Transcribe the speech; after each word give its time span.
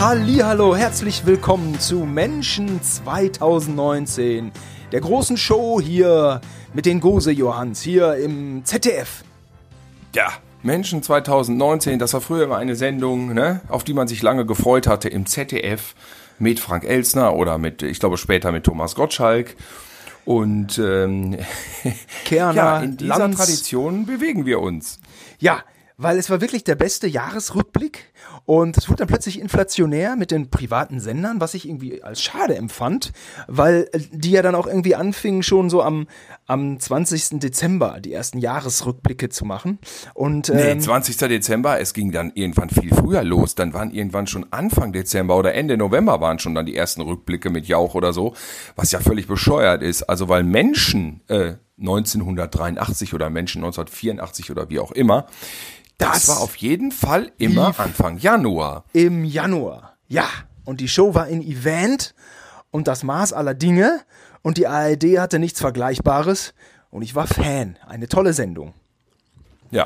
Hallo, 0.00 0.74
herzlich 0.74 1.26
willkommen 1.26 1.78
zu 1.78 2.06
Menschen 2.06 2.82
2019, 2.82 4.50
der 4.92 5.00
großen 5.02 5.36
Show 5.36 5.78
hier 5.78 6.40
mit 6.72 6.86
den 6.86 7.00
Gose 7.00 7.30
Johanns 7.30 7.82
hier 7.82 8.14
im 8.14 8.64
ZDF. 8.64 9.24
Ja, 10.14 10.32
Menschen 10.62 11.02
2019, 11.02 11.98
das 11.98 12.14
war 12.14 12.22
früher 12.22 12.44
immer 12.44 12.56
eine 12.56 12.76
Sendung, 12.76 13.34
ne, 13.34 13.60
auf 13.68 13.84
die 13.84 13.92
man 13.92 14.08
sich 14.08 14.22
lange 14.22 14.46
gefreut 14.46 14.86
hatte 14.86 15.10
im 15.10 15.26
ZDF 15.26 15.94
mit 16.38 16.60
Frank 16.60 16.84
Elsner 16.84 17.34
oder 17.34 17.58
mit, 17.58 17.82
ich 17.82 18.00
glaube 18.00 18.16
später 18.16 18.52
mit 18.52 18.64
Thomas 18.64 18.94
Gottschalk. 18.94 19.54
Und 20.24 20.78
ähm, 20.78 21.36
Kerner, 22.24 22.54
ja, 22.54 22.80
in 22.80 22.96
dieser 22.96 23.18
Lanz. 23.18 23.36
Tradition 23.36 24.06
bewegen 24.06 24.46
wir 24.46 24.60
uns. 24.60 24.98
Ja, 25.38 25.62
weil 25.98 26.16
es 26.16 26.30
war 26.30 26.40
wirklich 26.40 26.64
der 26.64 26.76
beste 26.76 27.06
Jahresrückblick 27.06 28.09
und 28.50 28.76
es 28.76 28.88
wurde 28.88 28.96
dann 28.96 29.06
plötzlich 29.06 29.38
inflationär 29.38 30.16
mit 30.16 30.32
den 30.32 30.50
privaten 30.50 30.98
Sendern, 30.98 31.40
was 31.40 31.54
ich 31.54 31.68
irgendwie 31.68 32.02
als 32.02 32.20
schade 32.20 32.56
empfand, 32.56 33.12
weil 33.46 33.88
äh, 33.92 34.00
die 34.10 34.32
ja 34.32 34.42
dann 34.42 34.56
auch 34.56 34.66
irgendwie 34.66 34.96
anfingen 34.96 35.44
schon 35.44 35.70
so 35.70 35.84
am, 35.84 36.08
am 36.46 36.80
20. 36.80 37.38
Dezember 37.38 38.00
die 38.00 38.12
ersten 38.12 38.38
Jahresrückblicke 38.38 39.28
zu 39.28 39.44
machen. 39.44 39.78
Und 40.14 40.48
Nee, 40.48 40.62
ähm, 40.62 40.80
20. 40.80 41.16
Dezember, 41.16 41.78
es 41.78 41.94
ging 41.94 42.10
dann 42.10 42.32
irgendwann 42.34 42.70
viel 42.70 42.92
früher 42.92 43.22
los. 43.22 43.54
Dann 43.54 43.72
waren 43.72 43.92
irgendwann 43.92 44.26
schon 44.26 44.44
Anfang 44.50 44.92
Dezember 44.92 45.36
oder 45.36 45.54
Ende 45.54 45.76
November 45.76 46.20
waren 46.20 46.40
schon 46.40 46.56
dann 46.56 46.66
die 46.66 46.74
ersten 46.74 47.02
Rückblicke 47.02 47.50
mit 47.50 47.68
Jauch 47.68 47.94
oder 47.94 48.12
so, 48.12 48.34
was 48.74 48.90
ja 48.90 48.98
völlig 48.98 49.28
bescheuert 49.28 49.80
ist. 49.80 50.02
Also 50.02 50.28
weil 50.28 50.42
Menschen 50.42 51.20
äh, 51.28 51.52
1983 51.78 53.14
oder 53.14 53.30
Menschen 53.30 53.64
1984 53.64 54.50
oder 54.50 54.68
wie 54.70 54.80
auch 54.80 54.90
immer, 54.90 55.26
das, 56.00 56.26
Das 56.26 56.28
war 56.28 56.40
auf 56.40 56.56
jeden 56.56 56.90
Fall 56.92 57.32
immer 57.38 57.78
Anfang 57.78 58.18
Januar. 58.18 58.84
im 58.92 59.24
Januar. 59.24 59.96
Ja, 60.08 60.26
und 60.64 60.80
die 60.80 60.88
Show 60.88 61.14
war 61.14 61.28
in 61.28 61.42
Event 61.42 62.14
und 62.70 62.88
das 62.88 63.02
Maß 63.02 63.32
aller 63.32 63.54
Dinge 63.54 64.00
und 64.42 64.58
die 64.58 64.66
ARD 64.66 65.18
hatte 65.18 65.38
nichts 65.38 65.60
Vergleichbares 65.60 66.54
und 66.90 67.02
ich 67.02 67.14
war 67.14 67.26
Fan. 67.26 67.76
Eine 67.86 68.08
tolle 68.08 68.32
Sendung. 68.32 68.74
Ja. 69.70 69.84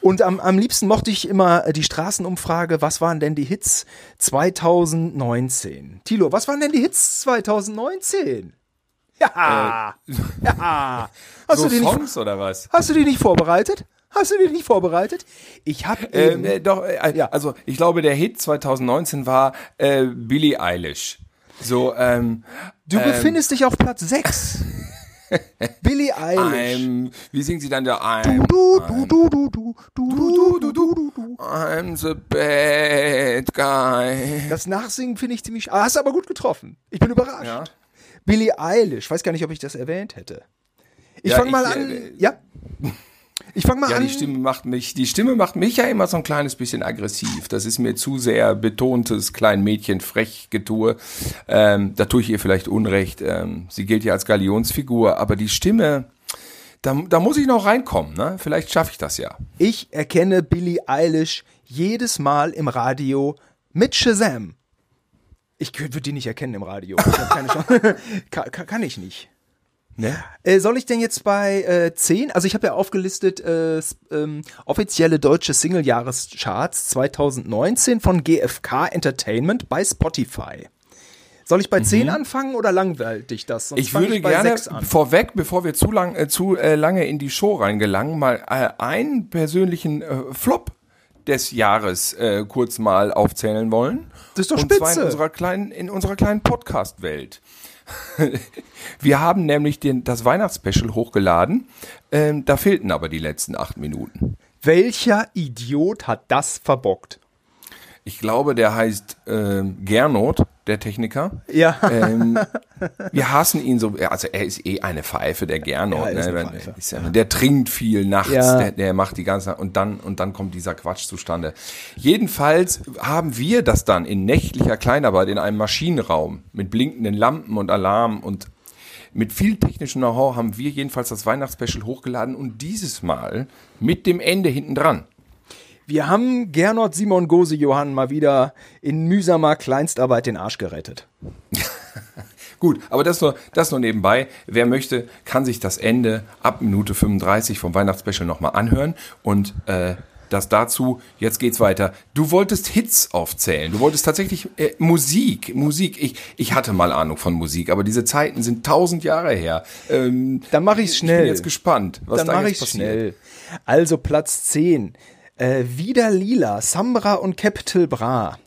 Und 0.00 0.22
am, 0.22 0.40
am 0.40 0.58
liebsten 0.58 0.86
mochte 0.86 1.10
ich 1.10 1.28
immer 1.28 1.66
äh, 1.66 1.72
die 1.74 1.82
Straßenumfrage, 1.82 2.80
was 2.80 3.02
waren 3.02 3.20
denn 3.20 3.34
die 3.34 3.44
Hits 3.44 3.84
2019? 4.18 6.00
Tilo, 6.04 6.32
was 6.32 6.48
waren 6.48 6.60
denn 6.60 6.72
die 6.72 6.80
Hits 6.80 7.20
2019? 7.20 8.54
Ja, 9.20 9.94
ja. 10.42 11.10
Hast, 11.48 11.58
so 11.58 11.64
du 11.64 11.70
die 11.70 11.80
nicht, 11.80 11.90
Songs 11.92 12.16
oder 12.18 12.38
was? 12.38 12.68
hast 12.72 12.90
du 12.90 12.94
die 12.94 13.04
nicht 13.04 13.18
vorbereitet? 13.18 13.84
Hast 14.16 14.30
du 14.32 14.36
die 14.44 14.50
nicht 14.52 14.64
vorbereitet? 14.64 15.24
Ich 15.64 15.86
habe 15.86 16.06
Ähm, 16.12 16.44
äh, 16.44 16.60
doch, 16.60 16.82
äh, 16.84 17.12
Ja. 17.14 17.26
also 17.30 17.54
ich 17.66 17.76
glaube, 17.76 18.02
der 18.02 18.14
Hit 18.14 18.40
2019 18.40 19.26
war 19.26 19.52
äh, 19.78 20.04
Billie 20.06 20.58
Eilish. 20.60 21.18
So, 21.60 21.94
ähm, 21.94 22.44
Du 22.86 23.00
befindest 23.00 23.50
dich 23.50 23.64
auf 23.64 23.76
Platz 23.78 24.00
6. 24.00 24.58
Billie 25.82 26.16
Eilish. 26.16 26.76
I'm, 26.78 27.10
wie 27.32 27.42
singt 27.42 27.60
sie 27.62 27.68
dann 27.68 27.82
da? 27.84 27.96
I'm, 28.00 28.46
Du, 28.46 28.78
du, 28.78 29.06
du, 29.06 29.28
du, 29.28 29.48
du, 29.50 29.74
du, 29.94 30.58
du, 30.60 30.60
du, 30.60 30.72
du, 30.72 31.12
du. 31.14 31.36
I'm 31.42 31.96
the 31.96 32.14
bad 32.14 33.52
guy. 33.52 34.48
Das 34.48 34.66
Nachsingen 34.68 35.16
finde 35.16 35.34
ich 35.34 35.42
ziemlich. 35.42 35.72
Ah, 35.72 35.82
hast 35.84 35.96
du 35.96 36.00
aber 36.00 36.12
gut 36.12 36.26
getroffen. 36.28 36.76
Ich 36.90 37.00
bin 37.00 37.10
überrascht. 37.10 37.44
Ja. 37.46 37.64
Billie 38.24 38.56
Eilish. 38.58 39.10
Weiß 39.10 39.22
gar 39.24 39.32
nicht, 39.32 39.44
ob 39.44 39.50
ich 39.50 39.58
das 39.58 39.74
erwähnt 39.74 40.14
hätte. 40.16 40.42
Ich 41.22 41.32
Ja, 41.32 41.38
fange 41.38 41.50
mal 41.50 41.64
ich, 41.64 41.76
an. 41.76 41.90
äh, 41.90 42.12
ja. 42.18 42.34
Ich 43.56 43.64
fange 43.66 43.80
mal 43.80 43.90
Ja, 43.90 43.96
an. 43.96 44.02
die 44.02 44.10
Stimme 44.12 44.38
macht 44.38 44.66
mich, 44.66 44.92
die 44.92 45.06
Stimme 45.06 45.34
macht 45.34 45.56
mich 45.56 45.78
ja 45.78 45.84
immer 45.84 46.06
so 46.06 46.18
ein 46.18 46.22
kleines 46.22 46.56
bisschen 46.56 46.82
aggressiv. 46.82 47.48
Das 47.48 47.64
ist 47.64 47.78
mir 47.78 47.94
zu 47.94 48.18
sehr 48.18 48.54
betontes 48.54 49.32
klein 49.32 49.64
Mädchen 49.64 50.02
frech 50.02 50.48
Getue. 50.50 50.96
Ähm, 51.48 51.94
da 51.94 52.04
tue 52.04 52.20
ich 52.20 52.28
ihr 52.28 52.38
vielleicht 52.38 52.68
Unrecht. 52.68 53.22
Ähm, 53.22 53.66
sie 53.70 53.86
gilt 53.86 54.04
ja 54.04 54.12
als 54.12 54.26
Galionsfigur, 54.26 55.16
aber 55.18 55.36
die 55.36 55.48
Stimme, 55.48 56.10
da, 56.82 56.94
da 57.08 57.18
muss 57.18 57.38
ich 57.38 57.46
noch 57.46 57.64
reinkommen. 57.64 58.12
Ne? 58.12 58.36
Vielleicht 58.38 58.70
schaffe 58.70 58.90
ich 58.92 58.98
das 58.98 59.16
ja. 59.16 59.38
Ich 59.56 59.90
erkenne 59.90 60.42
Billie 60.42 60.80
Eilish 60.86 61.42
jedes 61.64 62.18
Mal 62.18 62.50
im 62.50 62.68
Radio 62.68 63.36
mit 63.72 63.94
Shazam. 63.94 64.54
Ich 65.56 65.72
würde 65.80 66.02
die 66.02 66.12
nicht 66.12 66.26
erkennen 66.26 66.52
im 66.52 66.62
Radio. 66.62 66.98
Ich 66.98 67.28
keine 67.30 67.48
Chance. 67.52 67.96
kann, 68.30 68.50
kann 68.52 68.82
ich 68.82 68.98
nicht. 68.98 69.30
Ne? 69.96 70.16
Äh, 70.42 70.60
soll 70.60 70.76
ich 70.76 70.84
denn 70.86 71.00
jetzt 71.00 71.24
bei 71.24 71.62
äh, 71.62 71.94
10? 71.94 72.30
Also 72.30 72.46
ich 72.46 72.54
habe 72.54 72.66
ja 72.66 72.72
aufgelistet 72.74 73.40
äh, 73.40 73.80
ähm, 74.10 74.42
offizielle 74.66 75.18
deutsche 75.18 75.54
Single-Jahrescharts 75.54 76.88
2019 76.88 78.00
von 78.00 78.22
GFK 78.22 78.88
Entertainment 78.92 79.68
bei 79.68 79.82
Spotify. 79.84 80.68
Soll 81.44 81.60
ich 81.60 81.70
bei 81.70 81.80
10 81.80 82.08
anfangen 82.10 82.56
oder 82.56 82.72
langweilt 82.72 83.30
dich 83.30 83.46
das? 83.46 83.68
Sonst 83.68 83.80
Mhm. 83.80 83.86
Ich 83.86 83.94
würde 83.94 84.20
bei 84.20 84.30
gerne 84.30 84.48
6 84.50 84.68
an. 84.68 84.84
vorweg, 84.84 85.30
bevor 85.34 85.64
wir 85.64 85.74
zu, 85.74 85.92
lang, 85.92 86.16
äh, 86.16 86.26
zu 86.28 86.56
äh, 86.56 86.74
lange 86.74 87.06
in 87.06 87.18
die 87.20 87.30
Show 87.30 87.54
reingelangen, 87.54 88.18
mal 88.18 88.42
äh, 88.48 88.68
einen 88.82 89.30
persönlichen 89.30 90.02
äh, 90.02 90.24
Flop 90.32 90.72
des 91.28 91.52
Jahres 91.52 92.12
äh, 92.14 92.44
kurz 92.46 92.78
mal 92.78 93.12
aufzählen 93.12 93.70
wollen. 93.70 94.10
Das 94.34 94.42
ist 94.44 94.50
doch 94.50 94.62
Und 94.62 94.72
zwar 94.72 94.88
in 94.88 94.94
spitze. 94.94 95.04
unserer 95.06 95.28
kleinen, 95.28 95.70
in 95.70 95.88
unserer 95.88 96.16
kleinen 96.16 96.40
Podcast-Welt. 96.40 97.40
wir 99.00 99.20
haben 99.20 99.46
nämlich 99.46 99.78
den, 99.78 100.04
das 100.04 100.24
Weihnachtsspecial 100.24 100.94
hochgeladen. 100.94 101.68
Ähm, 102.12 102.44
da 102.44 102.56
fehlten 102.56 102.90
aber 102.90 103.08
die 103.08 103.18
letzten 103.18 103.56
acht 103.56 103.76
Minuten. 103.76 104.36
Welcher 104.62 105.28
Idiot 105.34 106.06
hat 106.06 106.24
das 106.28 106.58
verbockt? 106.58 107.20
Ich 108.04 108.18
glaube, 108.18 108.54
der 108.54 108.74
heißt 108.74 109.16
ähm, 109.26 109.78
Gernot, 109.84 110.42
der 110.66 110.80
Techniker. 110.80 111.42
Ja. 111.52 111.76
Ähm, 111.90 112.38
wir 113.12 113.32
hassen 113.32 113.64
ihn 113.64 113.78
so, 113.78 113.94
also 114.10 114.28
er 114.32 114.44
ist 114.44 114.66
eh 114.66 114.80
eine 114.80 115.02
Pfeife, 115.02 115.46
der 115.46 115.60
Gernot. 115.60 116.00
Ja, 116.00 116.08
er 116.08 116.32
ne? 116.32 116.44
Pfeife. 116.46 116.74
ist 116.76 116.90
ja, 116.92 117.00
der 117.00 117.28
trinkt 117.28 117.68
viel 117.68 118.04
nachts, 118.04 118.32
Ja. 118.32 118.58
der, 118.58 118.72
der 118.72 118.92
macht 118.92 119.16
die 119.16 119.24
ganze 119.24 119.50
Nacht 119.50 119.60
und 119.60 119.76
dann, 119.76 119.98
und 120.00 120.20
dann 120.20 120.32
kommt 120.32 120.54
dieser 120.54 120.74
Quatsch 120.74 121.06
zustande. 121.06 121.54
Jedenfalls 121.96 122.82
haben 122.98 123.36
wir 123.36 123.62
das 123.62 123.84
dann 123.84 124.04
in 124.04 124.24
nächtlicher 124.24 124.76
Kleinarbeit 124.76 125.28
in 125.28 125.38
einem 125.38 125.56
Maschinenraum 125.56 126.42
mit 126.52 126.70
blinkenden 126.70 127.14
Lampen 127.14 127.56
und 127.56 127.70
Alarm 127.70 128.20
und 128.20 128.48
mit 129.12 129.32
viel 129.32 129.56
technischem 129.56 130.02
Know-how 130.02 130.36
haben 130.36 130.58
wir 130.58 130.68
jedenfalls 130.68 131.08
das 131.08 131.24
Weihnachtsspecial 131.24 131.84
hochgeladen 131.84 132.34
und 132.34 132.60
dieses 132.60 133.02
Mal 133.02 133.46
mit 133.80 134.06
dem 134.06 134.20
Ende 134.20 134.50
hinten 134.50 134.74
dran. 134.74 135.04
Wir 135.88 136.08
haben 136.08 136.50
Gernot 136.50 136.96
Simon 136.96 137.28
Gose 137.28 137.54
Johann 137.54 137.94
mal 137.94 138.10
wieder 138.10 138.54
in 138.82 139.06
mühsamer 139.06 139.54
Kleinstarbeit 139.54 140.26
den 140.26 140.36
Arsch 140.36 140.58
gerettet. 140.58 141.06
Gut, 142.58 142.80
aber 142.90 143.04
das 143.04 143.20
nur, 143.20 143.36
das 143.54 143.70
nur 143.70 143.78
nebenbei. 143.78 144.26
Wer 144.46 144.66
möchte, 144.66 145.08
kann 145.24 145.44
sich 145.44 145.60
das 145.60 145.76
Ende 145.78 146.24
ab 146.42 146.60
Minute 146.60 146.94
35 146.94 147.58
vom 147.60 147.74
Weihnachtsspecial 147.74 148.26
nochmal 148.26 148.52
anhören. 148.54 148.94
Und 149.22 149.54
äh, 149.66 149.94
das 150.28 150.48
dazu, 150.48 151.00
jetzt 151.18 151.38
geht's 151.38 151.60
weiter. 151.60 151.92
Du 152.14 152.32
wolltest 152.32 152.66
Hits 152.66 153.12
aufzählen. 153.12 153.70
Du 153.70 153.78
wolltest 153.78 154.06
tatsächlich 154.06 154.48
äh, 154.56 154.70
Musik. 154.78 155.54
Musik. 155.54 156.02
Ich, 156.02 156.16
ich 156.36 156.52
hatte 156.54 156.72
mal 156.72 156.90
Ahnung 156.90 157.16
von 157.16 157.32
Musik, 157.34 157.70
aber 157.70 157.84
diese 157.84 158.04
Zeiten 158.04 158.42
sind 158.42 158.66
tausend 158.66 159.04
Jahre 159.04 159.34
her. 159.34 159.62
Ähm, 159.88 160.40
Dann 160.50 160.64
mache 160.64 160.80
ich's 160.82 160.92
Ich 160.94 160.98
schnell. 160.98 161.18
bin 161.18 161.26
jetzt 161.28 161.44
gespannt, 161.44 162.00
was 162.06 162.18
Dann 162.18 162.26
da 162.26 162.32
mache 162.32 162.44
jetzt 162.48 162.54
ich 162.54 162.60
passiert. 162.60 162.82
schnell. 162.82 163.14
Also 163.66 163.98
Platz 163.98 164.44
10. 164.44 164.94
Äh, 165.38 165.64
wieder 165.76 166.10
Lila, 166.10 166.62
Sambra 166.62 167.14
und 167.14 167.36
Capital 167.36 167.86
Bra. 167.86 168.38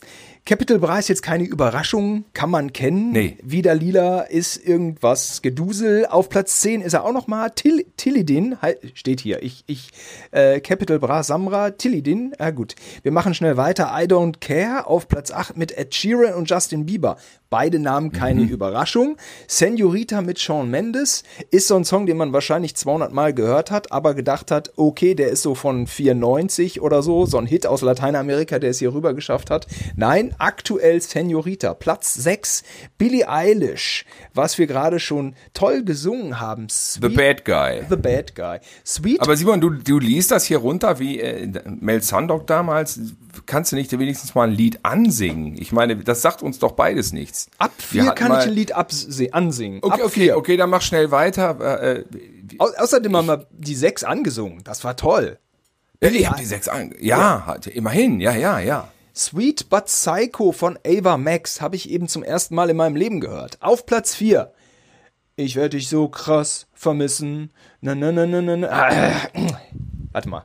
Capital 0.44 0.80
Bra 0.80 0.98
ist 0.98 1.08
jetzt 1.08 1.22
keine 1.22 1.44
Überraschung, 1.44 2.24
kann 2.32 2.50
man 2.50 2.72
kennen. 2.72 3.12
Nee. 3.12 3.36
Wieder 3.44 3.76
Lila 3.76 4.22
ist 4.22 4.56
irgendwas 4.56 5.42
Gedusel. 5.42 6.06
Auf 6.06 6.28
Platz 6.28 6.60
10 6.62 6.80
ist 6.80 6.94
er 6.94 7.04
auch 7.04 7.12
nochmal 7.12 7.50
Till, 7.50 7.86
Tillidin, 7.96 8.60
halt, 8.60 8.78
steht 8.94 9.20
hier. 9.20 9.40
Ich, 9.44 9.62
ich, 9.68 9.90
äh, 10.32 10.58
Capital 10.58 10.98
Bra, 10.98 11.22
Samra, 11.22 11.70
Tillidin. 11.70 12.32
Ja 12.40 12.50
gut, 12.50 12.74
wir 13.02 13.12
machen 13.12 13.34
schnell 13.34 13.56
weiter. 13.56 13.92
I 13.96 14.06
Don't 14.06 14.40
Care 14.40 14.88
auf 14.88 15.06
Platz 15.06 15.30
8 15.30 15.56
mit 15.56 15.70
Ed 15.78 15.94
Sheeran 15.94 16.34
und 16.34 16.50
Justin 16.50 16.86
Bieber. 16.86 17.18
Beide 17.50 17.80
Namen 17.80 18.12
keine 18.12 18.42
Überraschung. 18.42 19.16
Senorita 19.48 20.22
mit 20.22 20.38
Shawn 20.38 20.70
Mendes 20.70 21.24
ist 21.50 21.66
so 21.66 21.74
ein 21.74 21.84
Song, 21.84 22.06
den 22.06 22.16
man 22.16 22.32
wahrscheinlich 22.32 22.76
200 22.76 23.12
Mal 23.12 23.34
gehört 23.34 23.72
hat, 23.72 23.90
aber 23.90 24.14
gedacht 24.14 24.52
hat, 24.52 24.70
okay, 24.76 25.16
der 25.16 25.30
ist 25.30 25.42
so 25.42 25.56
von 25.56 25.88
94 25.88 26.80
oder 26.80 27.02
so, 27.02 27.26
so 27.26 27.38
ein 27.38 27.46
Hit 27.46 27.66
aus 27.66 27.82
Lateinamerika, 27.82 28.60
der 28.60 28.70
es 28.70 28.78
hier 28.78 28.94
rüber 28.94 29.14
geschafft 29.14 29.50
hat. 29.50 29.66
Nein, 29.96 30.32
aktuell 30.38 31.00
Senorita, 31.00 31.74
Platz 31.74 32.14
6, 32.14 32.62
Billie 32.98 33.28
Eilish, 33.28 34.04
was 34.32 34.56
wir 34.56 34.68
gerade 34.68 35.00
schon 35.00 35.34
toll 35.52 35.82
gesungen 35.82 36.38
haben. 36.38 36.68
The 36.68 37.00
Sweet, 37.00 37.16
Bad 37.16 37.44
Guy. 37.44 37.82
The 37.90 37.96
Bad 37.96 38.36
Guy. 38.36 38.58
Sweet 38.86 39.20
Aber 39.22 39.36
Simon, 39.36 39.60
du, 39.60 39.70
du 39.70 39.98
liest 39.98 40.30
das 40.30 40.44
hier 40.44 40.58
runter 40.58 41.00
wie 41.00 41.18
äh, 41.18 41.50
Mel 41.80 42.00
Sandock 42.00 42.46
damals. 42.46 43.00
Kannst 43.46 43.72
du 43.72 43.76
nicht 43.76 43.90
wenigstens 43.96 44.34
mal 44.34 44.48
ein 44.48 44.52
Lied 44.52 44.80
ansingen? 44.84 45.56
Ich 45.58 45.72
meine, 45.72 45.96
das 45.96 46.22
sagt 46.22 46.42
uns 46.42 46.58
doch 46.58 46.72
beides 46.72 47.12
nichts. 47.12 47.48
Ab 47.58 47.72
Wir 47.90 48.02
4 48.02 48.10
hatten 48.10 48.18
kann 48.18 48.32
ich 48.32 48.46
ein 48.46 48.52
Lied 48.52 48.72
ansingen. 48.74 49.80
Okay, 49.82 50.02
okay, 50.02 50.08
vier. 50.08 50.36
okay, 50.36 50.56
dann 50.56 50.70
mach 50.70 50.82
schnell 50.82 51.10
weiter. 51.10 51.58
Äh, 51.82 52.00
äh, 52.00 52.04
Au 52.58 52.66
außerdem 52.76 53.16
haben 53.16 53.28
wir 53.28 53.46
die 53.50 53.74
6 53.74 54.04
angesungen. 54.04 54.62
Das 54.64 54.84
war 54.84 54.96
toll. 54.96 55.38
ich 56.00 56.26
habe 56.26 56.38
die 56.38 56.46
sechs 56.46 56.68
an. 56.68 56.94
Ja, 57.00 57.44
halt, 57.46 57.66
immerhin, 57.66 58.20
ja, 58.20 58.32
ja, 58.32 58.58
ja. 58.58 58.88
Sweet 59.14 59.68
But 59.68 59.86
Psycho 59.86 60.52
von 60.52 60.78
Ava 60.86 61.16
Max 61.16 61.60
habe 61.60 61.76
ich 61.76 61.90
eben 61.90 62.08
zum 62.08 62.22
ersten 62.22 62.54
Mal 62.54 62.70
in 62.70 62.76
meinem 62.76 62.96
Leben 62.96 63.20
gehört. 63.20 63.58
Auf 63.60 63.86
Platz 63.86 64.14
4. 64.14 64.52
Ich 65.36 65.56
werde 65.56 65.76
dich 65.76 65.88
so 65.88 66.08
krass 66.08 66.66
vermissen. 66.74 67.50
Na, 67.80 67.94
na, 67.94 68.12
na, 68.12 68.26
na, 68.26 68.40
na, 68.40 68.56
na. 68.56 69.16
Warte 70.12 70.28
mal. 70.28 70.44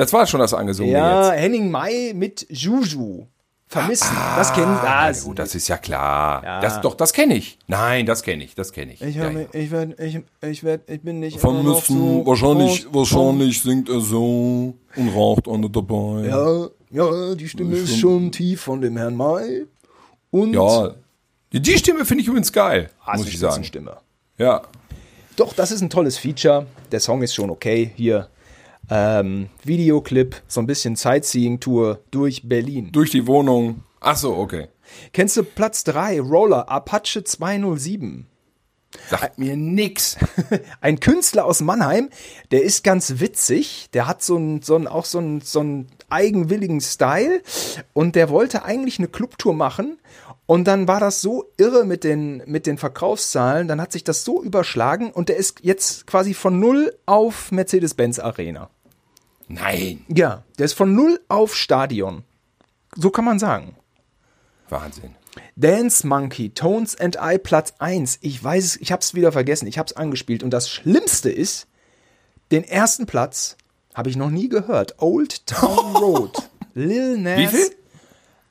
Das 0.00 0.12
war 0.14 0.26
schon 0.26 0.40
das 0.40 0.54
angesungen 0.54 0.92
Ja, 0.92 1.30
jetzt. 1.30 1.42
Henning 1.42 1.70
Mai 1.70 2.12
mit 2.14 2.46
Juju. 2.48 3.26
Vermissen. 3.66 4.16
das 4.34 4.52
kennen 4.52 4.66
Ah, 4.82 5.08
das. 5.08 5.22
gut, 5.24 5.38
das 5.38 5.54
ist 5.54 5.68
ja 5.68 5.76
klar. 5.76 6.42
Ja. 6.42 6.60
Das, 6.60 6.80
doch, 6.80 6.94
das 6.94 7.12
kenne 7.12 7.34
ich. 7.36 7.58
Nein, 7.68 8.04
das 8.06 8.22
kenne 8.22 8.42
ich, 8.42 8.54
das 8.54 8.72
kenne 8.72 8.94
ich. 8.94 9.02
Ich, 9.02 9.14
ja, 9.14 9.30
ja. 9.30 9.46
ich, 9.52 9.70
werd, 9.70 10.00
ich, 10.00 10.18
ich, 10.42 10.64
werd, 10.64 10.88
ich 10.90 11.02
bin 11.02 11.20
nicht 11.20 11.36
immer 11.40 11.52
noch 11.62 11.82
Vermissen, 11.82 11.98
so 11.98 12.26
wahrscheinlich, 12.26 12.86
raus- 12.86 12.94
wahrscheinlich 12.94 13.62
singt 13.62 13.88
er 13.90 14.00
so 14.00 14.74
und 14.96 15.08
raucht 15.14 15.46
eine 15.48 15.68
dabei. 15.70 16.26
Ja, 16.26 16.66
ja, 16.90 17.34
die 17.36 17.48
Stimme 17.48 17.76
ist 17.76 17.96
schon 17.98 18.32
tief 18.32 18.62
von 18.62 18.80
dem 18.80 18.96
Herrn 18.96 19.14
Mai. 19.14 19.66
Und 20.30 20.54
Ja. 20.54 20.94
Die 21.52 21.78
Stimme 21.78 22.04
finde 22.06 22.22
ich 22.22 22.28
übrigens 22.28 22.50
geil, 22.52 22.90
Ah, 23.04 23.16
muss 23.18 23.28
ich 23.28 23.38
sagen. 23.38 23.52
Spitzenstimme. 23.52 23.98
Ja. 24.38 24.62
Doch, 25.36 25.52
das 25.52 25.70
ist 25.70 25.80
ein 25.82 25.90
tolles 25.90 26.16
Feature. 26.18 26.66
Der 26.90 26.98
Song 27.00 27.22
ist 27.22 27.34
schon 27.34 27.50
okay. 27.50 27.92
Hier 27.94 28.28
ähm, 28.90 29.48
Videoclip, 29.64 30.42
so 30.46 30.60
ein 30.60 30.66
bisschen 30.66 30.96
Sightseeing-Tour 30.96 32.00
durch 32.10 32.48
Berlin. 32.48 32.90
Durch 32.92 33.10
die 33.10 33.26
Wohnung. 33.26 33.84
Ach 34.00 34.16
so, 34.16 34.36
okay. 34.36 34.68
Kennst 35.12 35.36
du 35.36 35.44
Platz 35.44 35.84
3, 35.84 36.20
Roller, 36.20 36.68
Apache 36.68 37.22
207? 37.22 38.26
Sagt 39.08 39.38
mir 39.38 39.56
nix. 39.56 40.16
Ein 40.80 40.98
Künstler 40.98 41.44
aus 41.44 41.60
Mannheim, 41.60 42.10
der 42.50 42.64
ist 42.64 42.82
ganz 42.82 43.20
witzig. 43.20 43.88
Der 43.92 44.08
hat 44.08 44.22
so 44.22 44.36
einen, 44.36 44.62
so 44.62 44.74
einen, 44.74 44.88
auch 44.88 45.04
so 45.04 45.18
einen, 45.18 45.40
so 45.40 45.60
einen 45.60 45.86
eigenwilligen 46.08 46.80
Style. 46.80 47.42
Und 47.92 48.16
der 48.16 48.30
wollte 48.30 48.64
eigentlich 48.64 48.98
eine 48.98 49.08
Clubtour 49.08 49.54
machen. 49.54 49.98
Und 50.46 50.64
dann 50.64 50.88
war 50.88 50.98
das 50.98 51.20
so 51.20 51.52
irre 51.56 51.84
mit 51.84 52.02
den, 52.02 52.42
mit 52.46 52.66
den 52.66 52.78
Verkaufszahlen. 52.78 53.68
Dann 53.68 53.80
hat 53.80 53.92
sich 53.92 54.02
das 54.02 54.24
so 54.24 54.42
überschlagen. 54.42 55.12
Und 55.12 55.28
der 55.28 55.36
ist 55.36 55.60
jetzt 55.62 56.08
quasi 56.08 56.34
von 56.34 56.58
null 56.58 56.96
auf 57.06 57.52
Mercedes-Benz 57.52 58.18
Arena. 58.18 58.70
Nein. 59.50 60.04
Ja, 60.08 60.44
der 60.58 60.66
ist 60.66 60.74
von 60.74 60.94
null 60.94 61.20
auf 61.28 61.56
Stadion. 61.56 62.22
So 62.94 63.10
kann 63.10 63.24
man 63.24 63.40
sagen. 63.40 63.76
Wahnsinn. 64.68 65.16
Dance 65.56 66.06
Monkey, 66.06 66.50
Tones 66.50 66.94
and 66.98 67.18
I 67.20 67.36
Platz 67.36 67.74
1. 67.80 68.18
Ich 68.22 68.42
weiß 68.42 68.64
es, 68.64 68.76
ich 68.76 68.92
hab's 68.92 69.14
wieder 69.14 69.32
vergessen, 69.32 69.66
ich 69.66 69.76
hab's 69.76 69.92
angespielt. 69.92 70.44
Und 70.44 70.50
das 70.50 70.70
Schlimmste 70.70 71.30
ist, 71.30 71.66
den 72.52 72.62
ersten 72.62 73.06
Platz 73.06 73.56
habe 73.94 74.08
ich 74.08 74.16
noch 74.16 74.30
nie 74.30 74.48
gehört. 74.48 74.94
Old 74.98 75.46
Town 75.46 75.96
Road. 75.96 76.48
Lil 76.74 77.18
Nas. 77.18 77.38
Wie 77.38 77.46
viel? 77.48 77.70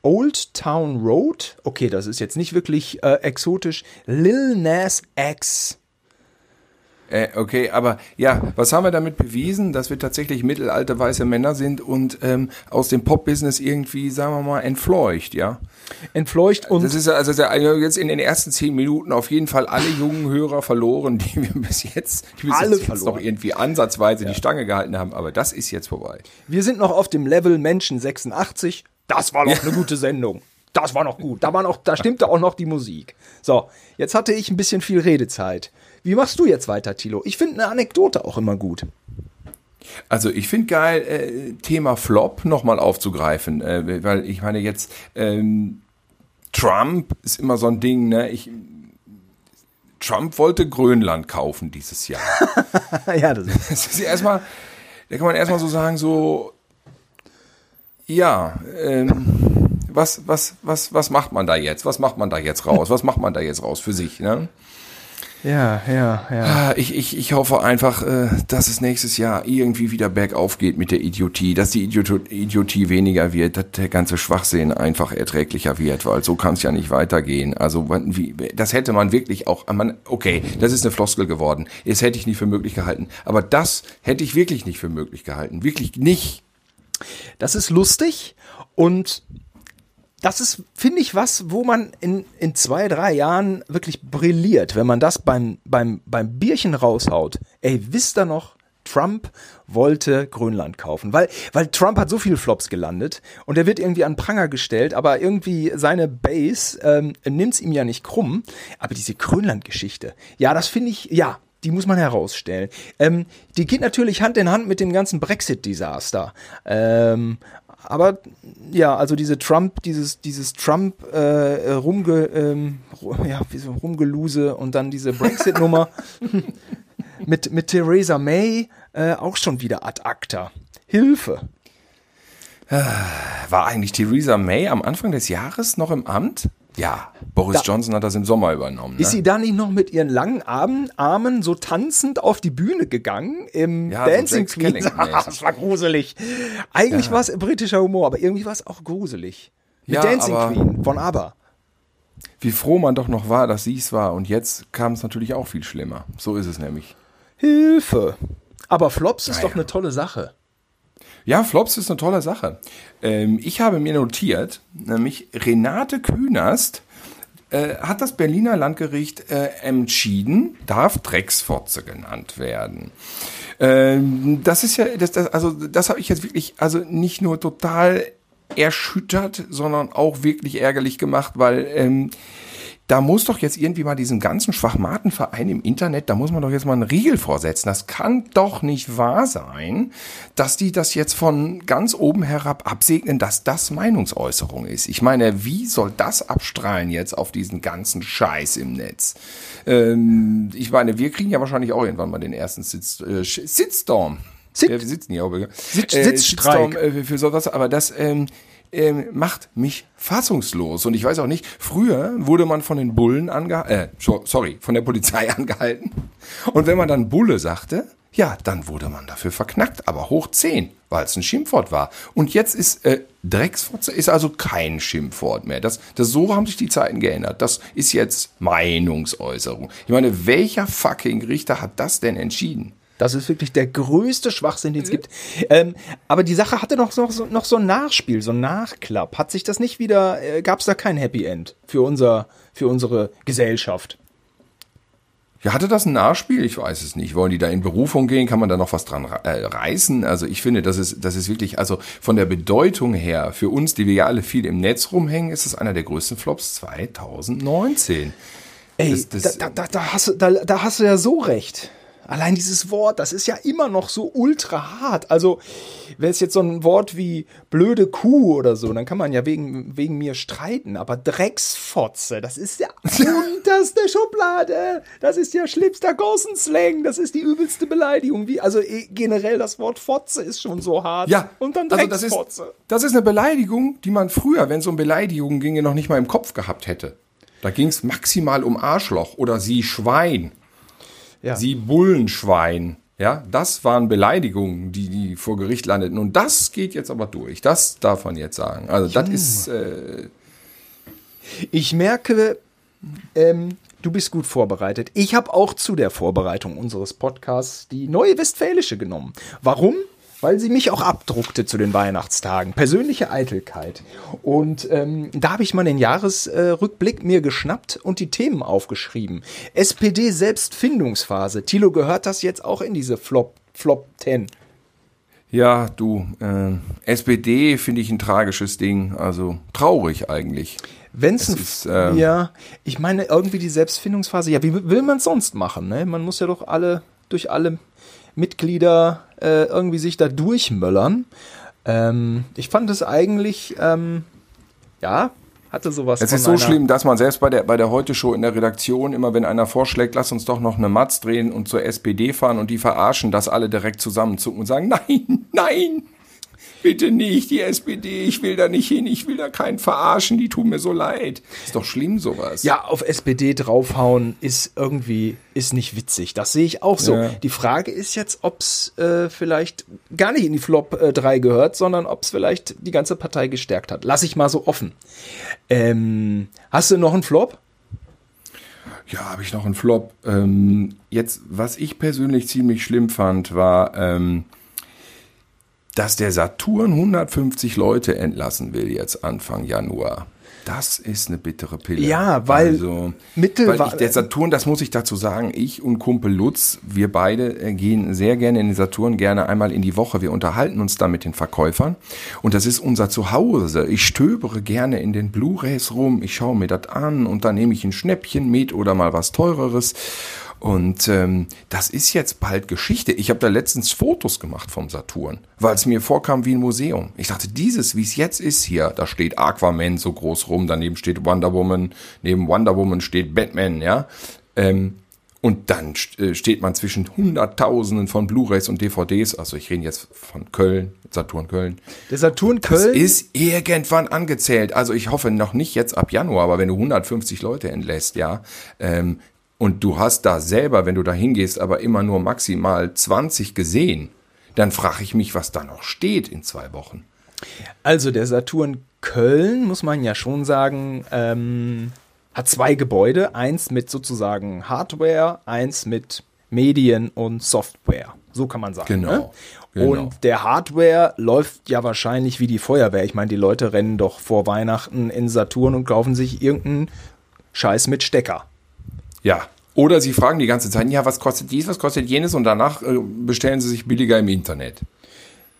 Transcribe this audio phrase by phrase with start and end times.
[0.02, 1.56] Old Town Road.
[1.64, 3.84] Okay, das ist jetzt nicht wirklich äh, exotisch.
[4.06, 5.79] Lil Nas X.
[7.10, 9.74] Äh, okay, aber ja, was haben wir damit bewiesen?
[9.74, 14.42] Dass wir tatsächlich mittelalte weiße Männer sind und ähm, aus dem Pop-Business irgendwie, sagen wir
[14.44, 15.60] mal, entfleucht, ja?
[16.14, 19.48] Entfleucht und Das ist ja- also also jetzt in den ersten zehn Minuten auf jeden
[19.48, 22.98] Fall alle jungen Hörer verloren, die wir bis jetzt, die bis Alle jetzt, jetzt noch
[22.98, 23.20] verloren.
[23.24, 25.14] irgendwie ansatzweise die Stange gehalten haben.
[25.14, 26.20] Aber das ist jetzt vorbei.
[26.48, 28.84] wir sind noch auf dem Level Menschen 86.
[29.08, 30.42] Das war noch eine gute Sendung.
[30.74, 31.44] Das war noch gut.
[31.44, 33.16] Da war noch, da stimmte auch noch die Musik.
[33.42, 35.72] So, jetzt hatte ich ein bisschen viel Redezeit.
[36.04, 37.22] Wie machst du jetzt weiter, Tilo?
[37.26, 38.86] Ich finde eine Anekdote auch immer gut.
[40.08, 45.82] Also ich finde geil, äh, Thema Flop nochmal aufzugreifen, äh, weil ich meine jetzt, ähm,
[46.52, 48.30] Trump ist immer so ein Ding, ne?
[48.30, 48.50] Ich,
[50.00, 52.22] Trump wollte Grönland kaufen dieses Jahr.
[53.08, 53.72] ja, das ist.
[53.72, 54.42] Das ist erstmal,
[55.10, 56.54] da kann man erstmal so sagen, so,
[58.06, 59.59] ja, ähm,
[59.94, 61.86] was, was, was, was macht man da jetzt?
[61.86, 62.90] Was macht man da jetzt raus?
[62.90, 64.48] Was macht man da jetzt raus für sich, ne?
[65.42, 66.44] Ja, ja, ja.
[66.44, 70.78] Ah, Ich, ich, ich hoffe einfach, äh, dass es nächstes Jahr irgendwie wieder bergauf geht
[70.78, 76.06] mit der Idiotie, dass die Idiotie weniger wird, dass der ganze Schwachsinn einfach erträglicher wird,
[76.06, 77.54] weil so kann es ja nicht weitergehen.
[77.54, 81.70] Also wie, das hätte man wirklich auch, man, okay, das ist eine Floskel geworden.
[81.86, 83.08] Das hätte ich nicht für möglich gehalten.
[83.24, 85.64] Aber das hätte ich wirklich nicht für möglich gehalten.
[85.64, 86.44] Wirklich nicht.
[87.38, 88.36] Das ist lustig
[88.76, 89.24] und
[90.22, 94.88] das ist, finde ich, was, wo man in, in zwei, drei Jahren wirklich brilliert, wenn
[94.88, 97.40] man das beim, beim, beim Bierchen raushaut.
[97.62, 99.30] Ey, wisst ihr noch, Trump
[99.68, 104.04] wollte Grönland kaufen, weil, weil Trump hat so viele Flops gelandet und er wird irgendwie
[104.04, 108.44] an Pranger gestellt, aber irgendwie seine Base ähm, nimmt's ihm ja nicht krumm.
[108.80, 112.70] Aber diese Grönland-Geschichte, ja, das finde ich, ja, die muss man herausstellen.
[113.00, 113.26] Ähm,
[113.58, 116.34] die geht natürlich Hand in Hand mit dem ganzen Brexit-Desaster.
[116.66, 117.38] Ähm,
[117.84, 118.20] aber
[118.72, 122.80] ja, also diese Trump, dieses, dieses Trump äh, rumge, ähm,
[123.26, 125.90] ja, wie so rumgeluse und dann diese Brexit-Nummer
[127.26, 130.52] mit, mit Theresa May äh, auch schon wieder ad acta.
[130.86, 131.48] Hilfe.
[132.70, 136.50] War eigentlich Theresa May am Anfang des Jahres noch im Amt?
[136.80, 138.96] Ja, Boris Da- Johnson hat das im Sommer übernommen.
[138.96, 139.02] Ne?
[139.02, 142.88] Ist sie da nicht noch mit ihren langen Armen, Armen so tanzend auf die Bühne
[142.88, 144.92] gegangen im Ja, so Dancing Jack Queen?
[145.26, 146.16] Das war gruselig.
[146.74, 149.52] Eigentlich war es britischer Humor, aber irgendwie war es auch gruselig.
[149.86, 151.34] Mit Ja, Dancing Queen von ABBA.
[152.40, 154.14] Wie froh man doch noch war, dass sie es war.
[154.14, 156.06] Und jetzt kam es natürlich auch viel schlimmer.
[156.18, 156.96] So ist es nämlich.
[157.36, 158.16] Hilfe.
[158.68, 160.34] Aber Flops ist doch eine tolle Sache.
[161.26, 162.60] Ja, Flops ist eine tolle Sache.
[163.02, 166.82] Ähm, ich habe mir notiert, nämlich Renate Künast
[167.52, 172.92] äh, hat das Berliner Landgericht äh, entschieden, darf Drecksfotze genannt werden.
[173.60, 177.40] Ähm, das ist ja, das, das, also das habe ich jetzt wirklich, also nicht nur
[177.40, 178.06] total
[178.56, 182.12] erschüttert, sondern auch wirklich ärgerlich gemacht, weil ähm,
[182.90, 186.50] da muss doch jetzt irgendwie mal diesen ganzen Schwachmatenverein im Internet, da muss man doch
[186.50, 187.70] jetzt mal einen Riegel vorsetzen.
[187.70, 189.92] Das kann doch nicht wahr sein,
[190.34, 194.90] dass die das jetzt von ganz oben herab absegnen, dass das Meinungsäußerung ist.
[194.90, 199.14] Ich meine, wie soll das abstrahlen jetzt auf diesen ganzen Scheiß im Netz?
[199.68, 204.18] Ähm, ich meine, wir kriegen ja wahrscheinlich auch irgendwann mal den ersten Sitz, äh, Sitzstorm.
[204.52, 205.32] Sit- ja, wir sitzen hier auch.
[205.32, 206.74] Sitz- äh, Sitzstreik.
[206.74, 208.26] Shitstorm, äh, für sowas, aber das, ähm,
[208.72, 210.86] ähm, macht mich fassungslos.
[210.86, 214.58] Und ich weiß auch nicht, früher wurde man von den Bullen angehalten, äh, so- sorry,
[214.62, 215.92] von der Polizei angehalten.
[216.54, 220.72] Und wenn man dann Bulle sagte, ja, dann wurde man dafür verknackt, aber hoch 10,
[220.90, 221.92] weil es ein Schimpfwort war.
[222.16, 225.60] Und jetzt ist äh, Drecksfotze ist also kein Schimpfwort mehr.
[225.62, 227.42] Das, das so haben sich die Zeiten geändert.
[227.42, 229.70] Das ist jetzt Meinungsäußerung.
[229.86, 232.74] Ich meine, welcher fucking Richter hat das denn entschieden?
[233.00, 235.10] Das ist wirklich der größte Schwachsinn, den es gibt.
[235.50, 235.74] Ähm,
[236.08, 239.18] aber die Sache hatte noch, noch, so- noch so ein Nachspiel, so ein Nachklapp.
[239.18, 242.68] Hat sich das nicht wieder, äh, gab es da kein Happy End für, unser, für
[242.68, 243.98] unsere Gesellschaft?
[245.42, 246.44] Ja, hatte das ein Nachspiel?
[246.44, 247.16] Ich weiß es nicht.
[247.16, 248.28] Wollen die da in Berufung gehen?
[248.28, 250.04] Kann man da noch was dran äh, reißen?
[250.04, 253.74] Also ich finde, das ist, das ist wirklich, also von der Bedeutung her, für uns,
[253.74, 258.14] die wir ja alle viel im Netz rumhängen, ist es einer der größten Flops 2019.
[258.78, 261.72] Ey, Das- das- da, da, da, hast du, da, da hast du ja so recht.
[262.10, 265.12] Allein dieses Wort, das ist ja immer noch so ultra hart.
[265.12, 265.40] Also,
[266.00, 269.28] wäre es jetzt so ein Wort wie blöde Kuh oder so, dann kann man ja
[269.28, 270.76] wegen, wegen mir streiten.
[270.76, 272.68] Aber Drecksfotze, das ist ja
[273.36, 274.82] unterste Schublade.
[275.02, 276.84] Das ist ja schlimmster Gossenslang.
[276.84, 278.28] Das ist die übelste Beleidigung.
[278.28, 281.10] Wie, also eh, generell das Wort Fotze ist schon so hart.
[281.10, 282.54] Ja, und dann also das ist, Drecksfotze.
[282.68, 286.00] das ist eine Beleidigung, die man früher, wenn es um Beleidigungen ginge, noch nicht mal
[286.00, 286.98] im Kopf gehabt hätte.
[287.42, 290.32] Da ging es maximal um Arschloch oder sie Schwein.
[291.22, 291.36] Ja.
[291.36, 292.78] Sie Bullenschwein.
[292.98, 295.98] Ja, das waren Beleidigungen, die, die vor Gericht landeten.
[295.98, 297.40] Und das geht jetzt aber durch.
[297.40, 298.70] Das darf man jetzt sagen.
[298.70, 300.10] Also, das ist, äh,
[301.52, 302.38] Ich merke,
[303.16, 304.92] ähm, du bist gut vorbereitet.
[304.94, 309.14] Ich habe auch zu der Vorbereitung unseres Podcasts die neue Westfälische genommen.
[309.42, 309.76] Warum?
[310.22, 312.54] Weil sie mich auch abdruckte zu den Weihnachtstagen.
[312.54, 313.84] Persönliche Eitelkeit.
[314.22, 319.24] Und ähm, da habe ich mal den Jahresrückblick mir geschnappt und die Themen aufgeschrieben.
[319.54, 321.44] SPD Selbstfindungsphase.
[321.46, 324.28] Thilo, gehört das jetzt auch in diese Flop, Flop 10?
[325.32, 326.58] ja, du, äh,
[326.90, 328.96] SPD finde ich ein tragisches Ding.
[328.98, 330.58] Also, traurig eigentlich.
[330.92, 332.32] Wenn's Es ein, ist, ähm, ja,
[332.64, 334.32] ich meine irgendwie die Selbstfindungsphase.
[334.32, 335.70] Ja, wie will man es sonst machen?
[335.70, 335.86] Ne?
[335.86, 337.60] Man muss ja doch alle durch alle
[338.20, 341.06] Mitglieder äh, irgendwie sich da durchmöllern.
[341.66, 344.04] Ähm, ich fand es eigentlich, ähm,
[344.82, 345.12] ja,
[345.52, 346.02] hatte sowas.
[346.02, 348.94] Es ist so schlimm, dass man selbst bei der, bei der Heute-Show in der Redaktion
[348.94, 352.38] immer, wenn einer vorschlägt, lass uns doch noch eine Matz drehen und zur SPD fahren
[352.38, 355.84] und die verarschen, dass alle direkt zusammenzucken und sagen, nein, nein,
[356.62, 360.30] bitte nicht, die SPD, ich will da nicht hin, ich will da keinen verarschen, die
[360.30, 361.22] tun mir so leid.
[361.46, 362.44] Ist doch schlimm sowas.
[362.44, 366.14] Ja, auf SPD draufhauen ist irgendwie, ist nicht witzig.
[366.14, 366.96] Das sehe ich auch so.
[366.96, 367.10] Ja.
[367.10, 369.66] Die Frage ist jetzt, ob es äh, vielleicht
[369.96, 373.28] gar nicht in die Flop äh, 3 gehört, sondern ob es vielleicht die ganze Partei
[373.28, 373.84] gestärkt hat.
[373.84, 374.74] Lass ich mal so offen.
[375.50, 377.38] Ähm, hast du noch einen Flop?
[378.88, 379.94] Ja, habe ich noch einen Flop.
[380.04, 384.26] Ähm, jetzt, was ich persönlich ziemlich schlimm fand, war, ähm,
[385.80, 390.08] dass der Saturn 150 Leute entlassen will jetzt Anfang Januar.
[390.44, 391.80] Das ist eine bittere Pille.
[391.80, 396.12] Ja, weil also, weil ich, der Saturn, das muss ich dazu sagen, ich und Kumpel
[396.12, 400.02] Lutz, wir beide äh, gehen sehr gerne in den Saturn, gerne einmal in die Woche.
[400.02, 401.78] Wir unterhalten uns da mit den Verkäufern
[402.22, 403.66] und das ist unser Zuhause.
[403.68, 407.54] Ich stöbere gerne in den Blu-rays rum, ich schaue mir das an und dann nehme
[407.54, 409.76] ich ein Schnäppchen mit oder mal was teureres.
[410.40, 412.92] Und ähm, das ist jetzt bald Geschichte.
[412.94, 416.92] Ich habe da letztens Fotos gemacht vom Saturn, weil es mir vorkam wie ein Museum.
[416.96, 420.78] Ich dachte, dieses, wie es jetzt ist hier, da steht Aquaman so groß rum, daneben
[420.78, 423.88] steht Wonder Woman, neben Wonder Woman steht Batman, ja.
[424.36, 424.76] Ähm,
[425.22, 429.16] und dann äh, steht man zwischen Hunderttausenden von Blu-rays und DVDs.
[429.16, 431.60] Also ich rede jetzt von Köln, Saturn Köln.
[431.92, 432.74] Der Saturn Das Köln.
[432.74, 434.54] ist irgendwann angezählt.
[434.54, 438.24] Also ich hoffe noch nicht jetzt ab Januar, aber wenn du 150 Leute entlässt, ja,
[438.62, 439.02] ähm,
[439.40, 443.90] und du hast da selber, wenn du da hingehst, aber immer nur maximal 20 gesehen,
[444.36, 446.86] dann frage ich mich, was da noch steht in zwei Wochen.
[447.64, 451.72] Also der Saturn Köln, muss man ja schon sagen, ähm,
[452.14, 453.16] hat zwei Gebäude.
[453.16, 457.94] Eins mit sozusagen Hardware, eins mit Medien und Software.
[458.12, 458.68] So kann man sagen.
[458.68, 459.10] Genau, Ne?
[459.54, 459.82] genau.
[459.82, 462.84] Und der Hardware läuft ja wahrscheinlich wie die Feuerwehr.
[462.86, 466.70] Ich meine, die Leute rennen doch vor Weihnachten in Saturn und kaufen sich irgendeinen
[467.34, 468.26] Scheiß mit Stecker.
[469.04, 469.28] Ja.
[469.56, 472.62] Oder sie fragen die ganze Zeit, ja, was kostet dies, was kostet jenes und danach
[472.62, 474.62] äh, bestellen sie sich billiger im Internet.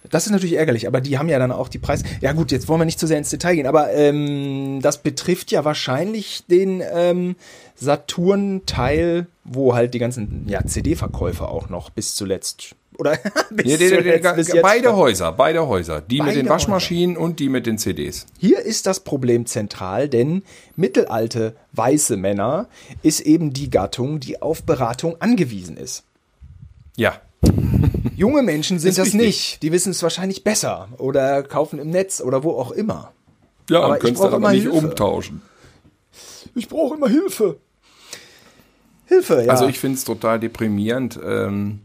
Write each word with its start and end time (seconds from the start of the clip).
Das 0.10 0.26
ist 0.26 0.32
natürlich 0.32 0.56
ärgerlich, 0.56 0.88
aber 0.88 1.02
die 1.02 1.18
haben 1.18 1.30
ja 1.30 1.40
dann 1.40 1.52
auch 1.52 1.68
die 1.68 1.78
Preise. 1.78 2.06
Ja 2.22 2.32
gut, 2.32 2.52
jetzt 2.52 2.68
wollen 2.68 2.82
wir 2.82 2.86
nicht 2.86 3.00
zu 3.00 3.08
sehr 3.08 3.18
ins 3.18 3.30
Detail 3.30 3.56
gehen, 3.56 3.68
aber 3.68 3.92
ähm, 3.94 4.80
das 4.82 5.04
betrifft 5.04 5.52
ja 5.52 5.66
wahrscheinlich 5.66 6.46
den 6.48 6.82
ähm, 6.94 7.36
Saturn-Teil, 7.76 9.28
wo 9.44 9.76
halt 9.76 9.94
die 9.94 10.00
ganzen 10.00 10.46
ja, 10.48 10.66
CD-Verkäufer 10.66 11.50
auch 11.50 11.70
noch 11.70 11.90
bis 11.90 12.16
zuletzt 12.16 12.76
oder 13.00 13.18
zuletzt, 13.50 13.80
die, 13.82 14.34
bis 14.36 14.48
jetzt 14.50 14.62
beide 14.62 14.90
noch- 14.90 14.98
Häuser, 14.98 15.32
beide 15.32 15.68
Häuser. 15.68 16.02
Die 16.02 16.18
Beide 16.20 16.32
mit 16.32 16.38
den 16.46 16.50
Waschmaschinen 16.50 17.18
und 17.18 17.40
die 17.40 17.50
mit 17.50 17.66
den 17.66 17.78
CDs. 17.78 18.26
Hier 18.38 18.60
ist 18.60 18.86
das 18.86 19.00
Problem 19.00 19.46
zentral, 19.46 20.10
denn 20.10 20.44
mittelalte 20.76 21.56
weiße 21.74 22.18
Männer 22.18 22.68
ist 23.02 23.22
eben 23.22 23.54
die 23.54 23.70
Gattung, 23.70 24.20
die 24.20 24.42
auf 24.42 24.64
Beratung 24.64 25.16
angewiesen 25.20 25.78
ist. 25.78 26.04
Ja. 26.98 27.20
Junge 28.16 28.42
Menschen 28.44 28.80
sind 28.80 28.98
das 28.98 29.08
richtig. 29.08 29.22
nicht. 29.22 29.64
Die 29.64 29.72
wissen 29.72 29.92
es 29.92 30.04
wahrscheinlich 30.04 30.44
besser 30.44 30.90
oder 30.98 31.42
kaufen 31.44 31.80
im 31.80 31.90
Netz 31.90 32.20
oder 32.22 32.44
wo 32.44 32.52
auch 32.52 32.72
immer. 32.72 33.14
Ja, 33.70 33.80
Aber 33.82 33.94
und 33.94 34.00
könntest 34.02 34.22
brauche 34.22 34.32
dann 34.32 34.40
immer 34.42 34.48
aber 34.50 34.56
nicht 34.56 34.64
Hilfe. 34.64 34.78
umtauschen. 34.88 35.42
Ich 36.56 36.68
brauche 36.68 36.96
immer 36.96 37.08
Hilfe. 37.08 37.58
Hilfe, 39.06 39.44
ja. 39.46 39.52
Also 39.52 39.68
ich 39.68 39.80
finde 39.80 39.98
es 39.98 40.04
total 40.06 40.40
deprimierend, 40.40 41.20
ähm, 41.24 41.80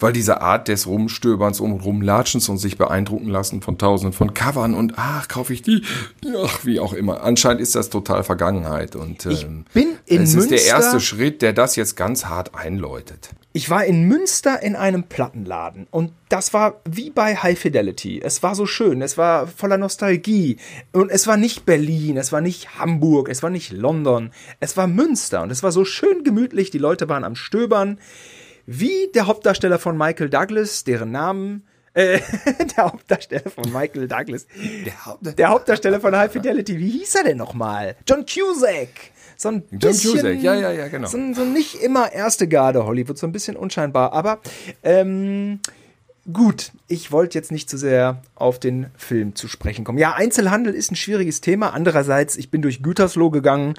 weil 0.00 0.12
diese 0.12 0.40
Art 0.40 0.68
des 0.68 0.86
Rumstöberns 0.86 1.60
und 1.60 1.72
Rumlatschens 1.80 2.48
und 2.48 2.58
sich 2.58 2.78
beeindrucken 2.78 3.28
lassen 3.28 3.62
von 3.62 3.78
tausenden 3.78 4.12
von 4.12 4.34
Covern 4.34 4.74
und 4.74 4.94
ach, 4.96 5.28
kaufe 5.28 5.52
ich 5.52 5.62
die, 5.62 5.82
ach, 6.44 6.64
wie 6.64 6.80
auch 6.80 6.92
immer. 6.92 7.22
Anscheinend 7.22 7.60
ist 7.60 7.74
das 7.74 7.90
total 7.90 8.22
Vergangenheit 8.24 8.94
und 8.96 9.26
Ich 9.26 9.44
ähm, 9.44 9.64
bin 9.72 9.88
in 10.06 10.22
es 10.22 10.34
ist 10.34 10.50
der 10.50 10.58
Münster- 10.58 10.68
erste 10.76 11.00
Schritt, 11.00 11.42
der 11.42 11.52
das 11.52 11.76
jetzt 11.76 11.96
ganz 11.96 12.26
hart 12.26 12.54
einläutet. 12.54 13.30
Ich 13.54 13.70
war 13.70 13.84
in 13.84 14.04
Münster 14.06 14.62
in 14.62 14.76
einem 14.76 15.04
Plattenladen 15.04 15.88
und 15.90 16.12
das 16.28 16.52
war 16.52 16.80
wie 16.88 17.10
bei 17.10 17.34
High 17.34 17.58
Fidelity. 17.58 18.20
Es 18.22 18.42
war 18.42 18.54
so 18.54 18.66
schön, 18.66 19.02
es 19.02 19.18
war 19.18 19.48
voller 19.48 19.78
Nostalgie 19.78 20.58
und 20.92 21.10
es 21.10 21.26
war 21.26 21.36
nicht 21.36 21.66
Berlin, 21.66 22.18
es 22.18 22.30
war 22.30 22.40
nicht 22.40 22.78
Hamburg, 22.78 23.28
es 23.28 23.42
war 23.42 23.50
nicht 23.50 23.72
London, 23.72 24.30
es 24.60 24.76
war 24.76 24.86
Münster 24.86 25.42
und 25.42 25.50
es 25.50 25.62
war 25.64 25.72
so 25.72 25.84
schön 25.84 26.22
gemütlich, 26.22 26.70
die 26.70 26.78
Leute 26.78 27.08
waren 27.08 27.24
am 27.24 27.34
Stöbern, 27.34 27.98
wie 28.70 29.10
der 29.14 29.26
Hauptdarsteller 29.26 29.78
von 29.78 29.96
Michael 29.96 30.28
Douglas, 30.28 30.84
deren 30.84 31.10
Namen 31.10 31.66
äh, 31.94 32.20
der 32.76 32.84
Hauptdarsteller 32.84 33.50
von 33.50 33.72
Michael 33.72 34.06
Douglas. 34.08 34.46
Der, 35.22 35.48
Hauptdarsteller 35.48 36.00
von 36.00 36.14
High 36.14 36.30
Fidelity, 36.30 36.78
wie 36.78 36.90
hieß 36.90 37.14
er 37.14 37.24
denn 37.24 37.38
nochmal? 37.38 37.96
John 38.06 38.26
Cusack. 38.26 38.88
So 39.38 39.48
ein 39.48 39.62
John 39.70 39.78
bisschen, 39.78 40.12
Cusack, 40.12 40.42
ja, 40.42 40.54
ja, 40.54 40.70
ja, 40.72 40.88
genau. 40.88 41.08
So, 41.08 41.16
ein- 41.16 41.32
so 41.34 41.44
nicht 41.46 41.76
immer 41.82 42.12
erste 42.12 42.46
Garde 42.46 42.84
Hollywood, 42.84 43.16
so 43.16 43.26
ein 43.26 43.32
bisschen 43.32 43.56
unscheinbar. 43.56 44.12
Aber 44.12 44.40
ähm, 44.82 45.60
gut, 46.32 46.72
ich 46.86 47.10
wollte 47.12 47.38
jetzt 47.38 47.52
nicht 47.52 47.70
zu 47.70 47.78
sehr 47.78 48.22
auf 48.34 48.58
den 48.58 48.88
Film 48.96 49.34
zu 49.34 49.48
sprechen 49.48 49.84
kommen. 49.84 49.98
Ja, 49.98 50.14
Einzelhandel 50.14 50.74
ist 50.74 50.90
ein 50.92 50.96
schwieriges 50.96 51.40
Thema. 51.40 51.72
Andererseits, 51.72 52.36
ich 52.36 52.50
bin 52.50 52.62
durch 52.62 52.82
Gütersloh 52.82 53.30
gegangen 53.30 53.74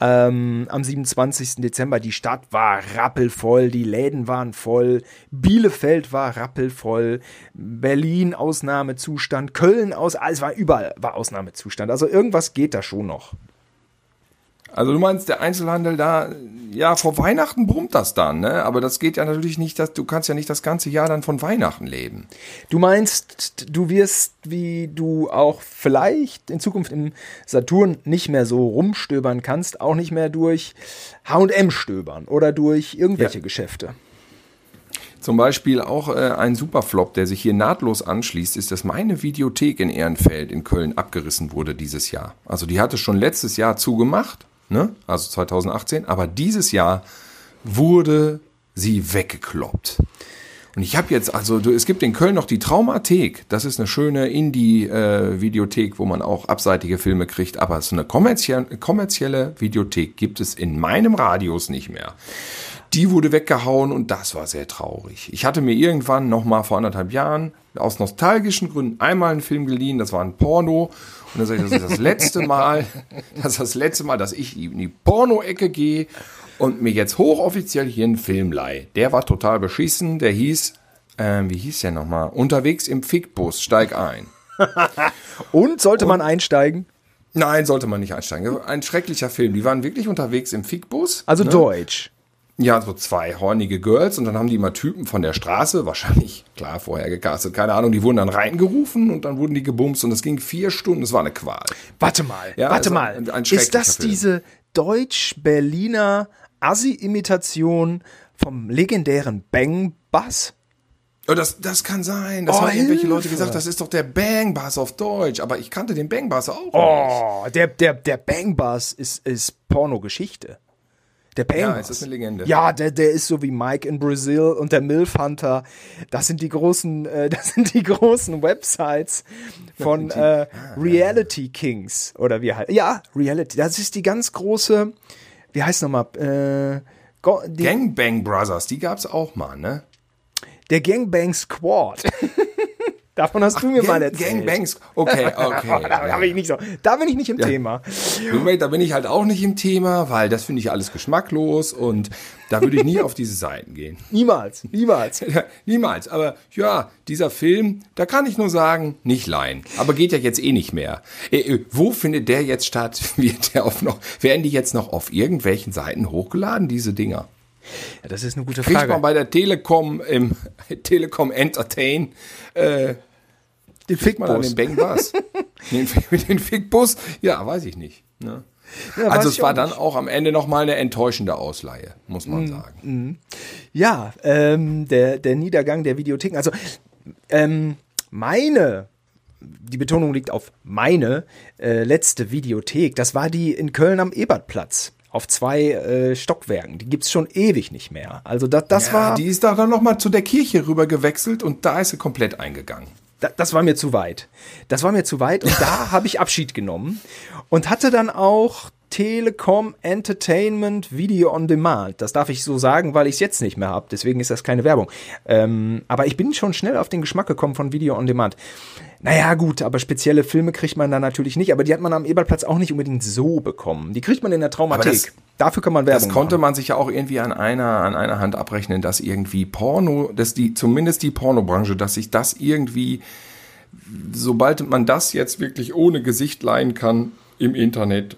ähm, 0.00 0.66
am 0.68 0.84
27. 0.84 1.56
Dezember. 1.56 2.00
Die 2.00 2.12
Stadt 2.12 2.42
war 2.50 2.80
rappelvoll, 2.96 3.70
die 3.70 3.84
Läden 3.84 4.28
waren 4.28 4.52
voll, 4.52 5.02
Bielefeld 5.30 6.12
war 6.12 6.36
rappelvoll, 6.36 7.20
Berlin 7.54 8.34
Ausnahmezustand, 8.34 9.54
Köln 9.54 9.92
aus, 9.92 10.16
alles 10.16 10.40
war 10.40 10.54
überall 10.54 10.94
war 10.96 11.14
Ausnahmezustand. 11.14 11.90
Also 11.90 12.08
irgendwas 12.08 12.54
geht 12.54 12.74
da 12.74 12.82
schon 12.82 13.06
noch. 13.06 13.34
Also 14.74 14.92
du 14.92 14.98
meinst, 14.98 15.28
der 15.28 15.40
Einzelhandel 15.40 15.96
da, 15.96 16.30
ja, 16.70 16.96
vor 16.96 17.18
Weihnachten 17.18 17.66
brummt 17.66 17.94
das 17.94 18.14
dann, 18.14 18.40
ne? 18.40 18.64
Aber 18.64 18.80
das 18.80 18.98
geht 18.98 19.18
ja 19.18 19.24
natürlich 19.26 19.58
nicht, 19.58 19.78
dass 19.78 19.92
du 19.92 20.04
kannst 20.04 20.28
ja 20.30 20.34
nicht 20.34 20.48
das 20.48 20.62
ganze 20.62 20.88
Jahr 20.88 21.08
dann 21.08 21.22
von 21.22 21.42
Weihnachten 21.42 21.86
leben. 21.86 22.26
Du 22.70 22.78
meinst, 22.78 23.66
du 23.70 23.90
wirst, 23.90 24.32
wie 24.44 24.88
du 24.88 25.30
auch 25.30 25.60
vielleicht 25.60 26.50
in 26.50 26.58
Zukunft 26.60 26.90
im 26.90 27.12
Saturn 27.46 27.98
nicht 28.04 28.30
mehr 28.30 28.46
so 28.46 28.66
rumstöbern 28.66 29.42
kannst, 29.42 29.82
auch 29.82 29.94
nicht 29.94 30.10
mehr 30.10 30.30
durch 30.30 30.74
H&M 31.24 31.70
stöbern 31.70 32.24
oder 32.24 32.52
durch 32.52 32.94
irgendwelche 32.94 33.38
Ja. 33.38 33.42
Geschäfte. 33.44 33.90
Zum 35.20 35.36
Beispiel 35.36 35.80
auch 35.80 36.08
äh, 36.08 36.32
ein 36.32 36.56
Superflop, 36.56 37.14
der 37.14 37.28
sich 37.28 37.40
hier 37.42 37.54
nahtlos 37.54 38.02
anschließt, 38.02 38.56
ist, 38.56 38.72
dass 38.72 38.82
meine 38.82 39.22
Videothek 39.22 39.78
in 39.78 39.88
Ehrenfeld 39.88 40.50
in 40.50 40.64
Köln 40.64 40.98
abgerissen 40.98 41.52
wurde 41.52 41.76
dieses 41.76 42.10
Jahr. 42.10 42.34
Also 42.44 42.66
die 42.66 42.80
hatte 42.80 42.98
schon 42.98 43.16
letztes 43.18 43.56
Jahr 43.56 43.76
zugemacht, 43.76 44.46
ne? 44.68 44.94
also 45.06 45.30
2018, 45.30 46.06
aber 46.06 46.26
dieses 46.26 46.72
Jahr 46.72 47.02
wurde 47.64 48.40
sie 48.74 49.14
weggekloppt. 49.14 49.98
Und 50.74 50.82
ich 50.82 50.96
habe 50.96 51.08
jetzt, 51.10 51.34
also 51.34 51.58
es 51.58 51.84
gibt 51.84 52.02
in 52.02 52.14
Köln 52.14 52.34
noch 52.34 52.46
die 52.46 52.58
Traumathek. 52.58 53.44
Das 53.50 53.66
ist 53.66 53.78
eine 53.78 53.86
schöne 53.86 54.28
Indie-Videothek, 54.28 55.98
wo 55.98 56.06
man 56.06 56.22
auch 56.22 56.46
abseitige 56.46 56.96
Filme 56.96 57.26
kriegt. 57.26 57.58
Aber 57.58 57.80
so 57.82 57.94
eine 57.94 58.04
kommerzielle, 58.04 58.64
kommerzielle 58.78 59.54
Videothek 59.58 60.16
gibt 60.16 60.40
es 60.40 60.54
in 60.54 60.80
meinem 60.80 61.14
Radius 61.14 61.68
nicht 61.68 61.90
mehr. 61.90 62.14
Die 62.94 63.10
wurde 63.10 63.32
weggehauen 63.32 63.92
und 63.92 64.10
das 64.10 64.34
war 64.34 64.46
sehr 64.46 64.66
traurig. 64.66 65.30
Ich 65.32 65.44
hatte 65.44 65.60
mir 65.60 65.74
irgendwann 65.74 66.30
noch 66.30 66.44
mal 66.44 66.62
vor 66.62 66.78
anderthalb 66.78 67.12
Jahren 67.12 67.52
aus 67.74 67.98
nostalgischen 67.98 68.70
Gründen 68.70 69.00
einmal 69.00 69.32
einen 69.32 69.40
Film 69.40 69.66
geliehen. 69.66 69.98
Das 69.98 70.12
war 70.12 70.22
ein 70.22 70.36
Porno. 70.36 70.90
Und 71.34 71.40
dann 71.40 71.46
sage 71.46 71.62
ich, 71.64 71.70
das 71.70 71.82
ist 71.82 71.90
das 71.90 71.98
letzte 71.98 72.40
Mal, 72.40 72.84
das 73.36 73.52
ist 73.52 73.60
das 73.60 73.74
letzte 73.74 74.04
Mal, 74.04 74.18
dass 74.18 74.32
ich 74.32 74.56
in 74.56 74.78
die 74.78 74.88
Porno-Ecke 74.88 75.70
gehe 75.70 76.06
und 76.58 76.82
mir 76.82 76.90
jetzt 76.90 77.18
hochoffiziell 77.18 77.86
hier 77.86 78.04
einen 78.04 78.16
Film 78.16 78.52
leihe. 78.52 78.86
Der 78.94 79.12
war 79.12 79.24
total 79.24 79.58
beschissen. 79.58 80.18
Der 80.18 80.30
hieß, 80.30 80.74
ähm, 81.18 81.50
wie 81.50 81.56
hieß 81.56 81.80
der 81.80 81.90
nochmal? 81.90 82.28
Unterwegs 82.28 82.86
im 82.88 83.02
Fickbus, 83.02 83.62
steig 83.62 83.96
ein. 83.96 84.26
Und 85.52 85.80
sollte 85.80 86.06
man 86.06 86.20
einsteigen? 86.20 86.86
Nein, 87.32 87.64
sollte 87.64 87.86
man 87.86 88.00
nicht 88.00 88.14
einsteigen. 88.14 88.60
Ein 88.60 88.82
schrecklicher 88.82 89.30
Film. 89.30 89.54
Die 89.54 89.64
waren 89.64 89.82
wirklich 89.82 90.08
unterwegs 90.08 90.52
im 90.52 90.64
Fickbus. 90.64 91.24
Also 91.26 91.44
ne? 91.44 91.50
Deutsch. 91.50 92.10
Ja, 92.58 92.80
so 92.82 92.92
zwei 92.92 93.34
hornige 93.34 93.80
Girls 93.80 94.18
und 94.18 94.26
dann 94.26 94.36
haben 94.36 94.46
die 94.48 94.54
immer 94.56 94.72
Typen 94.74 95.06
von 95.06 95.22
der 95.22 95.32
Straße, 95.32 95.86
wahrscheinlich, 95.86 96.44
klar, 96.54 96.78
vorher 96.80 97.08
gecastet, 97.08 97.54
keine 97.54 97.72
Ahnung, 97.72 97.92
die 97.92 98.02
wurden 98.02 98.18
dann 98.18 98.28
reingerufen 98.28 99.10
und 99.10 99.24
dann 99.24 99.38
wurden 99.38 99.54
die 99.54 99.62
gebumst 99.62 100.04
und 100.04 100.10
das 100.10 100.22
ging 100.22 100.38
vier 100.38 100.70
Stunden, 100.70 101.02
es 101.02 101.12
war 101.12 101.20
eine 101.20 101.30
Qual. 101.32 101.64
Warte 101.98 102.22
mal, 102.24 102.52
Ja, 102.56 102.70
warte 102.70 102.90
mal. 102.90 103.14
ein- 103.16 103.30
ein 103.30 103.42
ist 103.44 103.74
das 103.74 103.96
Film. 103.96 104.10
diese 104.10 104.42
Deutsch-Berliner 104.74 106.28
Assi-Imitation 106.60 108.02
vom 108.36 108.70
legendären 108.70 109.44
Bang 109.50 109.94
Bass? 110.10 110.54
Ja, 111.28 111.34
das, 111.34 111.60
das 111.60 111.84
kann 111.84 112.02
sein, 112.02 112.46
das 112.46 112.56
Oh, 112.56 112.60
haben 112.62 112.68
irgendwelche 112.68 113.02
Hilfe. 113.02 113.14
Leute 113.14 113.28
gesagt, 113.28 113.54
das 113.54 113.66
ist 113.66 113.80
doch 113.80 113.88
der 113.88 114.02
Bang 114.02 114.54
Bass 114.54 114.76
auf 114.76 114.96
Deutsch, 114.96 115.40
aber 115.40 115.58
ich 115.58 115.70
kannte 115.70 115.94
den 115.94 116.08
Bang 116.08 116.28
Bass 116.28 116.48
auch 116.48 116.64
nicht. 116.64 116.74
Oh, 116.74 117.46
der, 117.54 117.68
der, 117.68 117.94
der 117.94 118.16
Bang 118.16 118.56
Bass 118.56 118.92
ist, 118.92 119.26
ist 119.26 119.68
Pornogeschichte. 119.68 120.58
Der 121.36 121.44
Bang 121.44 121.58
Ja, 121.58 121.78
es 121.78 121.88
ist 121.88 122.02
eine 122.02 122.10
Legende. 122.12 122.44
Ja, 122.44 122.72
der, 122.72 122.90
der 122.90 123.10
ist 123.10 123.26
so 123.26 123.40
wie 123.40 123.50
Mike 123.50 123.88
in 123.88 123.98
Brazil 123.98 124.40
und 124.40 124.72
der 124.72 124.80
Milf 124.80 125.14
Hunter. 125.18 125.64
Das 126.10 126.26
sind 126.26 126.42
die 126.42 126.48
großen, 126.48 127.06
äh, 127.06 127.30
das 127.30 127.54
sind 127.54 127.72
die 127.74 127.82
großen 127.82 128.42
Websites 128.42 129.24
von 129.78 130.10
äh, 130.10 130.46
Reality 130.76 131.48
Kings 131.48 132.12
oder 132.18 132.42
wie 132.42 132.54
halt. 132.54 132.70
Ja, 132.70 133.02
Reality. 133.16 133.56
Das 133.56 133.78
ist 133.78 133.94
die 133.94 134.02
ganz 134.02 134.32
große. 134.32 134.92
Wie 135.52 135.62
heißt 135.62 135.82
nochmal? 135.82 136.06
Äh, 136.16 136.80
Gangbang 137.22 138.24
Brothers, 138.24 138.66
die 138.66 138.78
gab's 138.78 139.06
auch 139.06 139.36
mal, 139.36 139.56
ne? 139.56 139.84
der 140.72 140.80
Gangbang 140.80 141.34
Squad. 141.34 142.02
Davon 143.14 143.44
hast 143.44 143.62
du 143.62 143.70
mir 143.70 143.82
mal 143.82 144.00
erzählt. 144.00 144.46
Gangbangs, 144.46 144.80
okay, 144.94 145.26
okay. 145.36 145.68
da, 145.82 146.06
da 146.06 146.16
bin 146.16 146.30
ich 146.30 146.34
nicht 146.34 146.46
so. 146.46 146.56
Da 146.82 146.96
bin 146.96 147.08
ich 147.08 147.14
nicht 147.14 147.28
im 147.28 147.36
Thema. 147.36 147.82
Moment, 148.32 148.62
da 148.62 148.68
bin 148.68 148.80
ich 148.80 148.94
halt 148.94 149.06
auch 149.06 149.26
nicht 149.26 149.42
im 149.42 149.54
Thema, 149.54 150.08
weil 150.08 150.30
das 150.30 150.44
finde 150.44 150.60
ich 150.60 150.70
alles 150.70 150.92
geschmacklos 150.92 151.74
und 151.74 152.08
da 152.48 152.62
würde 152.62 152.78
ich 152.78 152.84
nie 152.84 153.00
auf 153.00 153.12
diese 153.12 153.34
Seiten 153.34 153.74
gehen. 153.74 153.98
Niemals, 154.10 154.64
niemals. 154.64 155.20
Ja, 155.32 155.44
niemals. 155.66 156.08
Aber 156.08 156.36
ja, 156.52 156.90
dieser 157.08 157.30
Film, 157.30 157.80
da 157.94 158.06
kann 158.06 158.26
ich 158.26 158.38
nur 158.38 158.50
sagen, 158.50 158.96
nicht 159.04 159.26
leihen. 159.26 159.62
Aber 159.78 159.94
geht 159.94 160.12
ja 160.12 160.18
jetzt 160.18 160.42
eh 160.42 160.52
nicht 160.52 160.72
mehr. 160.72 161.02
Äh, 161.30 161.40
äh, 161.40 161.64
wo 161.70 161.90
findet 161.92 162.28
der 162.28 162.42
jetzt 162.42 162.66
statt? 162.66 163.00
Wird 163.16 163.54
der 163.54 163.64
auf 163.64 163.82
noch, 163.82 163.98
werden 164.20 164.42
die 164.42 164.50
jetzt 164.50 164.74
noch 164.74 164.92
auf 164.92 165.12
irgendwelchen 165.12 165.72
Seiten 165.72 166.10
hochgeladen, 166.10 166.68
diese 166.68 166.92
Dinger? 166.92 167.28
Ja, 168.02 168.08
das 168.08 168.22
ist 168.24 168.36
eine 168.36 168.44
gute 168.46 168.62
Kriegt 168.62 168.78
Frage. 168.78 168.92
man 168.92 169.02
bei 169.02 169.12
der 169.12 169.30
Telekom 169.30 170.00
im 170.00 170.36
Telekom 170.82 171.30
Entertain 171.30 172.12
äh, 172.54 172.94
den 173.88 173.98
kriegt 173.98 174.18
man 174.18 174.28
Fickbus. 174.28 174.54
den 174.54 174.66
Bang 174.66 174.76
Bass. 174.76 175.12
den, 175.70 175.88
den 176.28 176.38
Fickbus? 176.38 176.96
Ja, 177.20 177.44
weiß 177.44 177.64
ich 177.64 177.76
nicht. 177.76 178.04
Ne? 178.20 178.44
Ja, 178.96 179.08
also 179.08 179.28
es 179.28 179.40
war 179.42 179.54
dann 179.54 179.70
nicht. 179.70 179.78
auch 179.78 179.96
am 179.96 180.08
Ende 180.08 180.32
noch 180.32 180.46
mal 180.46 180.62
eine 180.62 180.76
enttäuschende 180.76 181.34
Ausleihe, 181.34 181.94
muss 182.06 182.26
man 182.26 182.46
sagen. 182.46 183.18
Ja, 183.72 184.14
ähm, 184.22 184.88
der, 184.88 185.18
der 185.18 185.36
Niedergang 185.36 185.84
der 185.84 185.98
Videotheken. 185.98 186.36
Also 186.36 186.52
ähm, 187.28 187.76
meine, 188.10 188.88
die 189.40 189.76
Betonung 189.76 190.14
liegt 190.14 190.30
auf 190.30 190.52
meine 190.62 191.24
äh, 191.58 191.82
letzte 191.82 192.30
Videothek, 192.30 192.94
das 192.94 193.14
war 193.14 193.28
die 193.28 193.52
in 193.52 193.72
Köln 193.72 194.00
am 194.00 194.12
Ebertplatz. 194.12 194.92
Auf 195.12 195.28
zwei 195.28 195.70
äh, 195.72 196.16
Stockwerken. 196.16 196.78
Die 196.78 196.86
gibt's 196.86 197.10
schon 197.10 197.28
ewig 197.32 197.70
nicht 197.70 197.90
mehr. 197.92 198.22
Also 198.24 198.46
das, 198.46 198.64
das 198.68 198.86
Ja, 198.88 198.92
war. 198.94 199.14
die 199.14 199.26
ist 199.26 199.44
da 199.44 199.54
dann 199.54 199.70
noch 199.70 199.80
mal 199.82 199.98
zu 199.98 200.08
der 200.08 200.22
Kirche 200.22 200.66
rüber 200.66 200.86
gewechselt 200.86 201.42
und 201.42 201.64
da 201.64 201.80
ist 201.80 201.90
sie 201.90 201.98
komplett 201.98 202.40
eingegangen. 202.40 202.88
Da- 203.20 203.30
das 203.36 203.52
war 203.52 203.62
mir 203.62 203.76
zu 203.76 203.92
weit. 203.92 204.28
Das 204.68 204.82
war 204.82 204.90
mir 204.90 205.04
zu 205.04 205.20
weit 205.20 205.44
und 205.44 205.54
da 205.60 205.90
habe 205.92 206.06
ich 206.06 206.18
Abschied 206.18 206.54
genommen 206.54 207.00
und 207.50 207.68
hatte 207.70 207.90
dann 207.90 208.08
auch 208.10 208.70
Telekom 208.90 209.74
Entertainment 209.82 210.94
Video 210.96 211.32
on 211.34 211.48
Demand. 211.48 212.00
Das 212.02 212.12
darf 212.12 212.28
ich 212.28 212.44
so 212.44 212.58
sagen, 212.58 212.92
weil 212.94 213.06
ich 213.06 213.14
es 213.14 213.20
jetzt 213.20 213.40
nicht 213.40 213.56
mehr 213.56 213.68
habe. 213.68 213.86
Deswegen 213.90 214.20
ist 214.20 214.30
das 214.30 214.44
keine 214.44 214.64
Werbung. 214.64 214.90
Ähm, 215.26 215.82
aber 215.88 216.06
ich 216.06 216.16
bin 216.18 216.34
schon 216.34 216.52
schnell 216.52 216.76
auf 216.76 216.90
den 216.90 217.00
Geschmack 217.00 217.26
gekommen 217.26 217.54
von 217.54 217.72
Video 217.72 217.96
on 217.96 218.06
Demand. 218.06 218.36
Naja, 219.04 219.34
gut, 219.34 219.62
aber 219.62 219.78
spezielle 219.80 220.22
Filme 220.24 220.52
kriegt 220.52 220.76
man 220.76 220.90
da 220.90 221.00
natürlich 221.00 221.36
nicht. 221.36 221.52
Aber 221.52 221.64
die 221.64 221.74
hat 221.74 221.80
man 221.80 221.92
am 221.92 222.04
Ebertplatz 222.04 222.44
auch 222.44 222.58
nicht 222.58 222.70
unbedingt 222.70 223.02
so 223.02 223.40
bekommen. 223.40 223.92
Die 223.94 224.00
kriegt 224.00 224.22
man 224.22 224.30
in 224.32 224.40
der 224.40 224.50
Traumathek. 224.50 224.92
das- 224.92 225.12
Dafür 225.38 225.60
kann 225.62 225.72
man 225.72 225.86
Werbung 225.86 226.06
Das 226.08 226.12
konnte 226.14 226.36
machen. 226.36 226.40
man 226.42 226.54
sich 226.54 226.68
ja 226.68 226.76
auch 226.76 226.88
irgendwie 226.90 227.18
an 227.18 227.32
einer, 227.32 227.66
an 227.66 227.96
einer 227.96 228.20
Hand 228.20 228.36
abrechnen, 228.36 228.80
dass 228.80 229.00
irgendwie 229.00 229.44
Porno, 229.44 230.10
dass 230.14 230.34
die, 230.34 230.54
zumindest 230.54 231.02
die 231.02 231.10
Pornobranche, 231.10 231.74
dass 231.74 231.94
sich 231.94 232.10
das 232.10 232.34
irgendwie 232.34 233.00
sobald 234.12 234.68
man 234.68 234.86
das 234.86 235.12
jetzt 235.14 235.40
wirklich 235.40 235.74
ohne 235.74 236.02
Gesicht 236.02 236.42
leihen 236.42 236.74
kann 236.74 237.12
im 237.38 237.54
Internet, 237.54 238.16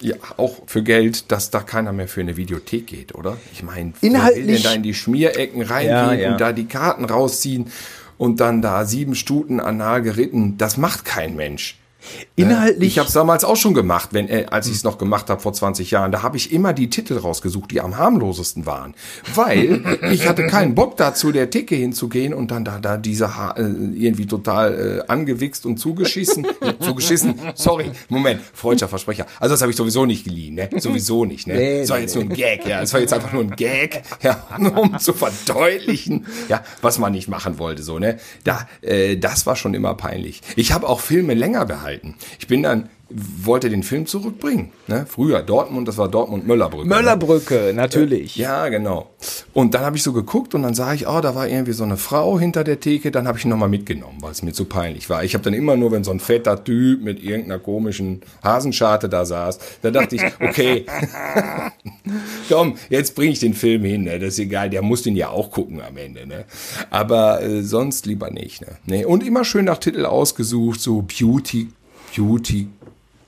ja, 0.00 0.14
auch 0.38 0.62
für 0.66 0.82
Geld, 0.82 1.30
dass 1.30 1.50
da 1.50 1.60
keiner 1.60 1.92
mehr 1.92 2.08
für 2.08 2.20
eine 2.20 2.36
Videothek 2.36 2.86
geht, 2.86 3.14
oder? 3.14 3.36
Ich 3.52 3.62
meine, 3.62 3.92
wer 4.00 4.10
will 4.10 4.16
Inhaltlich- 4.16 4.46
denn 4.46 4.62
da 4.62 4.72
in 4.72 4.82
die 4.82 4.94
Schmierecken 4.94 5.60
reingehen 5.62 5.90
Ja, 5.94 6.12
ja. 6.14 6.32
und 6.32 6.40
da 6.40 6.52
die 6.52 6.66
Karten 6.66 7.04
rausziehen 7.04 7.66
und 8.20 8.38
dann 8.38 8.60
da 8.60 8.84
sieben 8.84 9.14
Stuten 9.14 9.60
anal 9.60 10.02
geritten? 10.02 10.58
Das 10.58 10.76
macht 10.76 11.06
kein 11.06 11.36
Mensch. 11.36 11.79
Inhaltlich. 12.36 12.88
Ich 12.88 12.98
habe 12.98 13.08
es 13.08 13.14
damals 13.14 13.44
auch 13.44 13.56
schon 13.56 13.74
gemacht, 13.74 14.10
wenn, 14.12 14.28
äh, 14.28 14.46
als 14.50 14.66
ich 14.66 14.74
es 14.74 14.84
noch 14.84 14.98
gemacht 14.98 15.28
habe 15.30 15.40
vor 15.40 15.52
20 15.52 15.90
Jahren. 15.90 16.12
Da 16.12 16.22
habe 16.22 16.36
ich 16.36 16.52
immer 16.52 16.72
die 16.72 16.88
Titel 16.88 17.18
rausgesucht, 17.18 17.70
die 17.70 17.80
am 17.80 17.98
harmlosesten 17.98 18.66
waren. 18.66 18.94
Weil 19.34 19.98
ich 20.12 20.26
hatte 20.28 20.46
keinen 20.46 20.74
Bock 20.74 20.96
da 20.96 21.14
zu 21.14 21.32
der 21.32 21.50
Theke 21.50 21.74
hinzugehen 21.74 22.32
und 22.32 22.50
dann 22.50 22.64
da, 22.64 22.78
da 22.78 22.96
diese 22.96 23.36
ha 23.36 23.52
äh, 23.52 23.62
irgendwie 23.62 24.26
total 24.26 25.02
äh, 25.04 25.10
angewichst 25.10 25.66
und 25.66 25.78
zugeschissen. 25.78 26.46
zugeschissen, 26.80 27.34
sorry, 27.54 27.90
Moment, 28.08 28.40
freudscher 28.54 28.88
Versprecher. 28.88 29.26
Also 29.38 29.54
das 29.54 29.60
habe 29.60 29.70
ich 29.70 29.76
sowieso 29.76 30.06
nicht 30.06 30.24
geliehen, 30.24 30.54
ne? 30.54 30.70
Sowieso 30.78 31.24
nicht, 31.24 31.46
ne? 31.46 31.54
Nee, 31.54 31.80
das 31.80 31.90
war 31.90 31.98
jetzt 31.98 32.14
nur 32.14 32.24
ein 32.24 32.30
Gag, 32.30 32.66
ja. 32.66 32.80
Das 32.80 32.92
war 32.92 33.00
jetzt 33.00 33.12
einfach 33.12 33.32
nur 33.32 33.42
ein 33.42 33.50
Gag, 33.50 34.02
ja, 34.22 34.46
um 34.58 34.98
zu 34.98 35.12
verdeutlichen, 35.12 36.26
ja, 36.48 36.62
was 36.80 36.98
man 36.98 37.12
nicht 37.12 37.28
machen 37.28 37.58
wollte, 37.58 37.82
so, 37.82 37.98
ne? 37.98 38.18
Da, 38.44 38.66
äh, 38.80 39.16
das 39.16 39.46
war 39.46 39.56
schon 39.56 39.74
immer 39.74 39.94
peinlich. 39.94 40.40
Ich 40.56 40.72
habe 40.72 40.88
auch 40.88 41.00
Filme 41.00 41.34
länger 41.34 41.66
behalten. 41.66 41.89
Ich 42.38 42.46
bin 42.46 42.62
dann, 42.62 42.88
wollte 43.12 43.68
den 43.68 43.82
Film 43.82 44.06
zurückbringen, 44.06 44.70
ne? 44.86 45.04
Früher, 45.08 45.42
Dortmund, 45.42 45.88
das 45.88 45.98
war 45.98 46.08
Dortmund-Möllerbrücke. 46.08 46.88
ne? 46.88 46.94
Möllerbrücke, 46.94 47.72
natürlich. 47.74 48.36
Ja, 48.36 48.68
genau. 48.68 49.10
Und 49.52 49.74
dann 49.74 49.82
habe 49.82 49.96
ich 49.96 50.04
so 50.04 50.12
geguckt 50.12 50.54
und 50.54 50.62
dann 50.62 50.74
sah 50.74 50.94
ich, 50.94 51.08
oh, 51.08 51.20
da 51.20 51.34
war 51.34 51.48
irgendwie 51.48 51.72
so 51.72 51.82
eine 51.82 51.96
Frau 51.96 52.38
hinter 52.38 52.62
der 52.62 52.78
Theke. 52.78 53.10
Dann 53.10 53.26
habe 53.26 53.36
ich 53.36 53.44
ihn 53.44 53.48
nochmal 53.50 53.68
mitgenommen, 53.68 54.18
weil 54.20 54.30
es 54.30 54.42
mir 54.42 54.52
zu 54.52 54.64
peinlich 54.64 55.10
war. 55.10 55.24
Ich 55.24 55.34
habe 55.34 55.42
dann 55.42 55.54
immer 55.54 55.76
nur, 55.76 55.90
wenn 55.90 56.04
so 56.04 56.12
ein 56.12 56.20
fetter 56.20 56.62
Typ 56.62 57.02
mit 57.02 57.20
irgendeiner 57.20 57.58
komischen 57.58 58.20
Hasenscharte 58.44 59.08
da 59.08 59.24
saß, 59.24 59.58
da 59.82 59.90
dachte 59.90 60.14
ich, 60.14 60.22
okay, 60.40 60.86
komm, 62.48 62.76
jetzt 62.90 63.16
bringe 63.16 63.32
ich 63.32 63.40
den 63.40 63.54
Film 63.54 63.82
hin. 63.82 64.04
Ne? 64.04 64.20
Das 64.20 64.34
ist 64.34 64.38
egal, 64.38 64.70
der 64.70 64.82
muss 64.82 65.02
den 65.02 65.16
ja 65.16 65.30
auch 65.30 65.50
gucken 65.50 65.80
am 65.80 65.96
Ende. 65.96 66.26
Ne? 66.28 66.44
Aber 66.90 67.42
äh, 67.42 67.62
sonst 67.62 68.06
lieber 68.06 68.30
nicht. 68.30 68.60
Ne? 68.60 68.68
Nee. 68.86 69.04
Und 69.04 69.26
immer 69.26 69.44
schön 69.44 69.64
nach 69.64 69.78
Titel 69.78 70.04
ausgesucht, 70.06 70.80
so 70.80 71.02
Beauty, 71.02 71.68
Beauty 72.14 72.68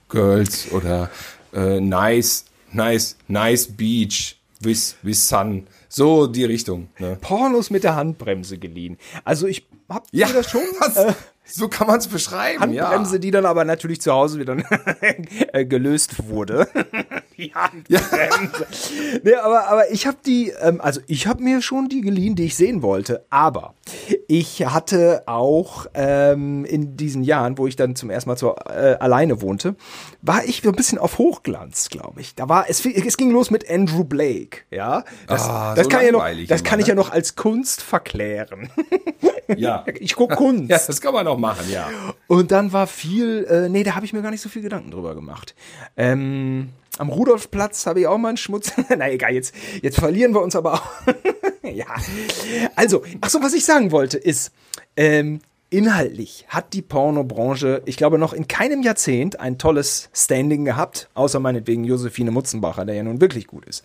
Girls 0.09 0.71
oder 0.73 1.11
äh, 1.53 1.81
Nice, 1.81 2.45
Nice, 2.73 3.17
Nice 3.29 3.67
Beach 3.69 4.37
with, 4.61 4.97
with 5.03 5.29
Sun. 5.29 5.67
So 5.89 6.27
die 6.27 6.45
Richtung. 6.45 6.89
Ne? 6.99 7.17
Pornos 7.21 7.71
mit 7.71 7.85
der 7.85 7.97
Handbremse 7.97 8.59
geliehen. 8.59 8.99
Also 9.25 9.47
ich 9.47 9.67
hab 9.89 10.07
Ja, 10.13 10.29
das 10.33 10.51
schon. 10.51 10.63
was, 10.81 10.97
Äh, 10.97 11.13
so 11.45 11.69
kann 11.69 11.87
man 11.87 11.99
es 11.99 12.07
beschreiben. 12.07 12.61
Handbremse, 12.61 13.15
ja. 13.15 13.19
die 13.19 13.31
dann 13.31 13.47
aber 13.47 13.65
natürlich 13.65 14.01
zu 14.01 14.13
Hause 14.13 14.39
wieder 14.39 14.57
äh, 15.53 15.65
gelöst 15.65 16.29
wurde. 16.29 16.69
die 17.37 17.53
Handbremse. 17.55 18.67
Nee, 19.23 19.35
aber, 19.35 19.69
aber 19.69 19.91
ich 19.91 20.07
habe 20.07 20.19
die, 20.25 20.51
ähm, 20.61 20.81
also 20.81 21.01
ich 21.07 21.27
habe 21.27 21.43
mir 21.43 21.61
schon 21.61 21.89
die 21.89 22.01
geliehen, 22.01 22.37
die 22.37 22.45
ich 22.45 22.57
sehen 22.57 22.83
wollte. 22.83 23.25
Aber 23.31 23.75
ich 24.29 24.65
hatte 24.67 25.25
auch 25.27 25.87
ähm, 25.95 26.65
in 26.65 26.97
diesen 26.97 27.25
Jahren, 27.25 27.59
wo 27.59 27.67
ich 27.67 27.77
dann 27.77 27.97
zum 27.97 28.11
ersten 28.11 28.31
Mal 28.31 28.37
so, 28.39 28.55
äh, 28.69 28.97
alleine 29.01 29.43
wohnte, 29.43 29.75
war 30.23 30.45
ich 30.45 30.63
so 30.63 30.69
ein 30.69 30.77
bisschen 30.77 30.99
auf 30.99 31.19
Hochglanz, 31.19 31.89
glaube 31.89 32.21
ich. 32.21 32.35
Da 32.35 32.49
war 32.49 32.69
es, 32.69 32.85
es 32.87 33.17
ging 33.17 33.31
los 33.31 33.51
mit 33.51 33.69
Andrew 33.69 34.05
Blake, 34.05 34.59
ja. 34.71 35.05
Das, 35.27 35.43
Ah, 35.49 35.75
das 35.75 35.85
so 35.85 35.91
kann 35.91 36.05
ja 36.05 36.13
noch, 36.13 36.25
das 36.49 36.61
immer, 36.61 36.71
kann 36.71 36.81
ich 36.81 36.87
ja 36.87 36.95
ne? 36.95 37.01
noch 37.01 37.11
als 37.11 37.37
Kunst 37.37 37.83
verklären. 37.83 38.71
Ja. 39.57 39.85
Ich 40.01 40.17
gucke 40.17 40.35
Kunst. 40.37 40.71
ja, 40.71 40.79
das 40.85 41.01
kann 41.01 41.13
man 41.13 41.27
auch 41.27 41.39
machen, 41.43 41.71
ja. 41.71 41.91
Und 42.27 42.51
dann 42.51 42.73
war 42.73 42.87
viel, 42.87 43.45
äh, 43.45 43.69
nee, 43.69 43.83
da 43.83 43.95
habe 43.95 44.07
ich 44.07 44.15
mir 44.15 44.23
gar 44.23 44.31
nicht 44.31 44.41
so 44.41 44.49
viel 44.49 44.63
Gedanken 44.63 44.91
drüber 44.91 45.15
gemacht. 45.15 45.55
Ähm, 45.99 46.71
am 46.97 47.11
Rudolfplatz 47.11 47.85
habe 47.85 48.01
ich 48.01 48.07
auch 48.07 48.17
mal 48.17 48.29
einen 48.29 48.37
Schmutz. 48.39 48.73
Na 48.97 49.11
egal, 49.11 49.35
jetzt, 49.35 49.55
jetzt 49.83 49.99
verlieren 49.99 50.33
wir 50.33 50.41
uns 50.41 50.57
aber 50.57 50.75
auch. 50.75 50.91
ja. 51.63 51.87
Also, 52.77 53.03
ach 53.21 53.29
so, 53.29 53.43
was 53.43 53.53
ich 53.53 53.67
sagen 53.67 53.93
wollte 53.93 54.17
ist, 54.17 54.53
ähm, 54.97 55.41
inhaltlich 55.73 56.45
hat 56.49 56.75
die 56.75 56.83
Pornobranche, 56.83 57.83
ich 57.87 57.97
glaube, 57.97 58.19
noch 58.19 58.33
in 58.33 58.47
keinem 58.47 58.83
Jahrzehnt 58.83 59.41
ein 59.41 59.59
tolles 59.59 60.11
Standing 60.13 60.65
gehabt, 60.65 61.09
außer 61.15 61.41
meinetwegen 61.41 61.85
Josephine 61.85 62.31
Mutzenbacher, 62.31 62.85
der 62.85 62.97
ja 62.97 63.03
nun 63.03 63.21
wirklich 63.21 63.47
gut 63.47 63.65
ist. 63.65 63.85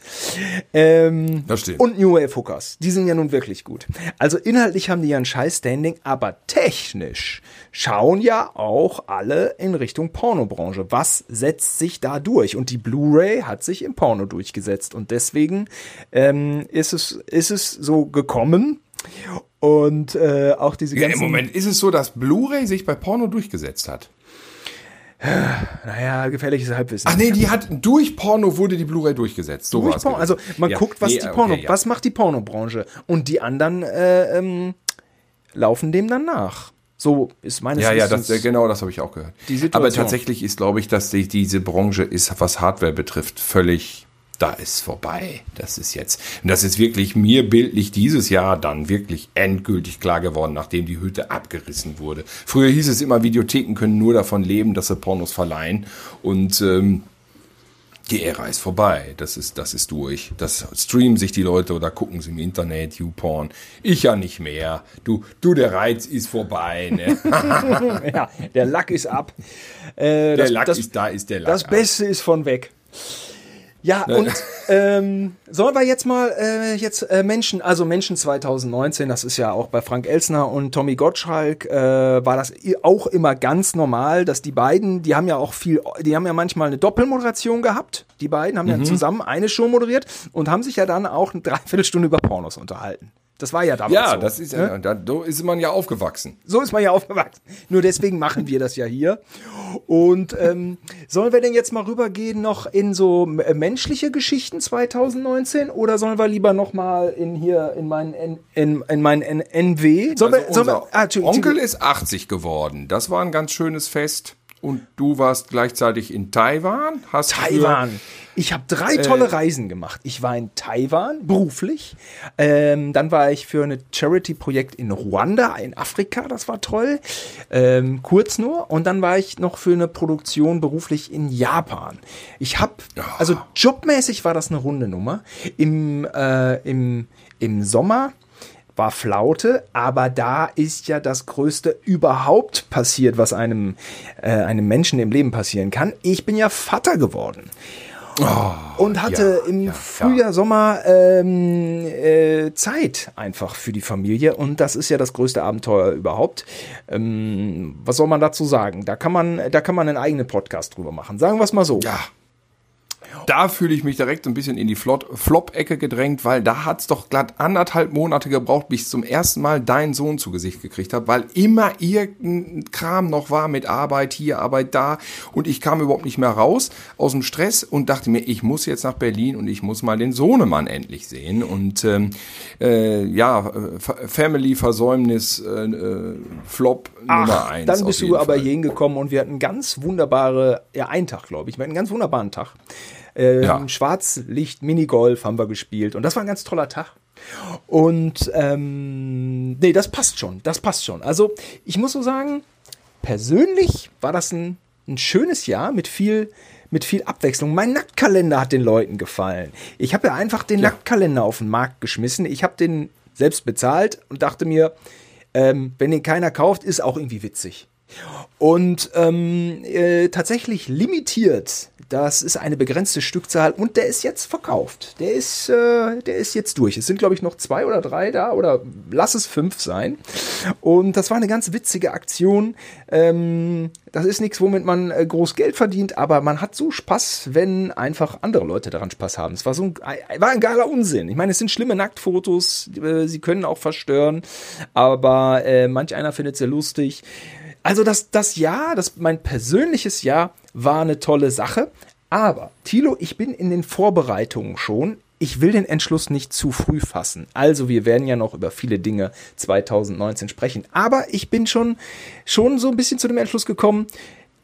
Ähm. 0.73 1.45
Und 1.77 1.97
New 1.97 2.13
Wave 2.13 2.35
Hookers, 2.35 2.77
die 2.79 2.91
sind 2.91 3.07
ja 3.07 3.15
nun 3.15 3.31
wirklich 3.31 3.63
gut. 3.63 3.87
Also 4.19 4.37
inhaltlich 4.37 4.89
haben 4.89 5.01
die 5.01 5.09
ja 5.09 5.17
ein 5.17 5.25
scheiß 5.25 5.57
Standing, 5.57 5.95
aber 6.03 6.37
technisch 6.47 7.41
schauen 7.71 8.21
ja 8.21 8.51
auch 8.53 9.07
alle 9.07 9.55
in 9.57 9.73
Richtung 9.73 10.11
Pornobranche. 10.11 10.91
Was 10.91 11.23
setzt 11.27 11.79
sich 11.79 12.01
da 12.01 12.19
durch? 12.19 12.55
Und 12.55 12.69
die 12.69 12.77
Blu-ray 12.77 13.41
hat 13.41 13.63
sich 13.63 13.83
im 13.83 13.95
Porno 13.95 14.25
durchgesetzt 14.25 14.93
und 14.93 15.11
deswegen 15.11 15.69
ähm, 16.11 16.65
ist 16.69 16.93
es 16.93 17.11
ist 17.27 17.51
es 17.51 17.71
so 17.71 18.05
gekommen. 18.05 18.81
Und 19.59 20.15
äh, 20.15 20.53
auch 20.57 20.75
diese 20.75 20.95
ja. 20.95 21.03
ganzen 21.07 21.23
Im 21.23 21.25
Moment 21.25 21.51
ist 21.51 21.65
es 21.65 21.79
so, 21.79 21.89
dass 21.91 22.11
Blu-ray 22.11 22.67
sich 22.67 22.85
bei 22.85 22.95
Porno 22.95 23.27
durchgesetzt 23.27 23.87
hat. 23.87 24.09
naja, 25.85 26.27
gefährliches 26.29 26.69
Halbwissen. 26.69 27.09
Ach 27.11 27.17
nee, 27.17 27.31
die 27.31 27.49
hat 27.49 27.67
durch 27.71 28.15
Porno 28.15 28.57
wurde 28.57 28.77
die 28.77 28.85
Blu-ray 28.85 29.15
durchgesetzt. 29.15 29.71
So 29.71 29.81
Durch 29.81 29.97
Porno. 29.97 30.17
Also 30.17 30.37
man 30.57 30.69
Ja, 30.69 30.77
guckt, 30.77 31.01
was 31.01 31.11
nee, 31.11 31.19
die 31.19 31.25
okay, 31.25 31.35
Porno, 31.35 31.55
ja. 31.55 31.69
was 31.69 31.87
macht 31.87 32.03
die 32.05 32.11
Pornobranche 32.11 32.85
und 33.07 33.27
die 33.27 33.41
anderen 33.41 33.81
äh, 33.81 34.37
ähm, 34.37 34.75
laufen 35.53 35.91
dem 35.91 36.07
dann 36.07 36.25
nach. 36.25 36.71
So 36.97 37.29
ist 37.43 37.61
meines 37.61 37.83
Ja, 37.83 37.93
ja, 37.93 38.07
das, 38.07 38.27
genau, 38.41 38.67
das 38.67 38.81
habe 38.81 38.89
ich 38.89 39.01
auch 39.01 39.11
gehört. 39.11 39.33
Aber 39.71 39.91
tatsächlich 39.91 40.41
ist, 40.41 40.57
glaube 40.57 40.79
ich, 40.79 40.87
dass 40.87 41.11
die, 41.11 41.27
diese 41.27 41.61
Branche 41.61 42.03
ist, 42.03 42.33
was 42.39 42.59
Hardware 42.59 42.91
betrifft, 42.91 43.39
völlig, 43.39 44.06
da 44.39 44.51
ist 44.53 44.81
vorbei. 44.81 45.41
Das 45.55 45.77
ist 45.77 45.93
jetzt, 45.93 46.21
und 46.43 46.49
das 46.49 46.63
ist 46.63 46.79
wirklich 46.79 47.15
mir 47.15 47.49
bildlich 47.49 47.91
dieses 47.91 48.29
Jahr 48.29 48.57
dann 48.57 48.89
wirklich 48.89 49.29
endgültig 49.33 49.99
klar 49.99 50.21
geworden, 50.21 50.53
nachdem 50.53 50.85
die 50.85 50.99
Hütte 50.99 51.31
abgerissen 51.31 51.99
wurde. 51.99 52.23
Früher 52.25 52.69
hieß 52.69 52.87
es 52.87 53.01
immer, 53.01 53.23
Videotheken 53.23 53.73
können 53.75 53.97
nur 53.97 54.13
davon 54.13 54.43
leben, 54.43 54.73
dass 54.73 54.87
sie 54.87 54.95
Pornos 54.95 55.31
verleihen 55.33 55.85
und 56.21 56.61
ähm, 56.61 57.03
die 58.09 58.23
Ära 58.23 58.47
ist 58.47 58.59
vorbei. 58.59 59.15
Das 59.17 59.35
ist, 59.35 59.57
das 59.57 59.73
ist 59.73 59.91
durch. 59.91 60.31
Das 60.37 60.65
streamen 60.75 61.17
sich 61.17 61.33
die 61.33 61.41
Leute 61.41 61.73
oder 61.73 61.91
gucken 61.91 62.21
sie 62.21 62.29
im 62.29 62.39
Internet, 62.39 62.95
YouPorn. 62.95 63.49
Ich 63.83 64.03
ja 64.03 64.15
nicht 64.15 64.39
mehr. 64.39 64.83
Du, 65.03 65.25
du, 65.41 65.53
der 65.53 65.73
Reiz 65.73 66.05
ist 66.05 66.27
vorbei. 66.27 66.89
Ne? 66.89 67.17
ja, 68.13 68.29
der 68.53 68.65
Lack 68.65 68.91
ist 68.91 69.07
ab. 69.07 69.33
Äh, 69.97 70.05
Der 70.05 70.37
das, 70.37 70.51
Lack 70.51 70.65
das, 70.67 70.79
ist 70.79 70.95
da, 70.95 71.07
ist 71.07 71.29
der 71.29 71.41
Lack. 71.41 71.51
Das 71.51 71.63
Beste 71.65 72.05
ist 72.05 72.21
von 72.21 72.45
weg. 72.45 72.71
Ja, 73.87 74.03
Ne. 74.05 74.17
und 74.17 74.33
ähm, 74.67 75.35
sollen 75.49 75.73
wir 75.73 75.81
jetzt 75.83 76.05
mal 76.05 76.29
äh, 76.37 76.75
jetzt 76.75 77.03
äh, 77.03 77.23
Menschen, 77.23 77.61
also 77.61 77.85
Menschen 77.85 78.17
2019, 78.17 79.07
das 79.07 79.23
ist 79.23 79.37
ja 79.37 79.53
auch 79.53 79.67
bei 79.67 79.81
Frank 79.81 80.07
Elsner 80.07 80.51
und 80.51 80.73
Tommy 80.73 80.97
Gottschalk, 80.97 81.65
äh, 81.65 82.25
war 82.25 82.35
das 82.35 82.51
auch 82.83 83.07
immer 83.07 83.33
ganz 83.33 83.75
normal, 83.77 84.25
dass 84.25 84.41
die 84.41 84.51
beiden, 84.51 85.03
die 85.03 85.15
haben 85.15 85.27
ja 85.29 85.37
auch 85.37 85.53
viel, 85.53 85.81
die 86.01 86.15
haben 86.17 86.25
ja 86.27 86.33
manchmal 86.33 86.67
eine 86.67 86.77
Doppelmoderation 86.77 87.61
gehabt. 87.61 88.05
Die 88.19 88.27
beiden 88.27 88.55
Mhm. 88.55 88.71
haben 88.71 88.79
ja 88.81 88.83
zusammen 88.83 89.21
eine 89.21 89.47
Show 89.47 89.69
moderiert 89.69 90.05
und 90.33 90.49
haben 90.49 90.63
sich 90.63 90.75
ja 90.75 90.85
dann 90.85 91.05
auch 91.05 91.33
eine 91.33 91.41
Dreiviertelstunde 91.41 92.07
über 92.07 92.17
Pornos 92.17 92.57
unterhalten. 92.57 93.13
Das 93.37 93.53
war 93.53 93.63
ja 93.63 93.75
damals 93.75 93.93
Ja, 93.93 94.11
so. 94.11 94.17
das 94.17 94.39
ist 94.39 94.53
ja, 94.53 94.77
da 94.77 94.99
so 95.05 95.23
ist 95.23 95.43
man 95.43 95.59
ja 95.59 95.69
aufgewachsen. 95.69 96.37
So 96.45 96.61
ist 96.61 96.71
man 96.71 96.81
ja 96.81 96.91
aufgewachsen. 96.97 97.41
Nur 97.69 97.81
deswegen 97.81 98.19
machen 98.19 98.47
wir 98.47 98.59
das 98.59 98.75
ja 98.75 98.85
hier. 98.85 99.21
Und 99.85 100.35
ähm, 100.39 100.77
sollen 101.07 101.33
wir 101.33 101.41
denn 101.41 101.53
jetzt 101.53 101.71
mal 101.71 101.83
rübergehen 101.83 102.41
noch 102.41 102.65
in 102.65 102.93
so 102.93 103.27
äh, 103.39 103.53
menschliche 103.53 104.11
Geschichten 104.11 104.61
2019 104.61 105.69
oder 105.69 105.97
sollen 105.97 106.17
wir 106.17 106.27
lieber 106.27 106.53
noch 106.53 106.73
mal 106.73 107.09
in 107.09 107.35
hier 107.35 107.73
in 107.77 107.87
meinen 107.87 108.13
in, 108.53 108.83
in 108.87 109.01
meinen 109.01 109.21
NW? 109.21 110.15
Sollen 110.15 110.33
Also 110.33 110.47
wir, 110.47 110.53
sollen 110.53 110.67
wir, 110.67 110.83
ah, 110.91 111.07
Onkel 111.21 111.57
ist 111.57 111.81
80 111.81 112.27
geworden. 112.27 112.87
Das 112.87 113.09
war 113.09 113.21
ein 113.23 113.31
ganz 113.31 113.51
schönes 113.51 113.87
Fest. 113.87 114.35
Und 114.61 114.87
du 114.95 115.17
warst 115.19 115.49
gleichzeitig 115.49 116.13
in 116.13 116.31
Taiwan. 116.31 117.03
Hast 117.13 117.33
für- 117.33 117.41
Taiwan. 117.49 117.99
Ich 118.35 118.53
habe 118.53 118.63
drei 118.67 118.97
tolle 118.97 119.31
Reisen 119.31 119.67
gemacht. 119.67 119.99
Ich 120.03 120.21
war 120.21 120.37
in 120.37 120.53
Taiwan 120.53 121.25
beruflich. 121.25 121.95
Ähm, 122.37 122.93
dann 122.93 123.09
war 123.11 123.31
ich 123.31 123.47
für 123.47 123.63
ein 123.63 123.81
Charity-Projekt 123.91 124.75
in 124.75 124.91
Ruanda, 124.91 125.55
in 125.55 125.75
Afrika. 125.75 126.21
Das 126.27 126.47
war 126.47 126.61
toll. 126.61 126.99
Ähm, 127.49 128.03
kurz 128.03 128.37
nur. 128.37 128.69
Und 128.69 128.85
dann 128.85 129.01
war 129.01 129.17
ich 129.17 129.39
noch 129.39 129.57
für 129.57 129.73
eine 129.73 129.87
Produktion 129.87 130.61
beruflich 130.61 131.11
in 131.11 131.29
Japan. 131.29 131.97
Ich 132.37 132.59
habe, 132.59 132.73
also 133.17 133.37
jobmäßig 133.55 134.23
war 134.23 134.35
das 134.35 134.49
eine 134.49 134.57
runde 134.59 134.87
Nummer. 134.87 135.23
Im, 135.57 136.05
äh, 136.05 136.57
im, 136.61 137.07
im 137.39 137.63
Sommer 137.63 138.13
war 138.77 138.91
Flaute, 138.91 139.63
aber 139.73 140.09
da 140.09 140.45
ist 140.45 140.87
ja 140.87 140.99
das 140.99 141.25
Größte 141.25 141.77
überhaupt 141.83 142.69
passiert, 142.69 143.17
was 143.17 143.33
einem, 143.33 143.75
äh, 144.21 144.29
einem 144.29 144.67
Menschen 144.67 144.99
im 144.99 145.11
Leben 145.11 145.31
passieren 145.31 145.71
kann. 145.71 145.93
Ich 146.01 146.25
bin 146.25 146.35
ja 146.35 146.49
Vater 146.49 146.97
geworden. 146.97 147.49
und 148.77 149.01
hatte 149.01 149.41
ja, 149.43 149.49
im 149.49 149.63
ja, 149.65 149.71
Frühjahr, 149.73 150.33
Sommer 150.33 150.79
ähm, 150.85 151.85
äh, 151.85 152.51
Zeit 152.55 153.11
einfach 153.15 153.55
für 153.55 153.71
die 153.71 153.81
Familie 153.81 154.35
und 154.35 154.59
das 154.59 154.75
ist 154.75 154.89
ja 154.89 154.97
das 154.97 155.13
größte 155.13 155.43
Abenteuer 155.43 155.91
überhaupt. 155.91 156.45
Ähm, 156.87 157.75
was 157.85 157.97
soll 157.97 158.07
man 158.07 158.19
dazu 158.19 158.45
sagen? 158.45 158.85
Da 158.85 158.95
kann 158.95 159.11
man, 159.11 159.41
da 159.51 159.61
kann 159.61 159.75
man 159.75 159.87
einen 159.87 159.97
eigenen 159.97 160.25
Podcast 160.25 160.77
drüber 160.77 160.91
machen. 160.91 161.19
Sagen 161.19 161.37
wir 161.37 161.43
es 161.43 161.53
mal 161.53 161.65
so. 161.65 161.79
Ja. 161.83 161.99
Da 163.25 163.47
fühle 163.47 163.73
ich 163.73 163.83
mich 163.83 163.95
direkt 163.97 164.25
ein 164.27 164.33
bisschen 164.33 164.57
in 164.57 164.67
die 164.67 164.75
Flop-Ecke 164.75 165.77
gedrängt, 165.77 166.23
weil 166.25 166.41
da 166.41 166.65
hat's 166.65 166.87
doch 166.87 167.09
glatt 167.09 167.35
anderthalb 167.37 167.93
Monate 167.93 168.29
gebraucht, 168.29 168.69
bis 168.69 168.81
ich 168.81 168.87
zum 168.87 169.03
ersten 169.03 169.41
Mal 169.41 169.59
deinen 169.61 169.93
Sohn 169.93 170.17
zu 170.17 170.31
Gesicht 170.31 170.61
gekriegt 170.61 170.93
habe, 170.93 171.07
weil 171.07 171.25
immer 171.33 171.71
irgendein 171.79 172.65
Kram 172.71 173.09
noch 173.09 173.29
war 173.29 173.47
mit 173.47 173.65
Arbeit 173.65 174.13
hier, 174.13 174.39
Arbeit 174.39 174.75
da 174.75 174.97
und 175.33 175.47
ich 175.47 175.61
kam 175.61 175.81
überhaupt 175.81 176.05
nicht 176.05 176.17
mehr 176.17 176.29
raus 176.29 176.69
aus 176.97 177.11
dem 177.11 177.21
Stress 177.21 177.63
und 177.63 177.89
dachte 177.89 178.09
mir, 178.09 178.19
ich 178.19 178.43
muss 178.43 178.65
jetzt 178.65 178.83
nach 178.83 178.93
Berlin 178.93 179.35
und 179.35 179.47
ich 179.47 179.61
muss 179.61 179.83
mal 179.83 179.97
den 179.97 180.11
Sohnemann 180.13 180.67
endlich 180.67 181.07
sehen 181.07 181.43
und 181.43 181.83
ähm, 181.85 182.11
äh, 182.61 183.03
ja, 183.05 183.51
Fa- 183.79 183.97
Family-Versäumnis, 184.05 185.39
äh, 185.39 185.65
äh, 185.65 186.15
Flop 186.45 186.89
Nummer 187.01 187.49
eins. 187.49 187.65
dann 187.67 187.85
bist 187.85 188.01
du 188.01 188.15
aber 188.15 188.33
Fall. 188.33 188.39
hier 188.41 188.51
hingekommen 188.51 188.97
und 188.97 189.11
wir 189.11 189.21
hatten 189.21 189.39
ganz 189.39 189.81
wunderbare, 189.81 190.63
ja, 190.73 190.87
einen 190.89 191.07
Tag, 191.07 191.27
glaube 191.27 191.49
ich. 191.49 191.57
Wir 191.57 191.63
hatten 191.63 191.71
einen 191.71 191.75
ganz 191.75 191.91
wunderbaren 191.91 192.31
Tag. 192.31 192.53
Ähm, 193.17 193.43
Ja. 193.43 193.67
Schwarzlicht, 193.67 194.61
Minigolf 194.63 195.25
haben 195.25 195.37
wir 195.37 195.47
gespielt 195.47 195.95
und 195.95 196.03
das 196.03 196.15
war 196.15 196.23
ein 196.23 196.27
ganz 196.27 196.43
toller 196.43 196.69
Tag. 196.69 196.93
Und 197.65 198.31
ähm, 198.33 199.57
nee, 199.59 199.73
das 199.73 199.89
passt 199.89 200.19
schon, 200.19 200.39
das 200.43 200.59
passt 200.59 200.85
schon. 200.85 201.01
Also 201.01 201.33
ich 201.65 201.77
muss 201.77 201.93
so 201.93 202.01
sagen, 202.03 202.43
persönlich 203.01 203.89
war 204.01 204.13
das 204.13 204.31
ein, 204.31 204.57
ein 204.87 204.97
schönes 204.97 205.47
Jahr 205.47 205.71
mit 205.71 205.87
viel 205.87 206.29
mit 206.69 206.83
viel 206.83 207.03
Abwechslung. 207.03 207.53
Mein 207.55 207.71
Nacktkalender 207.71 208.41
hat 208.41 208.51
den 208.51 208.61
Leuten 208.61 208.97
gefallen. 208.97 209.53
Ich 209.77 209.93
habe 209.93 210.07
ja 210.07 210.13
einfach 210.13 210.43
den 210.43 210.59
Nacktkalender 210.59 211.23
auf 211.23 211.37
den 211.37 211.47
Markt 211.49 211.79
geschmissen. 211.79 212.25
Ich 212.25 212.43
habe 212.43 212.55
den 212.57 212.89
selbst 213.13 213.45
bezahlt 213.45 213.99
und 214.09 214.21
dachte 214.21 214.45
mir, 214.45 214.73
ähm, 215.33 215.73
wenn 215.77 215.91
den 215.91 216.03
keiner 216.03 216.29
kauft, 216.29 216.63
ist 216.65 216.81
auch 216.81 216.97
irgendwie 216.97 217.23
witzig. 217.23 217.67
Und 218.37 218.91
ähm, 218.93 219.63
äh, 219.63 220.09
tatsächlich 220.09 220.67
limitiert. 220.67 221.69
Das 221.89 222.21
ist 222.21 222.35
eine 222.35 222.57
begrenzte 222.57 222.99
Stückzahl 222.99 223.51
und 223.51 223.77
der 223.77 223.85
ist 223.85 224.03
jetzt 224.03 224.25
verkauft. 224.25 224.99
Der 224.99 225.13
ist, 225.13 225.47
äh, 225.47 226.01
der 226.01 226.17
ist 226.17 226.33
jetzt 226.33 226.57
durch. 226.57 226.75
Es 226.75 226.85
sind, 226.85 226.99
glaube 226.99 227.15
ich, 227.15 227.21
noch 227.21 227.35
zwei 227.37 227.65
oder 227.65 227.81
drei 227.81 228.11
da 228.11 228.33
oder 228.33 228.61
lass 228.91 229.15
es 229.15 229.25
fünf 229.25 229.61
sein. 229.61 229.97
Und 230.59 230.97
das 230.97 231.09
war 231.11 231.17
eine 231.17 231.27
ganz 231.27 231.53
witzige 231.53 231.93
Aktion. 231.93 232.55
Ähm, 232.89 233.71
das 233.93 234.05
ist 234.05 234.19
nichts, 234.19 234.41
womit 234.41 234.65
man 234.65 234.91
äh, 234.91 235.05
groß 235.05 235.35
Geld 235.35 235.55
verdient, 235.55 235.97
aber 235.97 236.19
man 236.19 236.41
hat 236.41 236.55
so 236.55 236.71
Spaß, 236.71 237.29
wenn 237.31 237.71
einfach 237.71 238.19
andere 238.21 238.43
Leute 238.43 238.69
daran 238.69 238.91
Spaß 238.91 239.17
haben. 239.17 239.33
Es 239.33 239.45
war 239.45 239.53
so 239.53 239.63
ein, 239.63 239.75
äh, 240.09 240.19
war 240.19 240.29
ein 240.29 240.41
geiler 240.41 240.69
Unsinn. 240.69 241.07
Ich 241.07 241.15
meine, 241.15 241.31
es 241.31 241.39
sind 241.39 241.51
schlimme 241.51 241.75
Nacktfotos, 241.75 242.69
äh, 242.75 243.07
sie 243.07 243.19
können 243.19 243.45
auch 243.45 243.57
verstören, 243.57 244.23
aber 244.73 245.45
äh, 245.45 245.69
manch 245.69 245.95
einer 245.95 246.11
findet 246.11 246.35
es 246.35 246.39
sehr 246.39 246.47
lustig. 246.49 247.03
Also 247.63 247.83
das, 247.83 248.11
das 248.11 248.35
Jahr, 248.35 248.75
das, 248.75 248.97
mein 248.97 249.21
persönliches 249.21 250.03
Jahr 250.03 250.33
war 250.53 250.81
eine 250.81 250.99
tolle 250.99 251.31
Sache. 251.31 251.71
Aber, 252.09 252.51
Thilo, 252.63 252.95
ich 252.99 253.17
bin 253.17 253.33
in 253.33 253.49
den 253.49 253.63
Vorbereitungen 253.63 254.57
schon. 254.57 254.97
Ich 255.19 255.41
will 255.41 255.51
den 255.51 255.65
Entschluss 255.65 256.09
nicht 256.09 256.31
zu 256.31 256.51
früh 256.51 256.79
fassen. 256.79 257.27
Also, 257.33 257.67
wir 257.67 257.85
werden 257.85 258.07
ja 258.07 258.15
noch 258.15 258.33
über 258.33 258.51
viele 258.51 258.77
Dinge 258.77 259.11
2019 259.35 260.29
sprechen. 260.29 260.65
Aber 260.71 261.05
ich 261.09 261.29
bin 261.29 261.47
schon, 261.47 261.77
schon 262.23 262.59
so 262.59 262.69
ein 262.69 262.77
bisschen 262.77 262.99
zu 262.99 263.07
dem 263.07 263.17
Entschluss 263.17 263.45
gekommen, 263.45 263.87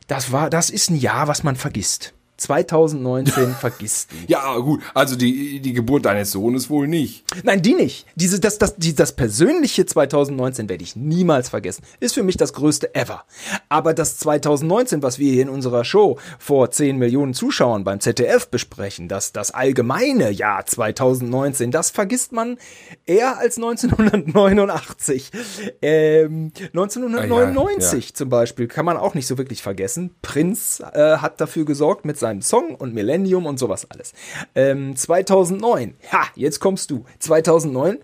das 0.07 0.31
war, 0.31 0.49
das 0.49 0.69
ist 0.69 0.89
ein 0.89 0.97
Jahr, 0.97 1.27
was 1.27 1.43
man 1.43 1.55
vergisst. 1.55 2.13
2019 2.37 3.55
vergisst 3.59 4.11
nie. 4.13 4.25
Ja, 4.27 4.57
gut. 4.57 4.81
Also 4.93 5.15
die, 5.15 5.59
die 5.59 5.73
Geburt 5.73 6.05
deines 6.05 6.31
Sohnes 6.31 6.69
wohl 6.69 6.87
nicht. 6.87 7.23
Nein, 7.43 7.61
die 7.61 7.73
nicht. 7.73 8.05
Diese, 8.15 8.39
das, 8.39 8.57
das, 8.57 8.75
die, 8.75 8.95
das 8.95 9.15
persönliche 9.15 9.85
2019 9.85 10.69
werde 10.69 10.83
ich 10.83 10.95
niemals 10.95 11.49
vergessen. 11.49 11.83
Ist 11.99 12.15
für 12.15 12.23
mich 12.23 12.37
das 12.37 12.53
größte 12.53 12.95
ever. 12.95 13.23
Aber 13.69 13.93
das 13.93 14.17
2019, 14.17 15.03
was 15.03 15.19
wir 15.19 15.31
hier 15.31 15.43
in 15.43 15.49
unserer 15.49 15.85
Show 15.85 16.17
vor 16.39 16.71
10 16.71 16.97
Millionen 16.97 17.33
Zuschauern 17.33 17.83
beim 17.83 17.99
ZDF 17.99 18.47
besprechen, 18.47 19.07
das, 19.07 19.31
das 19.31 19.51
allgemeine 19.51 20.31
Jahr 20.31 20.65
2019, 20.65 21.71
das 21.71 21.91
vergisst 21.91 22.31
man 22.31 22.57
eher 23.05 23.37
als 23.37 23.57
1989. 23.57 25.31
Ähm, 25.81 26.51
1999 26.73 28.13
zum 28.15 28.29
Beispiel 28.29 28.67
kann 28.67 28.85
man 28.85 28.97
auch 28.97 29.13
nicht 29.13 29.27
so 29.27 29.37
wirklich 29.37 29.61
vergessen. 29.61 30.15
Prinz 30.21 30.81
äh, 30.93 31.17
hat 31.17 31.39
dafür 31.39 31.65
gesorgt 31.65 32.05
mit 32.05 32.17
seinem 32.17 32.32
Song 32.41 32.75
und 32.75 32.93
Millennium 32.93 33.45
und 33.45 33.59
sowas 33.59 33.87
alles. 33.89 34.13
Ähm, 34.55 34.95
2009, 34.95 35.95
ha, 36.11 36.23
jetzt 36.35 36.59
kommst 36.59 36.91
du. 36.91 37.05
2009 37.19 37.99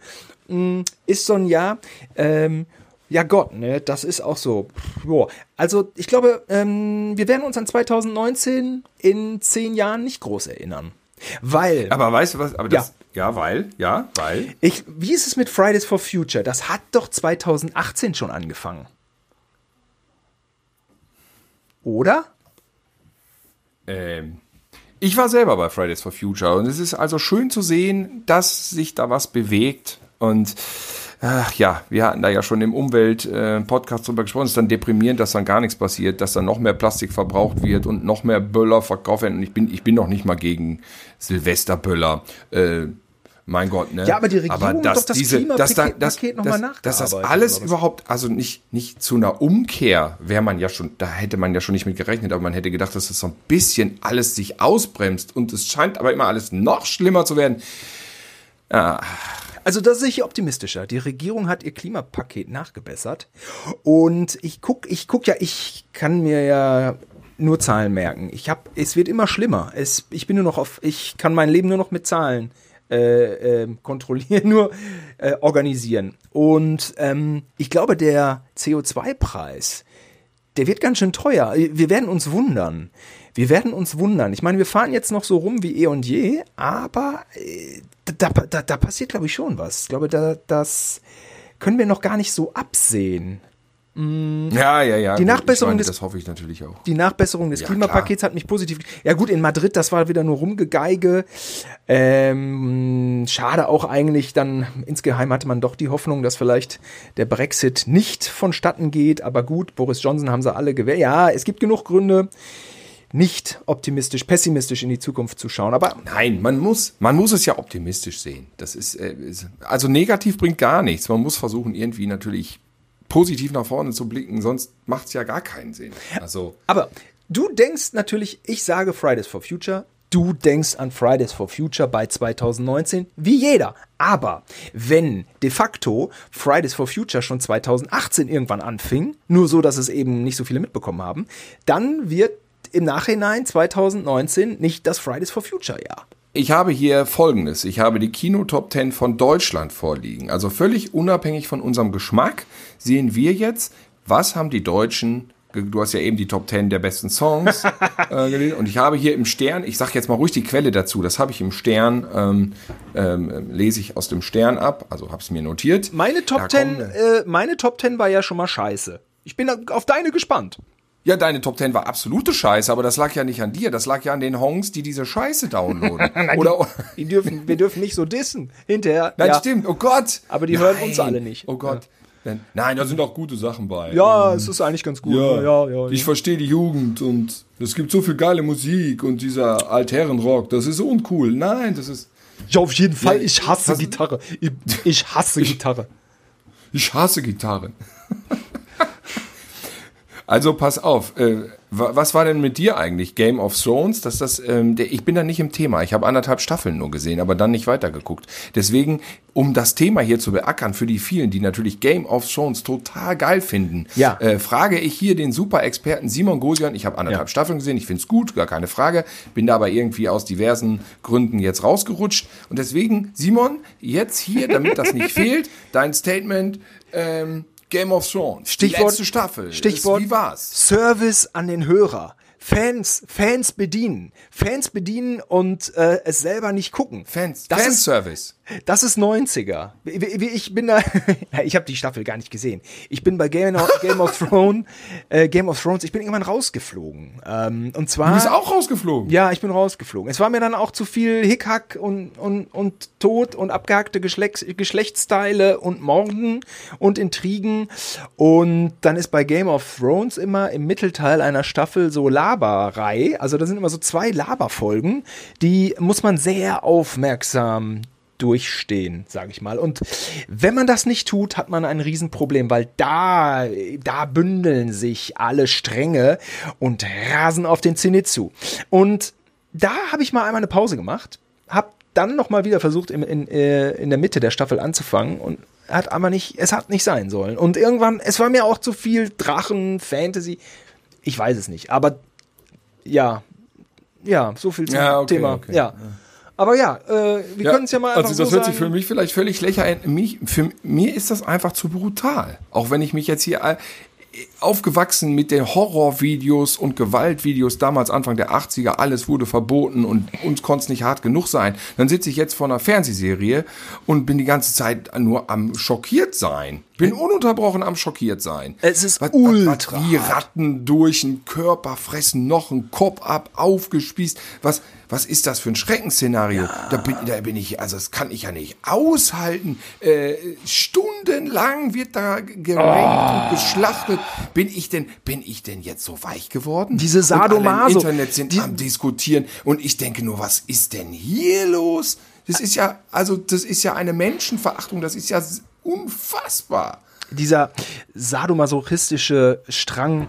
mh, 0.47 0.83
ist 1.05 1.25
so 1.25 1.33
ein 1.33 1.45
Jahr, 1.45 1.79
ähm, 2.15 2.65
ja 3.09 3.23
Gott, 3.23 3.53
ne, 3.53 3.81
das 3.81 4.03
ist 4.03 4.21
auch 4.21 4.37
so. 4.37 4.67
Joa. 5.03 5.27
Also 5.57 5.91
ich 5.95 6.07
glaube, 6.07 6.43
ähm, 6.47 7.17
wir 7.17 7.27
werden 7.27 7.43
uns 7.43 7.57
an 7.57 7.65
2019 7.65 8.83
in 8.99 9.41
zehn 9.41 9.73
Jahren 9.73 10.03
nicht 10.03 10.21
groß 10.21 10.47
erinnern. 10.47 10.91
Weil, 11.41 11.87
Aber 11.91 12.11
weißt 12.11 12.35
du 12.35 12.39
was? 12.39 12.55
Aber 12.55 12.69
das, 12.69 12.93
ja, 13.13 13.35
weil, 13.35 13.69
ja, 13.77 14.09
weil. 14.15 14.55
ich, 14.61 14.83
wie 14.87 15.13
ist 15.13 15.27
es 15.27 15.35
mit 15.35 15.49
Fridays 15.49 15.85
for 15.85 15.99
Future? 15.99 16.43
Das 16.43 16.69
hat 16.69 16.81
doch 16.91 17.07
2018 17.07 18.13
schon 18.13 18.31
angefangen. 18.31 18.87
Oder? 21.83 22.25
Ähm, 23.89 24.37
ich 24.99 25.17
war 25.17 25.29
selber 25.29 25.57
bei 25.57 25.69
Fridays 25.69 26.01
for 26.01 26.11
Future 26.11 26.55
und 26.55 26.65
es 26.65 26.79
ist 26.79 26.93
also 26.93 27.19
schön 27.19 27.49
zu 27.49 27.61
sehen, 27.61 28.23
dass 28.25 28.69
sich 28.69 28.95
da 28.95 29.09
was 29.09 29.27
bewegt 29.27 29.99
und 30.19 30.55
ach 31.21 31.53
ja, 31.53 31.81
wir 31.89 32.05
hatten 32.05 32.21
da 32.21 32.29
ja 32.29 32.41
schon 32.43 32.61
im 32.61 32.73
Umwelt-Podcast 32.73 34.07
drüber 34.07 34.23
gesprochen. 34.23 34.43
Es 34.43 34.51
ist 34.51 34.57
dann 34.57 34.67
deprimierend, 34.67 35.19
dass 35.19 35.31
dann 35.31 35.45
gar 35.45 35.61
nichts 35.61 35.75
passiert, 35.75 36.21
dass 36.21 36.33
dann 36.33 36.45
noch 36.45 36.59
mehr 36.59 36.73
Plastik 36.73 37.13
verbraucht 37.13 37.63
wird 37.63 37.85
und 37.85 38.03
noch 38.03 38.23
mehr 38.23 38.39
Böller 38.39 38.81
verkauft 38.81 39.23
werden. 39.23 39.37
Und 39.37 39.43
ich 39.43 39.53
bin, 39.53 39.73
ich 39.73 39.83
bin 39.83 39.95
noch 39.95 40.07
nicht 40.07 40.25
mal 40.25 40.35
gegen 40.35 40.81
Silvesterböller. 41.17 42.23
Äh, 42.51 42.87
mein 43.49 43.69
Gott, 43.69 43.93
ne? 43.93 44.05
Ja, 44.07 44.17
aber 44.17 44.27
die 44.29 44.37
Regierung 44.37 44.61
hat 44.61 44.85
doch 44.85 44.93
das 44.93 45.05
dass 45.05 45.15
da- 45.17 45.89
Klimapaket 45.89 46.01
dass- 46.01 46.23
noch 46.37 46.45
mal 46.45 46.61
dass- 46.61 46.81
Dass 46.81 46.97
das 46.99 47.13
alles 47.15 47.57
überhaupt, 47.59 48.09
also 48.09 48.27
nicht, 48.27 48.61
nicht 48.73 49.01
zu 49.01 49.15
einer 49.15 49.41
Umkehr 49.41 50.17
wäre 50.19 50.41
man 50.41 50.59
ja 50.59 50.69
schon, 50.69 50.91
da 50.97 51.07
hätte 51.07 51.37
man 51.37 51.53
ja 51.53 51.61
schon 51.61 51.73
nicht 51.73 51.85
mit 51.85 51.97
gerechnet, 51.97 52.31
aber 52.31 52.41
man 52.41 52.53
hätte 52.53 52.71
gedacht, 52.71 52.95
dass 52.95 53.07
das 53.07 53.19
so 53.19 53.27
ein 53.27 53.35
bisschen 53.47 53.97
alles 54.01 54.35
sich 54.35 54.61
ausbremst 54.61 55.35
und 55.35 55.51
es 55.51 55.67
scheint 55.67 55.97
aber 55.97 56.13
immer 56.13 56.25
alles 56.25 56.51
noch 56.51 56.85
schlimmer 56.85 57.25
zu 57.25 57.35
werden. 57.35 57.61
Also 59.63 59.81
da 59.81 59.93
sehe 59.95 60.09
ich 60.09 60.23
optimistischer. 60.23 60.85
Die 60.87 60.97
Regierung 60.99 61.47
hat 61.47 61.63
ihr 61.63 61.71
Klimapaket 61.73 62.49
nachgebessert. 62.49 63.27
Und 63.83 64.37
ich 64.41 64.61
guck, 64.61 64.89
ich 64.89 65.07
guck 65.07 65.27
ja, 65.27 65.35
ich 65.39 65.85
kann 65.93 66.21
mir 66.21 66.43
ja 66.43 66.95
nur 67.37 67.59
Zahlen 67.59 67.93
merken. 67.93 68.29
Ich 68.31 68.49
hab, 68.49 68.69
es 68.75 68.95
wird 68.95 69.07
immer 69.07 69.25
schlimmer. 69.27 69.71
Es, 69.75 70.05
ich 70.11 70.27
bin 70.27 70.35
nur 70.35 70.45
noch 70.45 70.57
auf, 70.57 70.79
ich 70.83 71.15
kann 71.17 71.33
mein 71.33 71.49
Leben 71.49 71.67
nur 71.69 71.77
noch 71.77 71.91
mit 71.91 72.05
Zahlen 72.05 72.51
äh, 72.89 73.63
ähm, 73.63 73.79
kontrollieren, 73.83 74.41
nur 74.49 74.71
äh, 75.17 75.33
organisieren. 75.41 76.15
Und 76.31 76.93
ähm, 76.97 77.43
ich 77.57 77.69
glaube, 77.69 77.95
der 77.95 78.43
CO2-Preis, 78.57 79.85
der 80.57 80.67
wird 80.67 80.81
ganz 80.81 80.97
schön 80.97 81.13
teuer. 81.13 81.53
Wir 81.55 81.89
werden 81.89 82.09
uns 82.09 82.31
wundern. 82.31 82.89
Wir 83.33 83.49
werden 83.49 83.73
uns 83.73 83.97
wundern. 83.97 84.33
Ich 84.33 84.41
meine, 84.41 84.57
wir 84.57 84.65
fahren 84.65 84.91
jetzt 84.91 85.11
noch 85.11 85.23
so 85.23 85.37
rum 85.37 85.63
wie 85.63 85.81
eh 85.81 85.87
und 85.87 86.05
je, 86.05 86.41
aber 86.55 87.23
äh, 87.35 87.81
da, 88.17 88.29
da, 88.29 88.61
da 88.61 88.77
passiert, 88.77 89.11
glaube 89.11 89.27
ich, 89.27 89.33
schon 89.33 89.57
was. 89.57 89.83
Ich 89.83 89.87
glaube, 89.89 90.07
da, 90.07 90.35
das 90.47 91.01
können 91.59 91.77
wir 91.77 91.85
noch 91.85 92.01
gar 92.01 92.17
nicht 92.17 92.31
so 92.31 92.53
absehen. 92.53 93.41
Ja, 93.95 94.81
ja, 94.83 94.95
ja. 94.97 95.15
Die 95.15 95.23
gut, 95.23 95.27
Nachbesserung 95.33 95.71
meine, 95.71 95.79
des- 95.79 95.87
Das 95.87 96.01
hoffe 96.01 96.17
ich 96.17 96.25
natürlich 96.27 96.63
auch. 96.63 96.81
Die 96.83 96.93
Nachbesserung 96.93 97.49
des 97.49 97.61
Ja, 97.61 97.67
Klimapakets 97.67 98.23
hat 98.23 98.33
mich 98.33 98.47
positiv. 98.47 98.77
Ja 99.03 99.13
gut, 99.13 99.29
in 99.29 99.41
Madrid, 99.41 99.75
das 99.75 99.91
war 99.91 100.07
wieder 100.07 100.23
nur 100.23 100.37
Rumgegeige. 100.37 101.25
Ähm, 101.87 103.25
schade 103.27 103.67
auch 103.67 103.83
eigentlich. 103.85 104.33
Dann 104.33 104.67
insgeheim 104.85 105.33
hatte 105.33 105.47
man 105.47 105.59
doch 105.61 105.75
die 105.75 105.89
Hoffnung, 105.89 106.23
dass 106.23 106.35
vielleicht 106.35 106.79
der 107.17 107.25
Brexit 107.25 107.85
nicht 107.87 108.25
vonstatten 108.25 108.91
geht. 108.91 109.21
Aber 109.21 109.43
gut, 109.43 109.75
Boris 109.75 110.01
Johnson 110.01 110.29
haben 110.29 110.41
sie 110.41 110.53
alle 110.55 110.73
gewählt. 110.73 110.99
Ja, 110.99 111.29
es 111.29 111.43
gibt 111.43 111.59
genug 111.59 111.83
Gründe, 111.85 112.29
nicht 113.11 113.59
optimistisch, 113.65 114.23
pessimistisch 114.23 114.83
in 114.83 114.89
die 114.89 114.99
Zukunft 114.99 115.39
zu 115.39 115.49
schauen. 115.49 115.73
Aber 115.73 115.97
Nein, 116.05 116.41
man 116.41 116.59
muss, 116.59 116.93
man 116.99 117.15
muss 117.15 117.31
es 117.31 117.45
ja 117.45 117.57
optimistisch 117.57 118.19
sehen. 118.21 118.47
Das 118.57 118.75
ist, 118.75 118.95
äh, 118.95 119.13
ist 119.13 119.47
also 119.61 119.87
negativ 119.87 120.37
bringt 120.37 120.57
gar 120.59 120.83
nichts. 120.83 121.09
Man 121.09 121.21
muss 121.21 121.35
versuchen, 121.35 121.73
irgendwie 121.75 122.05
natürlich 122.07 122.59
positiv 123.09 123.51
nach 123.51 123.65
vorne 123.65 123.91
zu 123.91 124.07
blicken, 124.07 124.41
sonst 124.41 124.71
macht 124.85 125.07
es 125.07 125.13
ja 125.13 125.23
gar 125.23 125.41
keinen 125.41 125.73
Sinn. 125.73 125.91
Also 126.21 126.55
Aber 126.67 126.89
du 127.27 127.49
denkst 127.51 127.93
natürlich, 127.93 128.39
ich 128.43 128.63
sage 128.63 128.93
Fridays 128.93 129.27
for 129.27 129.41
Future. 129.41 129.85
Du 130.11 130.33
denkst 130.33 130.75
an 130.77 130.89
Fridays 130.89 131.33
for 131.33 131.47
Future 131.49 131.87
bei 131.87 132.07
2019, 132.07 133.05
wie 133.15 133.35
jeder. 133.35 133.75
Aber 133.99 134.41
wenn 134.73 135.25
de 135.43 135.51
facto 135.51 136.09
Fridays 136.31 136.73
for 136.73 136.87
Future 136.87 137.21
schon 137.21 137.39
2018 137.39 138.27
irgendwann 138.27 138.61
anfing, 138.61 139.15
nur 139.27 139.47
so, 139.47 139.61
dass 139.61 139.77
es 139.77 139.87
eben 139.87 140.23
nicht 140.23 140.35
so 140.35 140.45
viele 140.45 140.61
mitbekommen 140.61 141.03
haben, 141.03 141.27
dann 141.67 142.09
wird 142.09 142.31
im 142.71 142.85
Nachhinein 142.85 143.45
2019 143.45 144.59
nicht 144.59 144.87
das 144.87 144.97
Fridays 144.97 145.29
for 145.29 145.43
Future 145.43 145.79
Jahr. 145.79 146.07
Ich 146.31 146.51
habe 146.51 146.71
hier 146.71 147.05
folgendes. 147.05 147.63
Ich 147.65 147.79
habe 147.79 147.99
die 147.99 148.11
Kino-Top 148.11 148.71
10 148.71 148.91
von 148.91 149.17
Deutschland 149.17 149.73
vorliegen. 149.73 150.29
Also 150.29 150.49
völlig 150.49 150.93
unabhängig 150.93 151.47
von 151.47 151.59
unserem 151.59 151.91
Geschmack 151.91 152.45
sehen 152.77 153.15
wir 153.15 153.33
jetzt, 153.33 153.73
was 154.05 154.35
haben 154.35 154.49
die 154.49 154.63
Deutschen 154.63 155.31
Du 155.51 155.81
hast 155.81 155.93
ja 155.93 155.99
eben 155.99 156.15
die 156.15 156.27
Top 156.27 156.47
10 156.47 156.69
der 156.69 156.77
besten 156.77 157.09
Songs 157.09 157.63
äh, 158.11 158.29
gelesen. 158.29 158.57
Und 158.57 158.69
ich 158.69 158.77
habe 158.77 158.95
hier 158.97 159.15
im 159.15 159.25
Stern, 159.25 159.63
ich 159.63 159.79
sage 159.79 159.93
jetzt 159.95 160.07
mal 160.07 160.13
ruhig 160.13 160.31
die 160.31 160.43
Quelle 160.43 160.69
dazu, 160.69 161.01
das 161.01 161.17
habe 161.17 161.31
ich 161.31 161.41
im 161.41 161.51
Stern, 161.51 162.05
ähm, 162.13 162.53
ähm, 162.93 163.49
lese 163.49 163.79
ich 163.79 163.97
aus 163.97 164.09
dem 164.09 164.21
Stern 164.21 164.59
ab, 164.59 164.85
also 164.91 165.11
habe 165.11 165.23
es 165.23 165.31
mir 165.31 165.41
notiert. 165.41 165.91
Meine 165.91 166.23
Top 166.23 166.41
Da 166.41 166.49
10, 166.49 166.75
kommen- 166.75 166.91
äh, 166.91 167.23
meine 167.25 167.57
Top 167.57 167.81
10 167.81 167.97
war 167.97 168.07
ja 168.09 168.21
schon 168.21 168.37
mal 168.37 168.45
scheiße. 168.45 168.99
Ich 169.23 169.35
bin 169.35 169.49
auf 169.71 169.85
deine 169.87 170.11
gespannt. 170.11 170.59
Ja, 171.05 171.15
deine 171.15 171.39
Top 171.39 171.57
10 171.57 171.73
war 171.73 171.87
absolute 171.87 172.33
Scheiße, 172.33 172.71
aber 172.71 172.83
das 172.83 172.97
lag 172.97 173.15
ja 173.15 173.23
nicht 173.23 173.41
an 173.41 173.53
dir, 173.53 173.71
das 173.71 173.85
lag 173.85 174.03
ja 174.03 174.13
an 174.13 174.19
den 174.19 174.39
Hongs, 174.39 174.71
die 174.71 174.83
diese 174.83 175.05
Scheiße 175.05 175.47
downloaden. 175.47 176.11
Oder 176.37 176.67
Die 176.97 177.05
dürfen, 177.05 177.47
wir 177.47 177.55
dürfen 177.55 177.79
nicht 177.79 177.95
so 177.95 178.05
dissen. 178.05 178.51
Hinterher. 178.67 179.13
Nein, 179.17 179.29
ja. 179.29 179.39
stimmt. 179.39 179.67
Oh 179.67 179.75
Gott. 179.75 180.21
Aber 180.27 180.45
die 180.45 180.57
hören 180.57 180.75
Nein. 180.79 180.89
uns 180.89 180.99
alle 180.99 181.21
nicht. 181.21 181.47
Oh 181.47 181.55
Gott. 181.55 181.87
Nein, 182.25 182.41
Nein, 182.53 182.77
da 182.77 182.85
sind 182.85 182.99
auch 182.99 183.13
gute 183.13 183.37
Sachen 183.37 183.69
bei. 183.69 183.93
Ja, 183.93 184.33
es 184.33 184.47
ist 184.49 184.59
eigentlich 184.59 184.83
ganz 184.83 185.01
gut. 185.01 185.15
Ja, 185.15 185.41
ja, 185.41 185.69
ja. 185.69 185.89
ich 185.89 186.03
verstehe 186.03 186.37
die 186.37 186.45
Jugend 186.45 187.01
und 187.01 187.45
es 187.59 187.75
gibt 187.75 187.91
so 187.91 188.01
viel 188.01 188.15
geile 188.15 188.41
Musik 188.41 189.03
und 189.03 189.21
dieser 189.21 189.71
Altherrenrock, 189.71 190.49
das 190.49 190.65
ist 190.67 190.81
uncool. 190.81 191.31
Nein, 191.31 191.75
das 191.75 191.87
ist. 191.87 192.09
Ja, 192.49 192.59
auf 192.59 192.73
jeden 192.73 192.95
Fall. 192.95 193.21
Ich 193.21 193.47
hasse 193.47 193.77
Gitarre. 193.77 194.19
Ich, 194.41 194.51
ich 194.83 195.07
hasse 195.07 195.41
Gitarre. 195.41 195.87
Ich 196.71 196.93
hasse 196.93 197.21
Gitarren. 197.21 197.73
Also 200.29 200.53
pass 200.53 200.77
auf, 200.77 201.17
äh, 201.17 201.37
wa- 201.71 201.91
was 201.95 202.13
war 202.13 202.23
denn 202.23 202.39
mit 202.39 202.57
dir 202.59 202.77
eigentlich? 202.77 203.15
Game 203.15 203.39
of 203.39 203.59
Thrones? 203.59 204.01
Dass 204.01 204.19
das, 204.19 204.39
ähm, 204.45 204.75
der, 204.75 204.91
ich 204.91 205.03
bin 205.03 205.15
da 205.15 205.23
nicht 205.23 205.39
im 205.39 205.51
Thema. 205.51 205.81
Ich 205.81 205.91
habe 205.93 206.05
anderthalb 206.05 206.39
Staffeln 206.39 206.77
nur 206.77 206.91
gesehen, 206.91 207.19
aber 207.19 207.33
dann 207.33 207.49
nicht 207.51 207.65
weitergeguckt. 207.65 208.27
Deswegen, 208.53 209.01
um 209.33 209.53
das 209.55 209.73
Thema 209.73 210.01
hier 210.01 210.19
zu 210.19 210.31
beackern, 210.31 210.73
für 210.75 210.85
die 210.85 210.99
vielen, 210.99 211.31
die 211.31 211.39
natürlich 211.39 211.79
Game 211.79 212.05
of 212.05 212.31
Thrones 212.31 212.61
total 212.61 213.17
geil 213.17 213.41
finden, 213.41 213.87
Ja. 213.95 214.17
äh, 214.19 214.37
frage 214.37 214.77
ich 214.79 214.93
hier 214.93 215.15
den 215.15 215.31
Super-Experten 215.31 216.09
Simon 216.09 216.39
Gosian. 216.39 216.75
Ich 216.75 216.85
habe 216.85 216.97
anderthalb 216.99 217.27
Ja. 217.27 217.31
Staffeln 217.31 217.57
gesehen, 217.57 217.77
ich 217.77 217.87
find's 217.87 218.07
gut, 218.07 218.35
gar 218.35 218.45
keine 218.45 218.67
Frage. 218.67 219.05
Bin 219.33 219.47
da 219.47 219.55
aber 219.55 219.69
irgendwie 219.69 220.09
aus 220.09 220.25
diversen 220.25 220.81
Gründen 221.01 221.39
jetzt 221.39 221.63
rausgerutscht. 221.63 222.27
Und 222.49 222.59
deswegen, 222.59 223.09
Simon, 223.13 223.59
jetzt 223.81 224.19
hier, 224.19 224.47
damit 224.47 224.77
das 224.77 224.93
nicht 224.93 225.11
fehlt, 225.11 225.49
dein 225.71 225.93
Statement, 225.95 226.59
ähm, 226.93 227.45
Game 227.69 227.91
of 227.91 228.07
Thrones. 228.09 228.49
Stichwort- 228.51 228.77
Die 228.79 228.83
letzte 228.83 229.05
Staffel. 229.05 229.53
Stichwort 229.53 230.01
Wie 230.03 230.09
war's? 230.09 230.67
Service 230.67 231.29
an 231.33 231.47
den 231.47 231.65
Hörer. 231.65 232.15
Fans, 232.41 233.03
Fans 233.07 233.51
bedienen. 233.51 234.11
Fans 234.31 234.69
bedienen 234.69 235.21
und 235.21 235.75
äh, 235.75 235.99
es 236.05 236.19
selber 236.21 236.51
nicht 236.53 236.71
gucken. 236.71 237.03
Fans, 237.05 237.47
das 237.47 237.59
ist, 237.59 237.65
Fanservice. 237.85 238.35
das 238.65 238.83
ist 238.83 238.97
90er. 238.97 239.71
Wie- 239.83 240.19
wie- 240.21 240.29
Ich 240.29 240.53
bin 240.55 240.67
da, 240.67 240.79
ich 241.43 241.55
habe 241.55 241.65
die 241.65 241.75
Staffel 241.75 242.03
gar 242.03 242.17
nicht 242.17 242.31
gesehen. 242.31 242.61
Ich 242.89 243.03
bin 243.03 243.17
bei 243.17 243.27
Game 243.27 243.55
of, 243.55 243.69
Game 243.81 243.99
of 243.99 244.17
Thrones, 244.17 244.65
äh, 245.09 245.27
Game 245.27 245.49
of 245.49 245.61
Thrones, 245.61 245.83
ich 245.83 245.91
bin 245.91 246.01
irgendwann 246.01 246.23
rausgeflogen. 246.23 247.21
Ähm, 247.25 247.73
und 247.75 247.89
zwar. 247.89 248.09
Du 248.09 248.13
bist 248.15 248.29
auch 248.29 248.49
rausgeflogen. 248.51 249.09
Ja, 249.11 249.31
ich 249.31 249.41
bin 249.41 249.51
rausgeflogen. 249.51 250.09
Es 250.09 250.19
war 250.19 250.29
mir 250.29 250.39
dann 250.39 250.55
auch 250.55 250.71
zu 250.71 250.85
viel 250.85 251.25
Hickhack 251.25 251.77
und, 251.79 252.17
und, 252.17 252.45
und 252.53 252.99
Tod 252.99 253.35
und 253.35 253.51
abgehackte 253.51 253.99
Geschlechts 254.01 254.45
Geschlechtsteile 254.55 255.59
und 255.59 255.81
Morden 255.81 256.39
und 256.79 256.97
Intrigen. 256.97 257.67
Und 258.15 258.73
dann 258.81 258.95
ist 258.95 259.09
bei 259.09 259.23
Game 259.23 259.47
of 259.47 259.77
Thrones 259.77 260.17
immer 260.17 260.51
im 260.51 260.65
Mittelteil 260.65 261.21
einer 261.21 261.43
Staffel 261.43 261.91
so 261.91 262.07
Laberei. 262.29 263.19
Also 263.19 263.37
da 263.37 263.45
sind 263.45 263.57
immer 263.57 263.69
so 263.69 263.77
zwei 263.77 264.11
Laberfolgen, 264.11 265.03
die 265.41 265.75
muss 265.79 266.03
man 266.03 266.17
sehr 266.17 266.63
aufmerksam 266.63 267.81
durchstehen, 268.17 269.05
sage 269.07 269.31
ich 269.31 269.41
mal. 269.41 269.57
Und 269.57 269.79
wenn 270.27 270.53
man 270.53 270.67
das 270.67 270.85
nicht 270.85 271.07
tut, 271.07 271.37
hat 271.37 271.49
man 271.49 271.63
ein 271.63 271.79
Riesenproblem, 271.79 272.49
weil 272.49 272.67
da, 272.75 273.47
da 273.81 274.05
bündeln 274.05 274.73
sich 274.73 275.17
alle 275.17 275.47
Stränge 275.47 276.19
und 276.59 276.85
rasen 277.13 277.45
auf 277.45 277.61
den 277.61 277.77
Zenit 277.77 278.07
zu. 278.07 278.31
Und 278.69 279.13
da 279.53 279.71
habe 279.91 280.03
ich 280.03 280.11
mal 280.11 280.25
einmal 280.25 280.39
eine 280.39 280.47
Pause 280.47 280.75
gemacht, 280.75 281.19
habe 281.47 281.69
dann 281.93 282.15
noch 282.15 282.29
mal 282.29 282.45
wieder 282.45 282.59
versucht, 282.59 282.91
in, 282.91 283.03
in, 283.03 283.27
äh, 283.29 283.71
in 283.71 283.89
der 283.89 283.97
Mitte 283.97 284.19
der 284.19 284.31
Staffel 284.31 284.59
anzufangen 284.59 285.19
und 285.19 285.39
hat 285.69 285.91
aber 285.91 286.09
nicht, 286.09 286.35
es 286.37 286.51
hat 286.51 286.69
nicht 286.69 286.83
sein 286.83 287.09
sollen. 287.09 287.37
Und 287.37 287.55
irgendwann, 287.55 288.01
es 288.01 288.19
war 288.19 288.29
mir 288.29 288.43
auch 288.43 288.57
zu 288.57 288.73
viel 288.73 289.11
Drachen, 289.17 289.79
Fantasy, 289.79 290.39
ich 291.01 291.17
weiß 291.17 291.37
es 291.37 291.47
nicht, 291.47 291.69
aber 291.69 291.99
ja, 292.89 293.23
ja, 294.03 294.33
so 294.37 294.51
viel 294.51 294.65
zum 294.65 294.75
Ja, 294.75 294.99
okay, 294.99 295.15
Thema. 295.15 295.33
okay. 295.33 295.53
Ja. 295.55 295.73
Aber 296.37 296.55
ja, 296.55 296.77
äh, 296.87 297.23
wir 297.35 297.51
können 297.51 297.65
es 297.65 297.71
ja 297.71 297.79
mal 297.79 297.89
einfach 297.89 298.09
Also 298.09 298.23
das 298.23 298.29
so 298.29 298.35
hört 298.35 298.45
sagen. 298.45 298.55
sich 298.55 298.65
für 298.65 298.69
mich 298.69 298.85
vielleicht 298.85 299.11
völlig 299.11 299.41
lächer 299.41 299.63
ein. 299.63 299.79
Mich, 299.85 300.19
für 300.25 300.49
mir 300.63 300.95
ist 300.95 301.11
das 301.11 301.21
einfach 301.21 301.51
zu 301.51 301.67
brutal. 301.67 302.37
Auch 302.51 302.69
wenn 302.69 302.81
ich 302.81 302.93
mich 302.93 303.07
jetzt 303.07 303.23
hier 303.23 303.43
äh, 303.43 303.57
aufgewachsen 304.39 305.13
mit 305.13 305.31
den 305.31 305.45
Horrorvideos 305.45 306.55
und 306.57 306.75
Gewaltvideos 306.77 307.57
damals 307.57 307.89
Anfang 307.89 308.15
der 308.15 308.31
80er, 308.31 308.69
alles 308.69 309.09
wurde 309.09 309.25
verboten 309.25 309.83
und 309.83 310.07
uns 310.23 310.41
konnte 310.41 310.63
es 310.63 310.69
nicht 310.69 310.83
hart 310.83 311.01
genug 311.01 311.27
sein. 311.27 311.55
Dann 311.75 311.89
sitze 311.89 312.09
ich 312.09 312.15
jetzt 312.15 312.35
vor 312.35 312.47
einer 312.47 312.59
Fernsehserie 312.59 313.43
und 313.85 314.05
bin 314.05 314.17
die 314.17 314.23
ganze 314.25 314.53
Zeit 314.53 314.97
nur 314.97 315.29
am 315.29 315.55
schockiert 315.55 316.15
sein. 316.15 316.63
Bin 316.79 316.93
ununterbrochen 316.93 317.61
am 317.61 317.75
schockiert 317.75 318.21
sein. 318.21 318.55
Es 318.61 318.85
ist 318.85 319.01
was, 319.01 319.09
ultra 319.11 319.57
was, 319.71 319.83
wie 319.89 319.97
Ratten 319.97 320.65
durch 320.65 321.01
den 321.01 321.25
Körper 321.25 321.75
fressen, 321.75 322.25
noch 322.25 322.51
einen 322.51 322.71
Kopf 322.71 323.01
ab, 323.01 323.29
aufgespießt. 323.33 324.17
Was, 324.41 324.61
was 324.87 325.05
ist 325.05 325.27
das 325.27 325.39
für 325.41 325.49
ein 325.49 325.55
Schreckensszenario? 325.55 326.47
Da, 326.71 326.77
bin, 326.77 326.95
da 327.05 327.19
bin 327.19 327.35
ich, 327.35 327.59
also 327.59 327.75
das 327.75 327.91
kann 327.91 328.11
ich 328.11 328.21
ja 328.23 328.31
nicht 328.31 328.57
aushalten. 328.63 329.59
Äh, 329.81 330.15
stundenlang 330.45 331.73
wird 331.73 331.95
da 331.97 332.21
gerankt 332.21 333.33
und 333.33 333.37
geschlachtet. 333.37 333.99
Bin 334.33 334.47
ich 334.47 334.69
denn, 334.69 334.87
bin 335.03 335.21
ich 335.21 335.43
denn 335.43 335.61
jetzt 335.61 335.83
so 335.83 336.01
weich 336.01 336.29
geworden? 336.29 336.77
Diese 336.77 337.03
Sadomaso. 337.03 337.71
im 337.71 337.75
Internet 337.77 338.13
sind 338.13 338.31
Die- 338.33 338.39
am 338.39 338.55
diskutieren 338.55 339.25
und 339.43 339.59
ich 339.63 339.75
denke 339.77 340.03
nur, 340.03 340.19
was 340.19 340.43
ist 340.47 340.71
denn 340.73 340.91
hier 340.93 341.45
los? 341.47 341.97
Das 342.25 342.39
ist 342.39 342.55
ja, 342.55 342.79
also 342.91 343.17
das 343.17 343.43
ist 343.43 343.63
ja 343.63 343.73
eine 343.73 343.91
Menschenverachtung. 343.91 344.81
Das 344.81 344.95
ist 344.95 345.09
ja 345.09 345.19
unfassbar. 345.69 346.81
dieser 347.11 347.51
sadomasochistische 347.95 349.41
Strang 349.49 350.07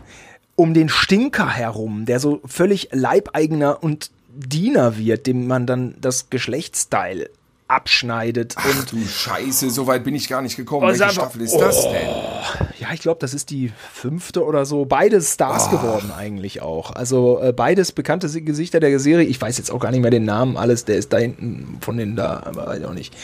um 0.55 0.75
den 0.75 0.91
Stinker 0.91 1.49
herum, 1.49 2.05
der 2.05 2.21
so 2.21 2.41
völlig 2.45 2.89
Leibeigener 2.93 3.83
und 3.83 4.11
Diener 4.29 4.97
wird, 4.99 5.27
dem 5.27 5.47
man 5.47 5.67
dann 5.67 5.95
das 6.01 6.31
Geschlechtsteil 6.31 7.31
abschneidet. 7.71 8.55
Ach 8.57 8.65
und 8.81 8.93
du 8.93 9.05
Scheiße, 9.07 9.71
so 9.71 9.87
weit 9.87 10.05
bin 10.05 10.15
ich 10.15 10.29
gar 10.29 10.43
nicht 10.43 10.57
gekommen. 10.57 10.85
Oh, 10.85 10.89
Welche 10.89 11.05
mal- 11.05 11.11
Staffel 11.13 11.41
ist 11.43 11.57
das 11.57 11.83
denn? 11.85 12.09
ja, 12.79 12.89
ich 12.93 13.01
glaube, 13.01 13.19
das 13.21 13.33
ist 13.35 13.51
die 13.51 13.73
fünfte 13.93 14.45
oder 14.45 14.65
so. 14.67 14.85
Beides 14.85 15.35
Stars 15.35 15.71
geworden 15.71 16.11
eigentlich 16.17 16.63
auch. 16.63 16.91
Also 16.93 17.41
äh, 17.41 17.53
beides 17.53 17.93
bekannte 17.93 18.29
Si- 18.29 18.43
Gesichter 18.43 18.81
der 18.81 18.99
Serie. 18.99 19.27
Ich 19.27 19.41
weiß 19.41 19.57
jetzt 19.59 19.71
auch 19.71 19.79
gar 19.81 19.91
nicht 19.91 20.01
mehr 20.01 20.11
den 20.11 20.25
Namen 20.25 20.57
alles. 20.57 20.85
Der 20.85 20.97
ist 20.97 21.13
da 21.13 21.19
hinten 21.19 21.79
von 21.81 21.97
den 21.97 22.17
da, 22.17 22.43
aber 22.45 22.67
weiß 22.67 22.81
ich 22.81 22.85
auch 22.87 22.95
nicht. 22.95 23.15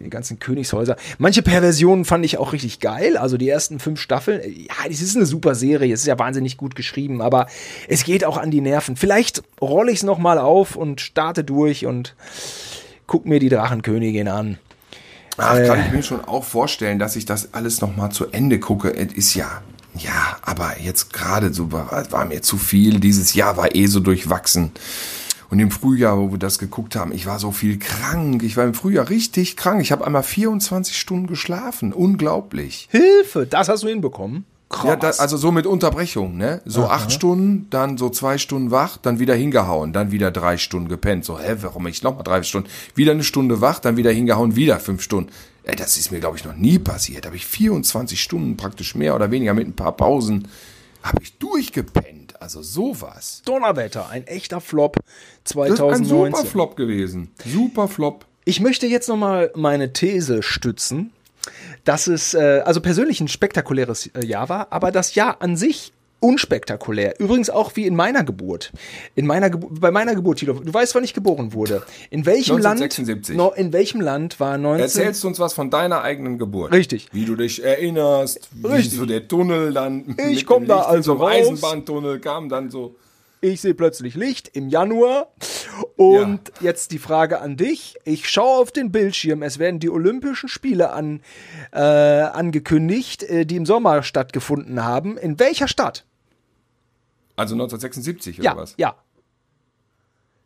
Die 0.00 0.10
ganzen 0.10 0.38
Königshäuser. 0.38 0.96
Manche 1.18 1.42
Perversionen 1.42 2.04
fand 2.04 2.24
ich 2.24 2.38
auch 2.38 2.52
richtig 2.52 2.80
geil. 2.80 3.16
Also 3.16 3.36
die 3.36 3.48
ersten 3.48 3.78
fünf 3.78 4.00
Staffeln. 4.00 4.40
äh, 4.40 4.48
Ja, 4.48 4.88
das 4.88 5.00
ist 5.00 5.16
eine 5.16 5.26
super 5.26 5.54
Serie. 5.54 5.94
Es 5.94 6.00
ist 6.00 6.06
ja 6.06 6.18
wahnsinnig 6.18 6.56
gut 6.56 6.74
geschrieben, 6.74 7.22
aber 7.22 7.46
es 7.88 8.04
geht 8.04 8.24
auch 8.24 8.36
an 8.36 8.50
die 8.50 8.60
Nerven. 8.60 8.96
Vielleicht 8.96 9.42
rolle 9.60 9.92
ich 9.92 9.98
es 9.98 10.02
nochmal 10.02 10.38
auf 10.38 10.76
und 10.76 11.00
starte 11.00 11.44
durch 11.44 11.86
und 11.86 12.14
guck 13.06 13.26
mir 13.26 13.38
die 13.40 13.48
Drachenkönigin 13.48 14.28
an. 14.28 14.58
Ach, 15.36 15.56
Äh. 15.56 15.66
kann 15.66 15.80
ich 15.86 15.92
mir 15.92 16.02
schon 16.02 16.24
auch 16.24 16.44
vorstellen, 16.44 16.98
dass 16.98 17.16
ich 17.16 17.24
das 17.24 17.54
alles 17.54 17.80
noch 17.80 17.96
mal 17.96 18.10
zu 18.10 18.26
Ende 18.28 18.60
gucke. 18.60 18.94
Es 18.94 19.12
ist 19.12 19.34
ja, 19.34 19.62
ja, 19.96 20.36
aber 20.42 20.80
jetzt 20.80 21.12
gerade 21.12 21.52
so 21.52 21.72
war, 21.72 22.10
war 22.12 22.24
mir 22.24 22.42
zu 22.42 22.56
viel. 22.56 23.00
Dieses 23.00 23.34
Jahr 23.34 23.56
war 23.56 23.74
eh 23.74 23.86
so 23.86 24.00
durchwachsen. 24.00 24.72
Und 25.50 25.58
im 25.60 25.70
Frühjahr, 25.70 26.18
wo 26.18 26.30
wir 26.32 26.38
das 26.38 26.58
geguckt 26.58 26.96
haben, 26.96 27.12
ich 27.12 27.26
war 27.26 27.38
so 27.38 27.52
viel 27.52 27.78
krank. 27.78 28.42
Ich 28.42 28.56
war 28.56 28.64
im 28.64 28.74
Frühjahr 28.74 29.08
richtig 29.08 29.56
krank. 29.56 29.80
Ich 29.82 29.92
habe 29.92 30.04
einmal 30.04 30.22
24 30.22 30.98
Stunden 30.98 31.26
geschlafen. 31.26 31.92
Unglaublich. 31.92 32.88
Hilfe, 32.90 33.46
das 33.46 33.68
hast 33.68 33.82
du 33.82 33.88
hinbekommen. 33.88 34.46
Krass. 34.68 34.84
Ja, 34.84 34.96
da, 34.96 35.10
also 35.10 35.36
so 35.36 35.52
mit 35.52 35.66
Unterbrechung, 35.66 36.36
ne? 36.36 36.60
So 36.64 36.86
acht 36.86 37.12
Stunden, 37.12 37.68
dann 37.70 37.96
so 37.98 38.08
zwei 38.10 38.38
Stunden 38.38 38.70
wach, 38.70 38.96
dann 38.96 39.18
wieder 39.18 39.34
hingehauen, 39.34 39.92
dann 39.92 40.10
wieder 40.10 40.30
drei 40.30 40.56
Stunden 40.56 40.88
gepennt. 40.88 41.24
So, 41.24 41.38
hä, 41.38 41.56
warum 41.60 41.86
ich 41.86 42.02
noch 42.02 42.16
mal 42.16 42.22
drei 42.22 42.42
Stunden? 42.42 42.68
Wieder 42.94 43.12
eine 43.12 43.24
Stunde 43.24 43.60
wach, 43.60 43.78
dann 43.78 43.96
wieder 43.96 44.10
hingehauen, 44.10 44.56
wieder 44.56 44.80
fünf 44.80 45.02
Stunden. 45.02 45.30
Ey, 45.64 45.76
das 45.76 45.96
ist 45.96 46.10
mir, 46.10 46.20
glaube 46.20 46.36
ich, 46.36 46.44
noch 46.44 46.56
nie 46.56 46.78
passiert. 46.78 47.24
Habe 47.26 47.36
ich 47.36 47.46
24 47.46 48.20
Stunden 48.20 48.56
praktisch 48.56 48.94
mehr 48.94 49.14
oder 49.14 49.30
weniger 49.30 49.54
mit 49.54 49.66
ein 49.66 49.76
paar 49.76 49.92
Pausen, 49.92 50.48
habe 51.02 51.22
ich 51.22 51.38
durchgepennt. 51.38 52.40
Also 52.40 52.62
sowas. 52.62 53.42
Donnerwetter, 53.44 54.10
ein 54.10 54.26
echter 54.26 54.60
Flop 54.60 54.96
Das 55.44 55.52
ist 55.52 55.56
ein 55.56 55.76
2019. 55.76 56.34
super 56.34 56.50
Flop 56.50 56.76
gewesen. 56.76 57.30
Super 57.46 57.88
Flop. 57.88 58.26
Ich 58.44 58.60
möchte 58.60 58.86
jetzt 58.86 59.08
noch 59.08 59.16
mal 59.16 59.50
meine 59.54 59.92
These 59.94 60.42
stützen, 60.42 61.12
dass 61.84 62.06
es 62.06 62.34
äh, 62.34 62.62
also 62.64 62.80
persönlich 62.80 63.20
ein 63.20 63.28
spektakuläres 63.28 64.06
äh, 64.08 64.24
Jahr 64.24 64.48
war, 64.48 64.68
aber 64.70 64.90
das 64.90 65.14
Jahr 65.14 65.40
an 65.40 65.56
sich 65.56 65.92
unspektakulär. 66.24 67.20
Übrigens 67.20 67.50
auch 67.50 67.76
wie 67.76 67.86
in 67.86 67.94
meiner 67.94 68.24
Geburt. 68.24 68.72
In 69.14 69.26
meiner 69.26 69.50
Gebu 69.50 69.68
bei 69.70 69.90
meiner 69.90 70.14
Geburt, 70.14 70.38
Tilo, 70.38 70.54
du 70.54 70.72
weißt, 70.72 70.94
wann 70.94 71.04
ich 71.04 71.12
geboren 71.12 71.52
wurde. 71.52 71.82
In 72.08 72.24
welchem 72.24 72.56
1976. 72.56 73.36
Land? 73.36 73.50
No, 73.50 73.54
in 73.54 73.74
welchem 73.74 74.00
Land 74.00 74.40
war 74.40 74.56
19 74.56 74.82
Erzählst 74.82 75.22
du 75.22 75.28
uns 75.28 75.38
was 75.38 75.52
von 75.52 75.68
deiner 75.68 76.00
eigenen 76.00 76.38
Geburt? 76.38 76.72
Richtig. 76.72 77.08
Wie 77.12 77.26
du 77.26 77.36
dich 77.36 77.62
erinnerst, 77.62 78.48
wie 78.52 78.66
Richtig. 78.68 78.98
so 78.98 79.04
der 79.04 79.28
Tunnel 79.28 79.74
dann. 79.74 80.16
Ich 80.16 80.36
mit 80.36 80.46
komm 80.46 80.62
dem 80.62 80.68
da 80.68 80.80
also 80.82 81.12
raus. 81.14 81.30
Eisenbahntunnel 81.30 82.20
kam 82.20 82.48
dann 82.48 82.70
so. 82.70 82.96
Ich 83.44 83.60
sehe 83.60 83.74
plötzlich 83.74 84.14
Licht 84.14 84.48
im 84.56 84.70
Januar. 84.70 85.28
Und 85.96 86.50
jetzt 86.60 86.92
die 86.92 86.98
Frage 86.98 87.42
an 87.42 87.58
dich. 87.58 87.94
Ich 88.04 88.26
schaue 88.26 88.62
auf 88.62 88.72
den 88.72 88.90
Bildschirm. 88.90 89.42
Es 89.42 89.58
werden 89.58 89.80
die 89.80 89.90
Olympischen 89.90 90.48
Spiele 90.48 90.94
an, 90.94 91.20
äh, 91.70 91.78
angekündigt, 91.78 93.22
äh, 93.24 93.44
die 93.44 93.56
im 93.56 93.66
Sommer 93.66 94.02
stattgefunden 94.02 94.82
haben. 94.82 95.18
In 95.18 95.38
welcher 95.38 95.68
Stadt? 95.68 96.06
Also 97.36 97.54
1976 97.54 98.38
oder 98.40 98.44
Ja, 98.50 98.56
was? 98.56 98.74
ja. 98.78 98.94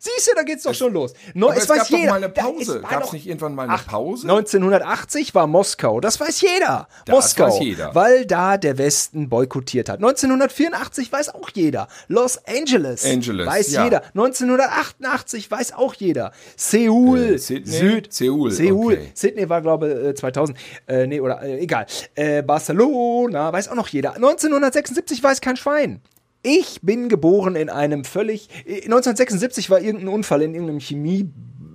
Siehst 0.01 0.29
du, 0.29 0.33
da 0.37 0.43
geht's 0.45 0.63
doch 0.63 0.75
schon 0.75 0.93
los. 0.93 1.13
No, 1.35 1.49
Aber 1.49 1.57
es, 1.57 1.67
gab 1.67 1.89
doch 1.89 1.99
mal 1.99 2.13
eine 2.13 2.29
Pause. 2.29 2.77
es 2.77 2.83
war 2.85 2.91
Gab 2.91 3.05
es 3.05 3.13
nicht 3.13 3.27
irgendwann 3.27 3.57
mal 3.57 3.65
eine 3.65 3.73
Ach, 3.73 3.85
Pause? 3.87 4.29
1980 4.29 5.35
war 5.35 5.49
Moskau. 5.49 6.01
Das 6.01 6.21
weiß 6.21 6.41
jeder. 6.41 6.87
Das 7.05 7.15
Moskau. 7.15 7.47
weiß 7.47 7.61
jeder. 7.61 7.95
Weil 7.97 8.25
da 8.25 8.59
der 8.59 8.79
Westen 8.79 9.29
boykottiert 9.29 9.89
hat. 9.89 9.97
1984 9.97 11.11
weiß 11.11 11.35
auch 11.35 11.51
jeder. 11.53 11.89
Los 12.07 12.39
Angeles. 12.47 13.05
Angeles, 13.05 13.47
Weiß 13.47 13.73
ja. 13.73 13.85
jeder. 13.85 14.03
1988 14.15 15.51
weiß 15.51 15.73
auch 15.73 15.95
jeder. 15.95 16.33
Seoul. 16.57 17.35
Äh, 17.35 17.39
Sydney? 17.39 17.73
Süd. 17.77 18.13
Seoul, 18.13 18.51
Seoul. 18.53 18.93
okay. 18.95 19.11
Sydney 19.15 19.49
war, 19.49 19.63
glaube 19.63 20.11
ich, 20.11 20.17
2000. 20.17 20.57
Äh, 20.87 21.07
nee, 21.09 21.21
oder 21.21 21.43
äh, 21.43 21.59
egal. 21.59 21.87
Äh, 22.15 22.43
Barcelona 22.43 23.53
weiß 23.53 23.69
auch 23.69 23.75
noch 23.75 23.89
jeder. 23.89 24.15
1976 24.15 25.23
weiß 25.23 25.41
kein 25.41 25.57
Schwein. 25.57 26.01
Ich 26.43 26.81
bin 26.83 27.09
geboren 27.09 27.57
in 27.57 27.69
einem 27.69 28.05
völlig. 28.05 28.49
äh, 28.67 28.83
1976 28.85 29.71
war 29.71 29.81
irgendein 29.81 30.09
Unfall 30.09 30.43
in 30.43 30.55
irgendeinem 30.55 30.81
Chemie, 30.81 31.31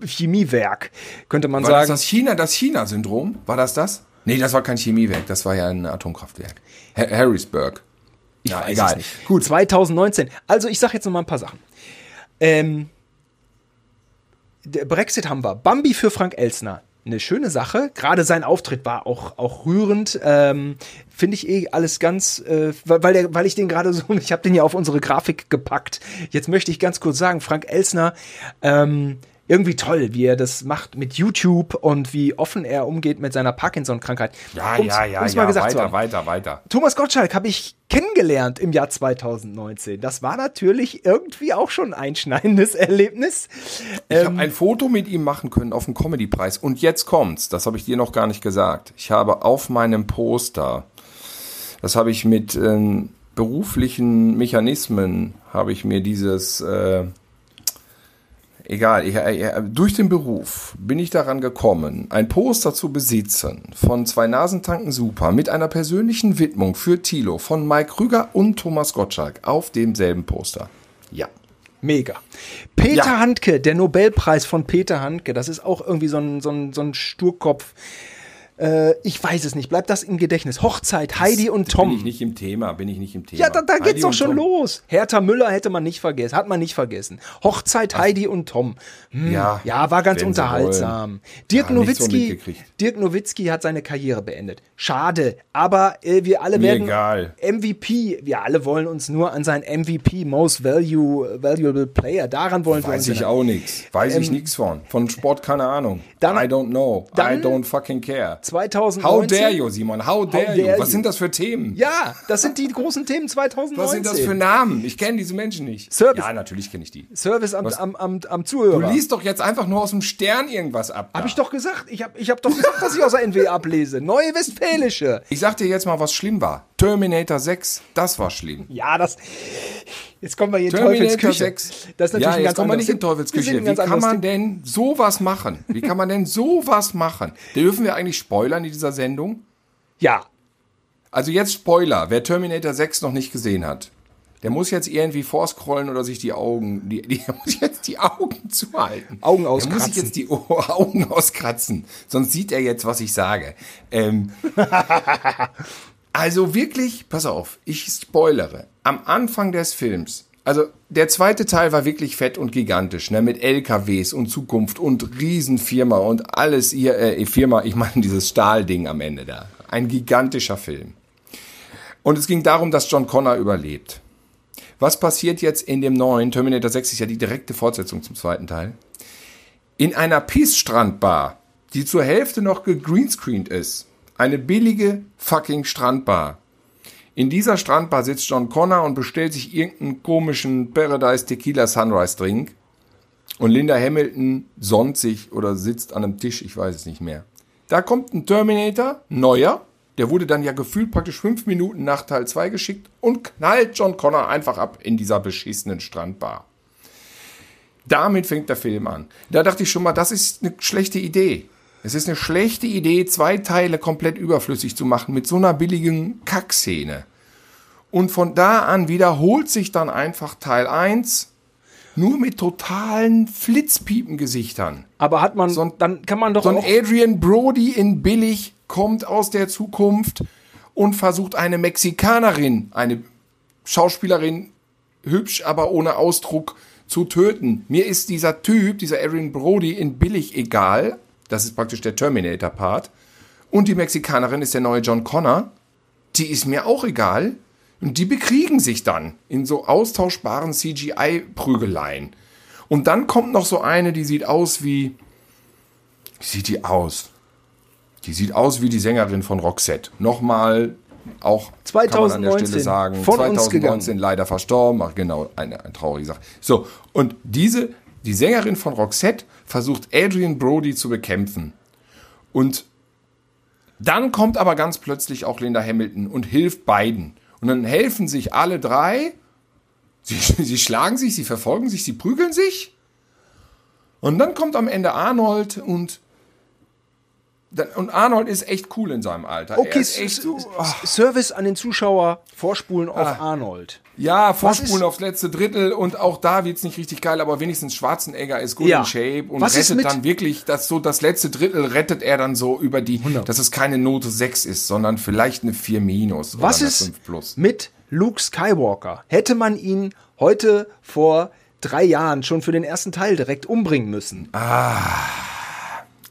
Chemiewerk, 0.05 0.91
könnte 1.29 1.47
man 1.47 1.63
War 1.63 1.69
das 1.71 1.79
sagen. 1.81 1.89
das 1.89 2.03
China, 2.03 2.35
das 2.35 2.53
China-Syndrom? 2.53 3.39
War 3.45 3.57
das 3.57 3.73
das? 3.73 4.03
Nee, 4.25 4.37
das 4.37 4.53
war 4.53 4.63
kein 4.63 4.77
Chemiewerk, 4.77 5.25
das 5.27 5.45
war 5.45 5.55
ja 5.55 5.67
ein 5.67 5.85
Atomkraftwerk. 5.85 6.55
Ha 6.97 7.09
Harrisburg. 7.09 7.83
Ja, 8.45 8.61
Weiß 8.61 8.69
egal. 8.71 8.99
Gut. 9.25 9.43
2019. 9.43 10.29
Also 10.47 10.67
ich 10.67 10.79
sag 10.79 10.93
jetzt 10.93 11.05
noch 11.05 11.11
mal 11.13 11.19
ein 11.19 11.25
paar 11.25 11.39
Sachen. 11.39 11.59
Ähm, 12.39 12.89
der 14.65 14.85
Brexit 14.85 15.29
haben 15.29 15.43
wir. 15.43 15.55
Bambi 15.55 15.93
für 15.93 16.09
Frank 16.11 16.37
Elsner. 16.37 16.81
Eine 17.05 17.19
schöne 17.19 17.49
Sache. 17.49 17.91
Gerade 17.93 18.23
sein 18.23 18.45
Auftritt 18.45 18.85
war 18.85 19.05
auch, 19.05 19.37
auch 19.37 19.65
rührend. 19.65 20.19
Ähm, 20.23 20.77
Finde 21.09 21.35
ich 21.35 21.49
eh 21.49 21.67
alles 21.71 21.99
ganz, 21.99 22.39
äh, 22.39 22.73
weil, 22.85 23.13
der, 23.13 23.33
weil 23.33 23.45
ich 23.45 23.55
den 23.55 23.67
gerade 23.67 23.91
so, 23.91 24.03
ich 24.13 24.31
habe 24.31 24.41
den 24.41 24.55
ja 24.55 24.63
auf 24.63 24.73
unsere 24.73 25.01
Grafik 25.01 25.49
gepackt. 25.49 25.99
Jetzt 26.29 26.47
möchte 26.47 26.71
ich 26.71 26.79
ganz 26.79 27.01
kurz 27.01 27.17
sagen, 27.17 27.41
Frank 27.41 27.65
Elsner, 27.67 28.13
ähm, 28.61 29.19
irgendwie 29.53 29.75
toll, 29.75 30.09
wie 30.13 30.25
er 30.25 30.35
das 30.35 30.63
macht 30.63 30.97
mit 30.97 31.13
YouTube 31.13 31.75
und 31.75 32.11
wie 32.11 32.37
offen 32.39 32.65
er 32.65 32.87
umgeht 32.87 33.19
mit 33.19 33.33
seiner 33.33 33.51
Parkinson-Krankheit. 33.53 34.31
Ja, 34.55 34.77
Um's- 34.77 34.87
ja, 34.87 35.05
ja, 35.05 35.21
um's 35.21 35.33
ja, 35.35 35.41
mal 35.43 35.45
gesagt 35.47 35.75
weiter, 35.75 35.91
weiter, 35.91 36.25
weiter. 36.25 36.61
Thomas 36.69 36.95
Gottschalk 36.95 37.35
habe 37.35 37.47
ich 37.47 37.75
kennengelernt 37.87 38.57
im 38.57 38.71
Jahr 38.71 38.89
2019. 38.89 40.01
Das 40.01 40.23
war 40.23 40.37
natürlich 40.37 41.05
irgendwie 41.05 41.53
auch 41.53 41.69
schon 41.69 41.93
ein 41.93 41.99
einschneidendes 41.99 42.73
Erlebnis. 42.87 43.47
Ich 44.09 44.17
Ähm, 44.17 44.25
habe 44.25 44.39
ein 44.39 44.51
Foto 44.51 44.89
mit 44.89 45.07
ihm 45.07 45.23
machen 45.23 45.51
können 45.51 45.71
auf 45.71 45.85
dem 45.85 45.93
Comedy-Preis. 45.93 46.57
Und 46.57 46.81
jetzt 46.81 47.05
kommt's, 47.05 47.47
das 47.49 47.67
habe 47.67 47.77
ich 47.77 47.85
dir 47.85 47.95
noch 47.97 48.11
gar 48.11 48.25
nicht 48.25 48.41
gesagt. 48.41 48.91
Ich 48.97 49.11
habe 49.11 49.43
auf 49.45 49.69
meinem 49.69 50.07
Poster, 50.07 50.85
das 51.83 51.95
habe 51.95 52.09
ich 52.09 52.25
mit 52.25 52.55
ähm, 52.55 53.09
beruflichen 53.35 54.35
Mechanismen, 54.37 55.35
habe 55.53 55.71
ich 55.71 55.85
mir 55.85 56.01
dieses, 56.01 56.61
äh, 56.61 57.03
egal, 58.65 59.07
ich, 59.07 59.15
äh, 59.15 59.61
durch 59.63 59.93
den 59.93 60.09
Beruf 60.09 60.75
bin 60.77 60.99
ich 60.99 61.09
daran 61.09 61.41
gekommen, 61.41 62.07
ein 62.09 62.27
Poster 62.29 62.73
zu 62.73 62.91
besitzen 62.91 63.63
von 63.75 64.05
zwei 64.05 64.27
Nasentanken 64.27 64.91
Super 64.91 65.31
mit 65.31 65.49
einer 65.49 65.67
persönlichen 65.67 66.39
Widmung 66.39 66.75
für 66.75 67.01
Thilo 67.01 67.37
von 67.37 67.67
Mike 67.67 67.93
Krüger 67.93 68.29
und 68.33 68.57
Thomas 68.57 68.93
Gottschalk 68.93 69.39
auf 69.43 69.69
demselben 69.69 70.25
Poster. 70.25 70.69
Ja. 71.11 71.27
Mega. 71.81 72.15
Peter 72.77 72.95
Ja. 72.95 73.19
Handke, 73.19 73.59
der 73.59 73.75
Nobelpreis 73.75 74.45
von 74.45 74.63
Peter 74.63 75.01
Handke, 75.01 75.33
das 75.33 75.49
ist 75.49 75.65
auch 75.65 75.85
irgendwie 75.85 76.07
so 76.07 76.17
ein, 76.17 76.39
so 76.39 76.49
ein, 76.49 76.71
so 76.71 76.81
ein 76.81 76.93
Sturkopf. 76.93 77.73
Äh, 78.57 78.93
ich 79.03 79.21
weiß 79.23 79.45
es 79.45 79.55
nicht. 79.55 79.69
Bleibt 79.69 79.89
das 79.89 80.03
im 80.03 80.17
Gedächtnis? 80.17 80.61
Hochzeit, 80.61 81.19
Heidi 81.19 81.49
und 81.49 81.69
Tom. 81.71 81.89
Bin 81.89 81.97
ich 81.97 82.03
nicht 82.03 82.21
im 82.21 82.35
Thema, 82.35 82.73
bin 82.73 82.87
ich 82.87 82.99
nicht 82.99 83.15
im 83.15 83.25
Thema. 83.25 83.41
Ja, 83.41 83.49
da, 83.49 83.61
da 83.61 83.73
Heidi 83.73 83.83
geht's 83.85 84.01
doch 84.01 84.13
schon 84.13 84.27
Tom. 84.27 84.35
los. 84.37 84.83
Hertha 84.87 85.21
Müller 85.21 85.49
hätte 85.49 85.69
man 85.71 85.81
nicht 85.83 85.99
vergessen, 85.99 86.35
hat 86.35 86.47
man 86.47 86.59
nicht 86.59 86.75
vergessen. 86.75 87.19
Hochzeit 87.43 87.97
Heidi 87.97 88.27
und 88.27 88.47
Tom. 88.49 88.75
Hm, 89.09 89.31
Ja, 89.31 89.59
ja, 89.63 89.89
war 89.89 90.03
ganz 90.03 90.21
unterhaltsam. 90.23 91.21
Dirk 91.51 91.69
Ja, 91.69 91.75
so 91.75 91.81
Nowitzki. 91.81 92.39
Dirk 92.79 92.99
Nowitzki 92.99 93.45
hat 93.45 93.61
seine 93.63 93.81
Karriere 93.81 94.21
beendet. 94.21 94.61
Schade, 94.75 95.37
aber 95.51 95.95
äh, 96.03 96.23
wir 96.23 96.41
alle 96.43 96.57
Mir 96.59 96.67
werden 96.69 96.83
egal. 96.83 97.33
MVP. 97.41 98.19
Wir 98.23 98.43
alle 98.43 98.65
wollen 98.65 98.85
uns 98.87 99.09
nur 99.09 99.31
an 99.33 99.43
sein 99.43 99.61
MVP, 99.61 100.25
Most 100.25 100.63
Value, 100.63 101.41
Valuable 101.41 101.87
Player. 101.87 102.27
Daran 102.27 102.65
wollen 102.65 102.83
wir 102.83 102.89
uns 102.93 103.07
Weiß 103.07 103.07
ich 103.09 103.25
auch 103.25 103.43
nichts. 103.43 103.83
Weiß 103.91 104.15
ich 104.17 104.29
nichts 104.29 104.55
von. 104.55 104.81
Von 104.87 105.09
Sport 105.09 105.41
keine 105.43 105.65
Ahnung. 105.67 105.99
Ähm, 105.99 106.03
Dann- 106.19 106.35
I 106.37 106.47
don't 106.47 106.69
know. 106.69 107.07
dann- 107.15 107.39
I 107.39 107.43
don't 107.43 107.63
fucking 107.65 108.01
care. 108.01 108.39
2019. 108.43 109.03
How 109.03 109.25
dare 109.27 109.51
you, 109.51 109.69
Simon? 109.69 110.05
How 110.05 110.25
dare, 110.29 110.45
dare 110.45 110.57
you? 110.57 110.65
you? 110.67 110.79
Was 110.79 110.91
sind 110.91 111.05
das 111.05 111.17
für 111.17 111.31
Themen? 111.31 111.75
Ja, 111.75 112.15
das 112.27 112.41
sind 112.41 112.57
die 112.57 112.67
großen 112.67 113.05
Themen 113.05 113.27
2019. 113.27 113.77
Was 113.77 113.91
sind 113.91 114.05
das 114.05 114.19
für 114.19 114.35
Namen? 114.35 114.83
Ich 114.85 114.97
kenne 114.97 115.17
diese 115.17 115.33
Menschen 115.33 115.65
nicht. 115.65 115.93
Service. 115.93 116.23
Ja, 116.23 116.33
natürlich 116.33 116.71
kenne 116.71 116.83
ich 116.83 116.91
die. 116.91 117.07
Service 117.15 117.53
am, 117.53 117.67
am, 117.67 117.95
am, 117.95 118.19
am 118.29 118.41
Du 118.43 118.47
Zuhörer. 118.47 118.91
liest 118.91 119.11
doch 119.11 119.21
jetzt 119.21 119.41
einfach 119.41 119.67
nur 119.67 119.81
aus 119.81 119.89
dem 119.91 120.01
Stern 120.01 120.47
irgendwas 120.49 120.91
ab. 120.91 121.09
da. 121.13 121.19
Hab 121.19 121.25
ich 121.25 121.35
doch 121.35 121.49
gesagt. 121.49 121.85
Ich 121.87 122.03
hab, 122.03 122.17
ich 122.19 122.29
hab 122.29 122.41
doch 122.41 122.55
gesagt, 122.55 122.81
dass 122.81 122.95
ich 122.95 123.03
aus 123.03 123.11
der 123.13 123.23
NW 123.23 123.47
ablese. 123.47 124.01
Neue 124.01 124.33
Westfälische. 124.35 125.21
Ich 125.29 125.39
sag 125.39 125.57
dir 125.57 125.67
jetzt 125.67 125.85
mal, 125.85 125.99
was 125.99 126.13
schlimm 126.13 126.41
war. 126.41 126.65
Terminator 126.77 127.39
6, 127.39 127.81
das 127.93 128.19
war 128.19 128.29
schlimm. 128.29 128.65
Ja, 128.67 128.97
das. 128.97 129.17
Jetzt 130.23 130.37
kommen 130.37 130.53
wir 130.53 130.59
hier 130.59 130.69
in 130.69 130.75
Terminator 130.77 130.99
Teufels 131.01 131.17
Küche. 131.17 131.33
6. 131.33 131.87
Das 131.97 132.09
ist 132.09 132.13
natürlich 132.13 132.21
ja, 132.21 132.31
ein 132.31 132.43
ganz 132.45 132.55
kommen 132.55 132.71
wir 132.71 132.77
nicht 132.77 132.87
in 132.87 132.93
Ding. 132.93 133.01
Teufels 133.01 133.33
Wir 133.33 133.43
sind 133.43 133.65
Küche. 133.65 133.71
ein 133.71 133.77
Wie 133.77 133.89
kann 133.89 133.99
man 133.99 134.21
denn 134.21 134.61
sowas 134.63 135.19
machen? 135.19 135.65
Wie 135.67 135.81
kann 135.81 135.97
man 135.97 136.07
denn 136.07 136.25
sowas 136.25 136.93
machen? 136.93 137.33
Dürfen 137.53 137.83
wir 137.83 137.95
eigentlich 137.95 138.17
spoilern 138.19 138.63
in 138.63 138.71
dieser 138.71 138.93
Sendung? 138.93 139.41
Ja. 139.99 140.25
Also 141.11 141.29
jetzt 141.29 141.51
Spoiler, 141.51 142.09
wer 142.09 142.23
Terminator 142.23 142.73
6 142.73 143.01
noch 143.01 143.11
nicht 143.11 143.33
gesehen 143.33 143.65
hat, 143.65 143.91
der 144.43 144.49
muss 144.49 144.71
jetzt 144.71 144.87
irgendwie 144.87 145.23
vorscrollen 145.23 145.89
oder 145.89 146.05
sich 146.05 146.19
die 146.19 146.31
Augen, 146.31 146.87
die, 146.87 147.01
die 147.01 147.17
der 147.17 147.35
muss 147.35 147.59
jetzt 147.59 147.85
die 147.89 147.99
Augen 147.99 148.49
zuhalten. 148.49 149.17
Augen 149.19 149.43
Der 149.43 149.51
muss 149.51 149.65
auskratzen. 149.65 149.93
sich 149.93 150.03
jetzt 150.03 150.15
die 150.15 150.29
Augen 150.29 151.03
auskratzen, 151.11 151.83
sonst 152.07 152.31
sieht 152.31 152.53
er 152.53 152.61
jetzt, 152.61 152.85
was 152.85 153.01
ich 153.01 153.11
sage. 153.11 153.55
Ähm, 153.91 154.31
also 156.13 156.53
wirklich, 156.53 157.09
pass 157.09 157.25
auf, 157.25 157.59
ich 157.65 157.85
spoilere. 157.85 158.67
Am 158.83 159.01
Anfang 159.05 159.51
des 159.51 159.73
Films, 159.73 160.25
also 160.45 160.65
der 160.89 161.07
zweite 161.07 161.45
Teil 161.45 161.71
war 161.71 161.85
wirklich 161.85 162.15
fett 162.15 162.37
und 162.37 162.51
gigantisch, 162.51 163.11
ne, 163.11 163.21
mit 163.21 163.41
LKWs 163.41 164.13
und 164.13 164.27
Zukunft 164.27 164.77
und 164.77 165.19
Riesenfirma 165.19 165.97
und 165.97 166.37
alles 166.37 166.71
hier, 166.71 166.97
äh, 166.97 167.25
Firma, 167.25 167.63
ich 167.63 167.75
meine 167.75 168.01
dieses 168.01 168.29
Stahlding 168.29 168.87
am 168.87 169.01
Ende 169.01 169.25
da. 169.25 169.47
Ein 169.69 169.87
gigantischer 169.87 170.57
Film. 170.57 170.93
Und 172.03 172.17
es 172.17 172.27
ging 172.27 172.43
darum, 172.43 172.69
dass 172.71 172.91
John 172.91 173.07
Connor 173.07 173.35
überlebt. 173.35 174.01
Was 174.79 174.99
passiert 174.99 175.41
jetzt 175.41 175.61
in 175.61 175.81
dem 175.81 175.93
neuen 175.93 176.31
Terminator 176.31 176.69
6 176.69 176.91
ist 176.91 176.99
ja 176.99 177.05
die 177.05 177.17
direkte 177.17 177.53
Fortsetzung 177.53 178.03
zum 178.03 178.15
zweiten 178.15 178.47
Teil. 178.47 178.73
In 179.77 179.95
einer 179.95 180.19
Peace-Strandbar, 180.19 181.39
die 181.73 181.85
zur 181.85 182.03
Hälfte 182.03 182.41
noch 182.41 182.63
gegreenscreened 182.65 183.47
ist. 183.47 183.87
Eine 184.17 184.37
billige 184.37 185.03
fucking 185.17 185.63
Strandbar. 185.63 186.37
In 187.15 187.29
dieser 187.29 187.57
Strandbar 187.57 188.03
sitzt 188.03 188.27
John 188.27 188.49
Connor 188.49 188.83
und 188.83 188.93
bestellt 188.93 189.33
sich 189.33 189.55
irgendeinen 189.55 190.03
komischen 190.03 190.71
Paradise 190.71 191.25
Tequila 191.25 191.67
Sunrise 191.67 192.17
Drink. 192.17 192.53
Und 193.39 193.51
Linda 193.51 193.75
Hamilton 193.75 194.45
sonnt 194.59 194.97
sich 194.97 195.31
oder 195.31 195.55
sitzt 195.55 195.93
an 195.95 196.03
einem 196.03 196.17
Tisch, 196.19 196.43
ich 196.43 196.55
weiß 196.55 196.75
es 196.75 196.85
nicht 196.85 197.01
mehr. 197.01 197.25
Da 197.67 197.81
kommt 197.81 198.13
ein 198.13 198.25
Terminator, 198.25 199.01
neuer, 199.09 199.65
der 199.97 200.09
wurde 200.09 200.27
dann 200.27 200.43
ja 200.43 200.51
gefühlt 200.51 200.91
praktisch 200.91 201.19
fünf 201.19 201.45
Minuten 201.45 201.83
nach 201.83 202.03
Teil 202.03 202.27
2 202.27 202.49
geschickt 202.49 202.89
und 203.01 203.23
knallt 203.23 203.77
John 203.77 203.97
Connor 203.97 204.27
einfach 204.27 204.57
ab 204.57 204.79
in 204.81 204.97
dieser 204.97 205.19
beschissenen 205.19 205.79
Strandbar. 205.79 206.45
Damit 207.85 208.27
fängt 208.27 208.49
der 208.49 208.55
Film 208.55 208.87
an. 208.87 209.07
Da 209.29 209.43
dachte 209.43 209.63
ich 209.63 209.71
schon 209.71 209.83
mal, 209.83 209.93
das 209.93 210.11
ist 210.11 210.43
eine 210.43 210.53
schlechte 210.59 210.99
Idee. 210.99 211.49
Es 211.83 211.95
ist 211.95 212.07
eine 212.07 212.15
schlechte 212.15 212.65
Idee, 212.67 213.05
zwei 213.05 213.37
Teile 213.37 213.77
komplett 213.77 214.17
überflüssig 214.17 214.75
zu 214.77 214.85
machen 214.85 215.13
mit 215.13 215.27
so 215.27 215.35
einer 215.35 215.53
billigen 215.53 216.23
Kackszene. 216.25 217.05
Und 217.91 218.09
von 218.09 218.35
da 218.35 218.59
an 218.59 218.87
wiederholt 218.87 219.49
sich 219.49 219.71
dann 219.71 219.89
einfach 219.89 220.35
Teil 220.35 220.65
1 220.65 221.29
nur 221.95 222.17
mit 222.17 222.37
totalen 222.39 223.27
Flitzpiepengesichtern. 223.27 224.85
Aber 224.97 225.21
hat 225.21 225.35
man, 225.35 225.49
So 225.49 225.61
ein- 225.61 225.73
dann 225.77 226.03
kann 226.05 226.17
man 226.19 226.33
doch 226.33 226.43
So 226.43 226.49
ein. 226.49 226.57
Adrian 226.57 227.19
Brody 227.19 227.71
in 227.71 228.01
Billig 228.01 228.53
kommt 228.67 229.05
aus 229.05 229.29
der 229.29 229.47
Zukunft 229.47 230.23
und 230.73 230.93
versucht 230.95 231.35
eine 231.35 231.57
Mexikanerin, 231.59 232.69
eine 232.73 233.03
Schauspielerin 233.65 234.49
hübsch, 235.03 235.43
aber 235.45 235.69
ohne 235.71 235.97
Ausdruck 235.97 236.55
zu 236.87 237.05
töten. 237.05 237.65
Mir 237.67 237.85
ist 237.85 238.09
dieser 238.09 238.41
Typ, 238.41 238.79
dieser 238.79 238.99
Aaron 238.99 239.31
Brody 239.31 239.71
in 239.73 239.99
billig 239.99 240.35
egal. 240.35 240.97
Das 241.33 241.45
ist 241.45 241.55
praktisch 241.55 241.81
der 241.81 241.95
Terminator-Part. 241.95 242.91
Und 243.49 243.67
die 243.67 243.73
Mexikanerin 243.73 244.43
ist 244.43 244.53
der 244.53 244.61
neue 244.61 244.81
John 244.81 245.03
Connor. 245.03 245.49
Die 246.15 246.27
ist 246.27 246.45
mir 246.45 246.67
auch 246.67 246.83
egal. 246.83 247.33
Und 247.81 247.97
die 247.97 248.05
bekriegen 248.05 248.59
sich 248.59 248.83
dann 248.83 249.15
in 249.29 249.47
so 249.47 249.65
austauschbaren 249.65 250.53
CGI-Prügeleien. 250.53 252.15
Und 252.69 252.85
dann 252.85 253.07
kommt 253.07 253.33
noch 253.33 253.47
so 253.47 253.61
eine, 253.61 253.93
die 253.93 254.03
sieht 254.03 254.25
aus 254.25 254.63
wie. 254.63 254.95
Wie 256.19 256.25
sieht 256.25 256.49
die 256.49 256.63
aus? 256.63 257.09
Die 258.05 258.13
sieht 258.13 258.35
aus 258.35 258.61
wie 258.61 258.69
die 258.69 258.79
Sängerin 258.79 259.23
von 259.23 259.39
Roxette. 259.39 259.89
Nochmal 259.97 260.75
auch 261.19 261.51
kann 261.71 261.89
man 262.01 262.11
an 262.11 262.21
der 262.21 262.31
2019 262.31 262.47
Stelle 262.47 262.63
sagen, 262.63 263.03
von 263.03 263.19
uns 263.19 263.45
2019 263.45 263.97
leider 263.97 264.27
verstorben, 264.27 264.83
ach 264.83 264.93
genau, 264.93 265.31
eine, 265.35 265.63
eine 265.63 265.73
traurige 265.73 266.05
Sache. 266.05 266.21
So, 266.41 266.67
und 266.93 267.15
diese, 267.23 267.69
die 268.03 268.13
Sängerin 268.13 268.55
von 268.55 268.73
Roxette 268.73 269.25
versucht 269.53 269.89
Adrian 269.93 270.39
Brody 270.39 270.73
zu 270.73 270.89
bekämpfen. 270.89 271.53
Und 272.31 272.65
dann 273.77 274.11
kommt 274.11 274.35
aber 274.35 274.55
ganz 274.55 274.79
plötzlich 274.79 275.25
auch 275.25 275.39
Linda 275.39 275.61
Hamilton 275.61 276.07
und 276.07 276.25
hilft 276.25 276.65
beiden. 276.65 277.13
Und 277.39 277.49
dann 277.49 277.63
helfen 277.63 278.07
sich 278.07 278.33
alle 278.33 278.59
drei. 278.59 279.13
Sie, 280.01 280.15
sie 280.43 280.57
schlagen 280.57 280.97
sich, 280.97 281.13
sie 281.15 281.23
verfolgen 281.23 281.69
sich, 281.69 281.83
sie 281.83 281.93
prügeln 281.93 282.33
sich. 282.33 282.73
Und 284.01 284.17
dann 284.17 284.33
kommt 284.33 284.55
am 284.55 284.67
Ende 284.67 284.93
Arnold 284.93 285.59
und 285.59 285.99
und 287.75 287.89
Arnold 287.91 288.27
ist 288.27 288.47
echt 288.47 288.75
cool 288.77 288.91
in 288.91 289.01
seinem 289.01 289.25
Alter. 289.25 289.57
Okay, 289.59 289.85
er 289.99 290.09
so, 290.09 290.37
ah. 290.57 290.73
S- 290.83 290.95
Service 290.95 291.31
an 291.31 291.45
den 291.45 291.55
Zuschauer, 291.55 292.21
vorspulen 292.35 292.89
auf 292.89 293.19
Arnold. 293.19 293.79
Ja, 293.95 294.33
vorspulen 294.33 294.81
aufs 294.81 294.99
letzte 294.99 295.29
Drittel 295.29 295.71
und 295.71 295.99
auch 295.99 296.17
da 296.17 296.45
wird's 296.45 296.63
nicht 296.63 296.77
richtig 296.79 297.01
geil, 297.01 297.21
aber 297.21 297.39
wenigstens 297.39 297.75
Schwarzenegger 297.75 298.39
ist 298.39 298.55
gut 298.55 298.67
Ja. 298.67 298.79
in 298.79 298.85
Shape 298.85 299.25
und 299.29 299.39
Was 299.39 299.55
rettet 299.55 299.85
dann 299.85 300.03
wirklich, 300.03 300.45
das 300.45 300.67
so 300.67 300.79
das 300.79 301.01
letzte 301.01 301.29
Drittel 301.29 301.65
rettet 301.65 302.01
er 302.01 302.17
dann 302.17 302.35
so 302.35 302.59
über 302.59 302.81
die, 302.81 302.99
dass 303.25 303.37
es 303.37 303.51
keine 303.51 303.77
Note 303.77 304.09
6 304.09 304.45
ist, 304.45 304.65
sondern 304.65 304.97
vielleicht 304.97 305.43
eine 305.43 305.53
4 305.53 305.79
minus 305.79 306.41
Was 306.41 306.55
oder 306.57 306.61
eine 306.61 306.67
ist 306.69 306.83
5 306.85 307.03
plus. 307.03 307.37
mit 307.37 307.69
Luke 307.91 308.19
Skywalker? 308.19 309.03
Hätte 309.07 309.35
man 309.35 309.57
ihn 309.59 309.93
heute 310.19 310.67
vor 310.81 311.29
drei 311.61 311.83
Jahren 311.83 312.23
schon 312.23 312.41
für 312.41 312.51
den 312.51 312.63
ersten 312.63 312.91
Teil 312.91 313.15
direkt 313.15 313.45
umbringen 313.45 313.91
müssen? 313.91 314.29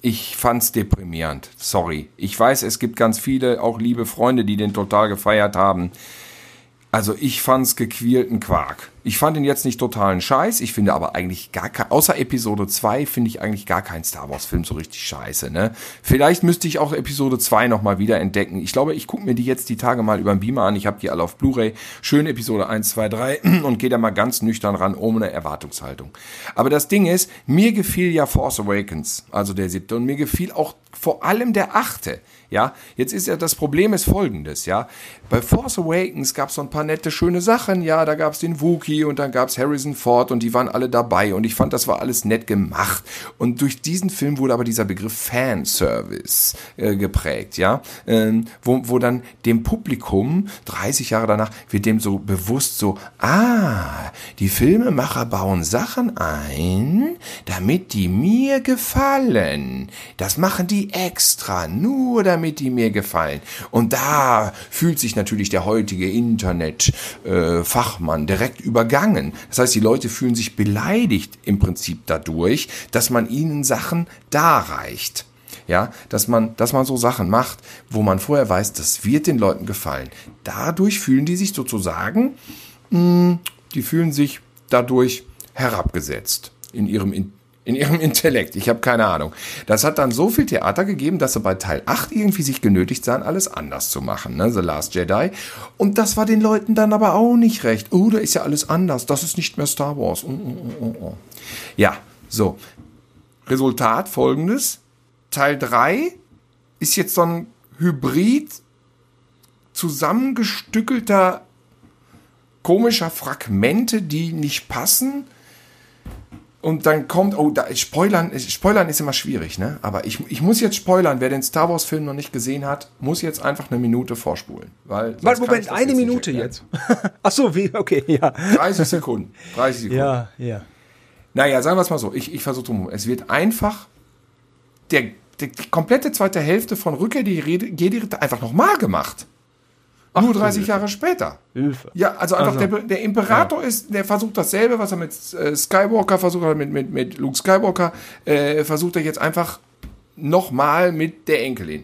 Ich 0.05 0.37
fand's 0.37 0.73
deprimierend. 0.73 1.49
Sorry. 1.57 2.11
Ich 2.17 2.39
weiß, 2.39 2.65
es 2.65 2.81
gibt 2.81 2.97
ganz 2.97 3.21
viele, 3.21 3.63
auch 3.63 3.79
liebe 3.79 4.05
Freunde, 4.05 4.45
die 4.45 4.57
den 4.57 4.75
total 4.75 5.09
gefeiert 5.09 5.55
haben. 5.55 5.93
Also 6.95 7.15
ich 7.19 7.41
fand's 7.41 7.75
gequälten 7.75 8.39
Quark. 8.39 8.91
Ich 9.03 9.17
fand 9.17 9.39
ihn 9.39 9.45
jetzt 9.45 9.65
nicht 9.65 9.81
totalen 9.81 10.21
Scheiß. 10.21 10.61
Ich 10.61 10.75
finde 10.75 10.93
aber 10.93 11.15
eigentlich 11.15 11.51
gar 11.51 11.71
kein, 11.71 11.91
außer 11.91 12.19
Episode 12.19 12.67
2 12.67 13.07
finde 13.07 13.29
ich 13.29 13.41
eigentlich 13.41 13.65
gar 13.65 13.81
keinen 13.81 14.05
Star 14.05 14.29
Wars 14.29 14.45
Film 14.45 14.63
so 14.63 14.75
richtig 14.75 15.01
scheiße, 15.01 15.51
ne? 15.51 15.73
Vielleicht 16.03 16.43
müsste 16.43 16.69
ich 16.69 16.79
auch 16.79 16.93
Episode 16.93 17.39
2 17.39 17.69
nochmal 17.69 17.99
wieder 17.99 18.21
entdecken. 18.21 18.61
Ich 18.61 18.73
glaube, 18.73 18.95
ich 18.95 19.07
gucke 19.07 19.25
mir 19.25 19.35
die 19.35 19.47
jetzt 19.47 19.71
die 19.71 19.79
Tage 19.79 20.03
mal 20.03 20.21
über 20.21 20.35
den 20.35 20.41
Beamer 20.41 20.65
an. 20.65 20.77
Ich 20.77 20.87
habe 20.87 21.01
die 21.01 21.09
alle 21.09 21.23
auf 21.23 21.39
Blu-ray. 21.39 21.73
Schön 22.03 22.27
Episode 22.27 22.69
1, 22.69 22.91
2, 22.91 23.09
3 23.09 23.41
und 23.65 23.79
gehe 23.79 23.89
da 23.89 23.97
mal 23.97 24.11
ganz 24.11 24.43
nüchtern 24.43 24.75
ran, 24.75 24.95
ohne 24.95 25.31
Erwartungshaltung. 25.31 26.11
Aber 26.55 26.69
das 26.69 26.89
Ding 26.89 27.07
ist, 27.07 27.31
mir 27.47 27.73
gefiel 27.73 28.13
ja 28.13 28.27
Force 28.27 28.61
Awakens, 28.61 29.25
also 29.31 29.55
der 29.55 29.71
siebte, 29.71 29.97
und 29.97 30.05
mir 30.05 30.17
gefiel 30.17 30.53
auch 30.53 30.75
vor 30.93 31.25
allem 31.25 31.55
der 31.55 31.75
achte. 31.75 32.21
Ja, 32.53 32.75
jetzt 32.97 33.15
ist 33.15 33.27
ja 33.27 33.37
das 33.37 33.55
Problem 33.55 33.95
ist 33.95 34.05
folgendes, 34.05 34.67
ja. 34.67 34.87
Bei 35.31 35.41
Force 35.41 35.79
Awakens 35.79 36.35
gab 36.35 36.51
es 36.51 36.57
so 36.57 36.61
ein 36.61 36.69
paar 36.69 36.85
nette, 36.85 37.11
schöne 37.11 37.41
Sachen, 37.41 37.81
ja, 37.81 38.05
da 38.05 38.15
gab 38.15 38.35
es 38.35 38.41
den 38.41 38.61
Wookiee 38.61 39.05
und 39.05 39.19
dann 39.19 39.33
gab 39.33 39.49
es 39.49 39.57
Harrison 39.57 39.95
Ford 39.95 40.31
und 40.31 40.43
die 40.43 40.53
waren 40.53 40.69
alle 40.69 40.91
dabei 40.91 41.35
und 41.35 41.45
ich 41.45 41.55
fand, 41.55 41.73
das 41.73 41.89
war 41.89 42.03
alles 42.03 42.27
nett 42.27 42.47
gemacht. 42.47 43.05
Und 43.39 43.63
durch 43.63 43.81
diesen 43.81 44.11
Film 44.11 44.37
wurde 44.37 44.53
aber 44.53 44.65
dieser 44.65 44.85
Begriff 44.85 45.15
Fanservice 45.15 46.55
äh, 46.77 46.95
geprägt, 46.95 47.57
ja, 47.57 47.81
ähm, 48.07 48.45
wo, 48.63 48.83
wo 48.85 48.99
dann 48.99 49.23
dem 49.47 49.63
Publikum 49.63 50.49
30 50.67 51.09
Jahre 51.09 51.29
danach 51.29 51.51
wird 51.71 51.87
dem 51.87 52.01
so 52.01 52.19
bewusst 52.19 52.77
so, 52.77 52.99
ah, 53.19 54.13
die 54.41 54.51
Filmemacher 54.51 55.25
bauen 55.25 55.65
Sachen 55.65 56.19
ein, 56.19 57.17
damit 57.47 57.95
die 57.95 58.09
mir 58.09 58.61
gefallen. 58.61 59.89
Das 60.19 60.37
machen 60.37 60.67
die 60.67 60.93
extra, 60.93 61.67
nur 61.67 62.23
damit 62.23 62.42
die 62.51 62.71
mir 62.71 62.91
gefallen. 62.91 63.41
Und 63.71 63.93
da 63.93 64.53
fühlt 64.71 64.99
sich 64.99 65.15
natürlich 65.15 65.51
der 65.51 65.65
heutige 65.65 66.11
Internet-Fachmann 66.11 68.27
direkt 68.27 68.61
übergangen. 68.61 69.35
Das 69.49 69.61
heißt, 69.61 69.77
die 69.77 69.81
Leute 69.81 70.09
fühlen 70.09 70.35
sich 70.35 70.57
beleidigt 70.57 71.39
im 71.45 71.61
Prinzip 71.61 72.01
dadurch, 72.07 72.67
dass 72.91 73.11
man 73.11 73.29
ihnen 73.29 73.63
Sachen 73.63 74.09
darreicht. 74.31 75.27
Ja, 75.69 75.93
dass 76.09 76.27
man, 76.27 76.57
dass 76.57 76.73
man 76.73 76.85
so 76.85 76.97
Sachen 76.97 77.31
macht, 77.31 77.61
wo 77.89 78.03
man 78.03 78.19
vorher 78.19 78.49
weiß, 78.49 78.73
das 78.73 79.05
wird 79.05 79.29
den 79.29 79.39
Leuten 79.39 79.65
gefallen. 79.65 80.11
Dadurch 80.43 80.99
fühlen 80.99 81.25
die 81.25 81.37
sich 81.37 81.53
sozusagen, 81.53 82.35
mh, 82.91 83.39
die 83.75 83.83
fühlen 83.83 84.13
sich 84.13 84.41
dadurch 84.69 85.23
herabgesetzt 85.55 86.51
in 86.73 86.89
ihrem 86.89 87.13
in 87.65 87.75
ihrem 87.75 88.01
Intellekt. 88.01 88.57
Ich 88.57 88.69
habe 88.69 88.81
keine 88.81 89.07
Ahnung. 89.07 89.33
Das 89.67 89.85
hat 89.85 89.99
dann 89.99 90.11
so 90.11 90.29
viel 90.29 90.47
Theater 90.47 90.85
gegeben, 90.85 91.19
dass 91.19 91.35
sie 91.35 91.41
bei 91.41 91.55
Teil 91.55 91.83
8 91.87 92.13
irgendwie 92.13 92.43
sich 92.43 92.61
genötigt 92.61 93.05
sahen, 93.05 93.23
alles 93.23 93.49
anders 93.49 93.91
zu 93.91 94.01
machen. 94.01 94.37
Ne? 94.37 94.51
The 94.51 94.61
Last 94.61 94.95
Jedi. 94.95 95.31
Und 95.77 95.99
das 95.99 96.17
war 96.17 96.27
den 96.27 96.41
Leuten 96.41 96.75
dann 96.75 96.93
aber 96.93 97.15
auch 97.15 97.37
nicht 97.37 97.65
recht. 97.65 97.89
Oh, 97.91 98.11
da 98.11 98.19
ist 98.19 98.35
ja 98.35 98.43
alles 98.43 98.69
anders. 98.69 99.07
Das 99.07 99.23
ist 99.23 99.37
nicht 99.37 99.57
mehr 99.57 99.67
Star 99.67 99.97
Wars. 99.97 100.25
Oh, 100.25 100.31
oh, 100.31 100.57
oh, 100.57 100.85
oh, 100.85 100.97
oh. 101.01 101.15
Ja, 101.77 101.97
so. 102.29 102.59
Resultat 103.47 104.09
folgendes. 104.09 104.81
Teil 105.31 105.59
3 105.59 106.13
ist 106.79 106.97
jetzt 106.97 107.15
so 107.15 107.23
ein 107.23 107.47
Hybrid 107.79 108.51
zusammengestückelter 109.73 111.43
komischer 112.63 113.11
Fragmente, 113.11 114.03
die 114.03 114.33
nicht 114.33 114.69
passen. 114.69 115.25
Und 116.63 116.87
dann 116.87 117.09
kommt, 117.09 117.37
oh, 117.37 117.51
da, 117.51 117.67
Spoilern, 117.75 118.39
Spoilern 118.39 118.89
ist 118.89 119.01
immer 119.01 119.13
schwierig, 119.13 119.59
ne? 119.59 119.81
Aber 119.83 120.07
ich, 120.07 120.21
ich 120.31 120.41
muss 120.41 120.61
jetzt 120.61 120.77
spoilern, 120.77 121.21
wer 121.21 121.29
den 121.29 121.43
Star 121.43 121.69
Wars 121.69 121.85
Film 121.85 122.05
noch 122.05 122.15
nicht 122.15 122.33
gesehen 122.33 122.65
hat, 122.65 122.89
muss 123.01 123.21
jetzt 123.21 123.45
einfach 123.45 123.73
eine 123.73 123.81
Minute 123.81 124.15
vorspulen. 124.15 124.71
Weil 124.85 125.17
Warte, 125.23 125.41
Moment, 125.41 125.69
eine 125.73 125.93
Minute 125.93 126.31
jetzt. 126.31 126.63
Ach 127.23 127.33
so, 127.33 127.53
wie, 127.57 127.69
okay, 127.75 128.05
ja. 128.07 128.31
30 128.31 128.87
Sekunden. 128.87 129.35
30 129.57 129.83
Sekunden. 129.83 129.99
Ja, 129.99 130.29
ja. 130.39 130.63
Naja, 131.35 131.63
sagen 131.63 131.77
wir 131.77 131.83
es 131.83 131.91
mal 131.91 131.99
so. 131.99 132.15
Ich, 132.15 132.33
ich 132.33 132.45
versuche 132.45 132.67
drum. 132.67 132.89
Es 132.93 133.09
wird 133.09 133.29
einfach 133.29 133.89
der, 134.93 135.03
der, 135.41 135.49
die 135.49 135.69
komplette 135.69 136.13
zweite 136.13 136.39
Hälfte 136.39 136.77
von 136.77 136.95
Rückkehr 136.95 137.25
die 137.25 137.41
Rede, 137.41 137.67
Jedi 137.67 138.03
einfach 138.21 138.41
nochmal 138.41 138.77
gemacht. 138.79 139.27
Nur 140.21 140.35
30 140.35 140.67
Jahre 140.67 140.89
später. 140.89 141.39
Hilfe. 141.55 141.91
Ja, 141.95 142.17
also 142.17 142.35
einfach 142.35 142.57
der, 142.57 142.69
der 142.69 143.01
Imperator 143.01 143.63
ist, 143.63 143.93
der 143.93 144.05
versucht 144.05 144.37
dasselbe, 144.37 144.79
was 144.79 144.91
er 144.91 144.99
mit 144.99 145.13
äh, 145.33 145.57
Skywalker 145.57 146.19
versucht 146.19 146.45
hat, 146.45 146.57
mit, 146.57 146.71
mit, 146.71 146.91
mit 146.91 147.19
Luke 147.19 147.37
Skywalker, 147.37 147.93
äh, 148.27 148.63
versucht 148.63 148.97
er 148.97 149.03
jetzt 149.03 149.19
einfach 149.19 149.59
nochmal 150.17 150.93
mit 150.93 151.29
der 151.29 151.43
Enkelin. 151.43 151.83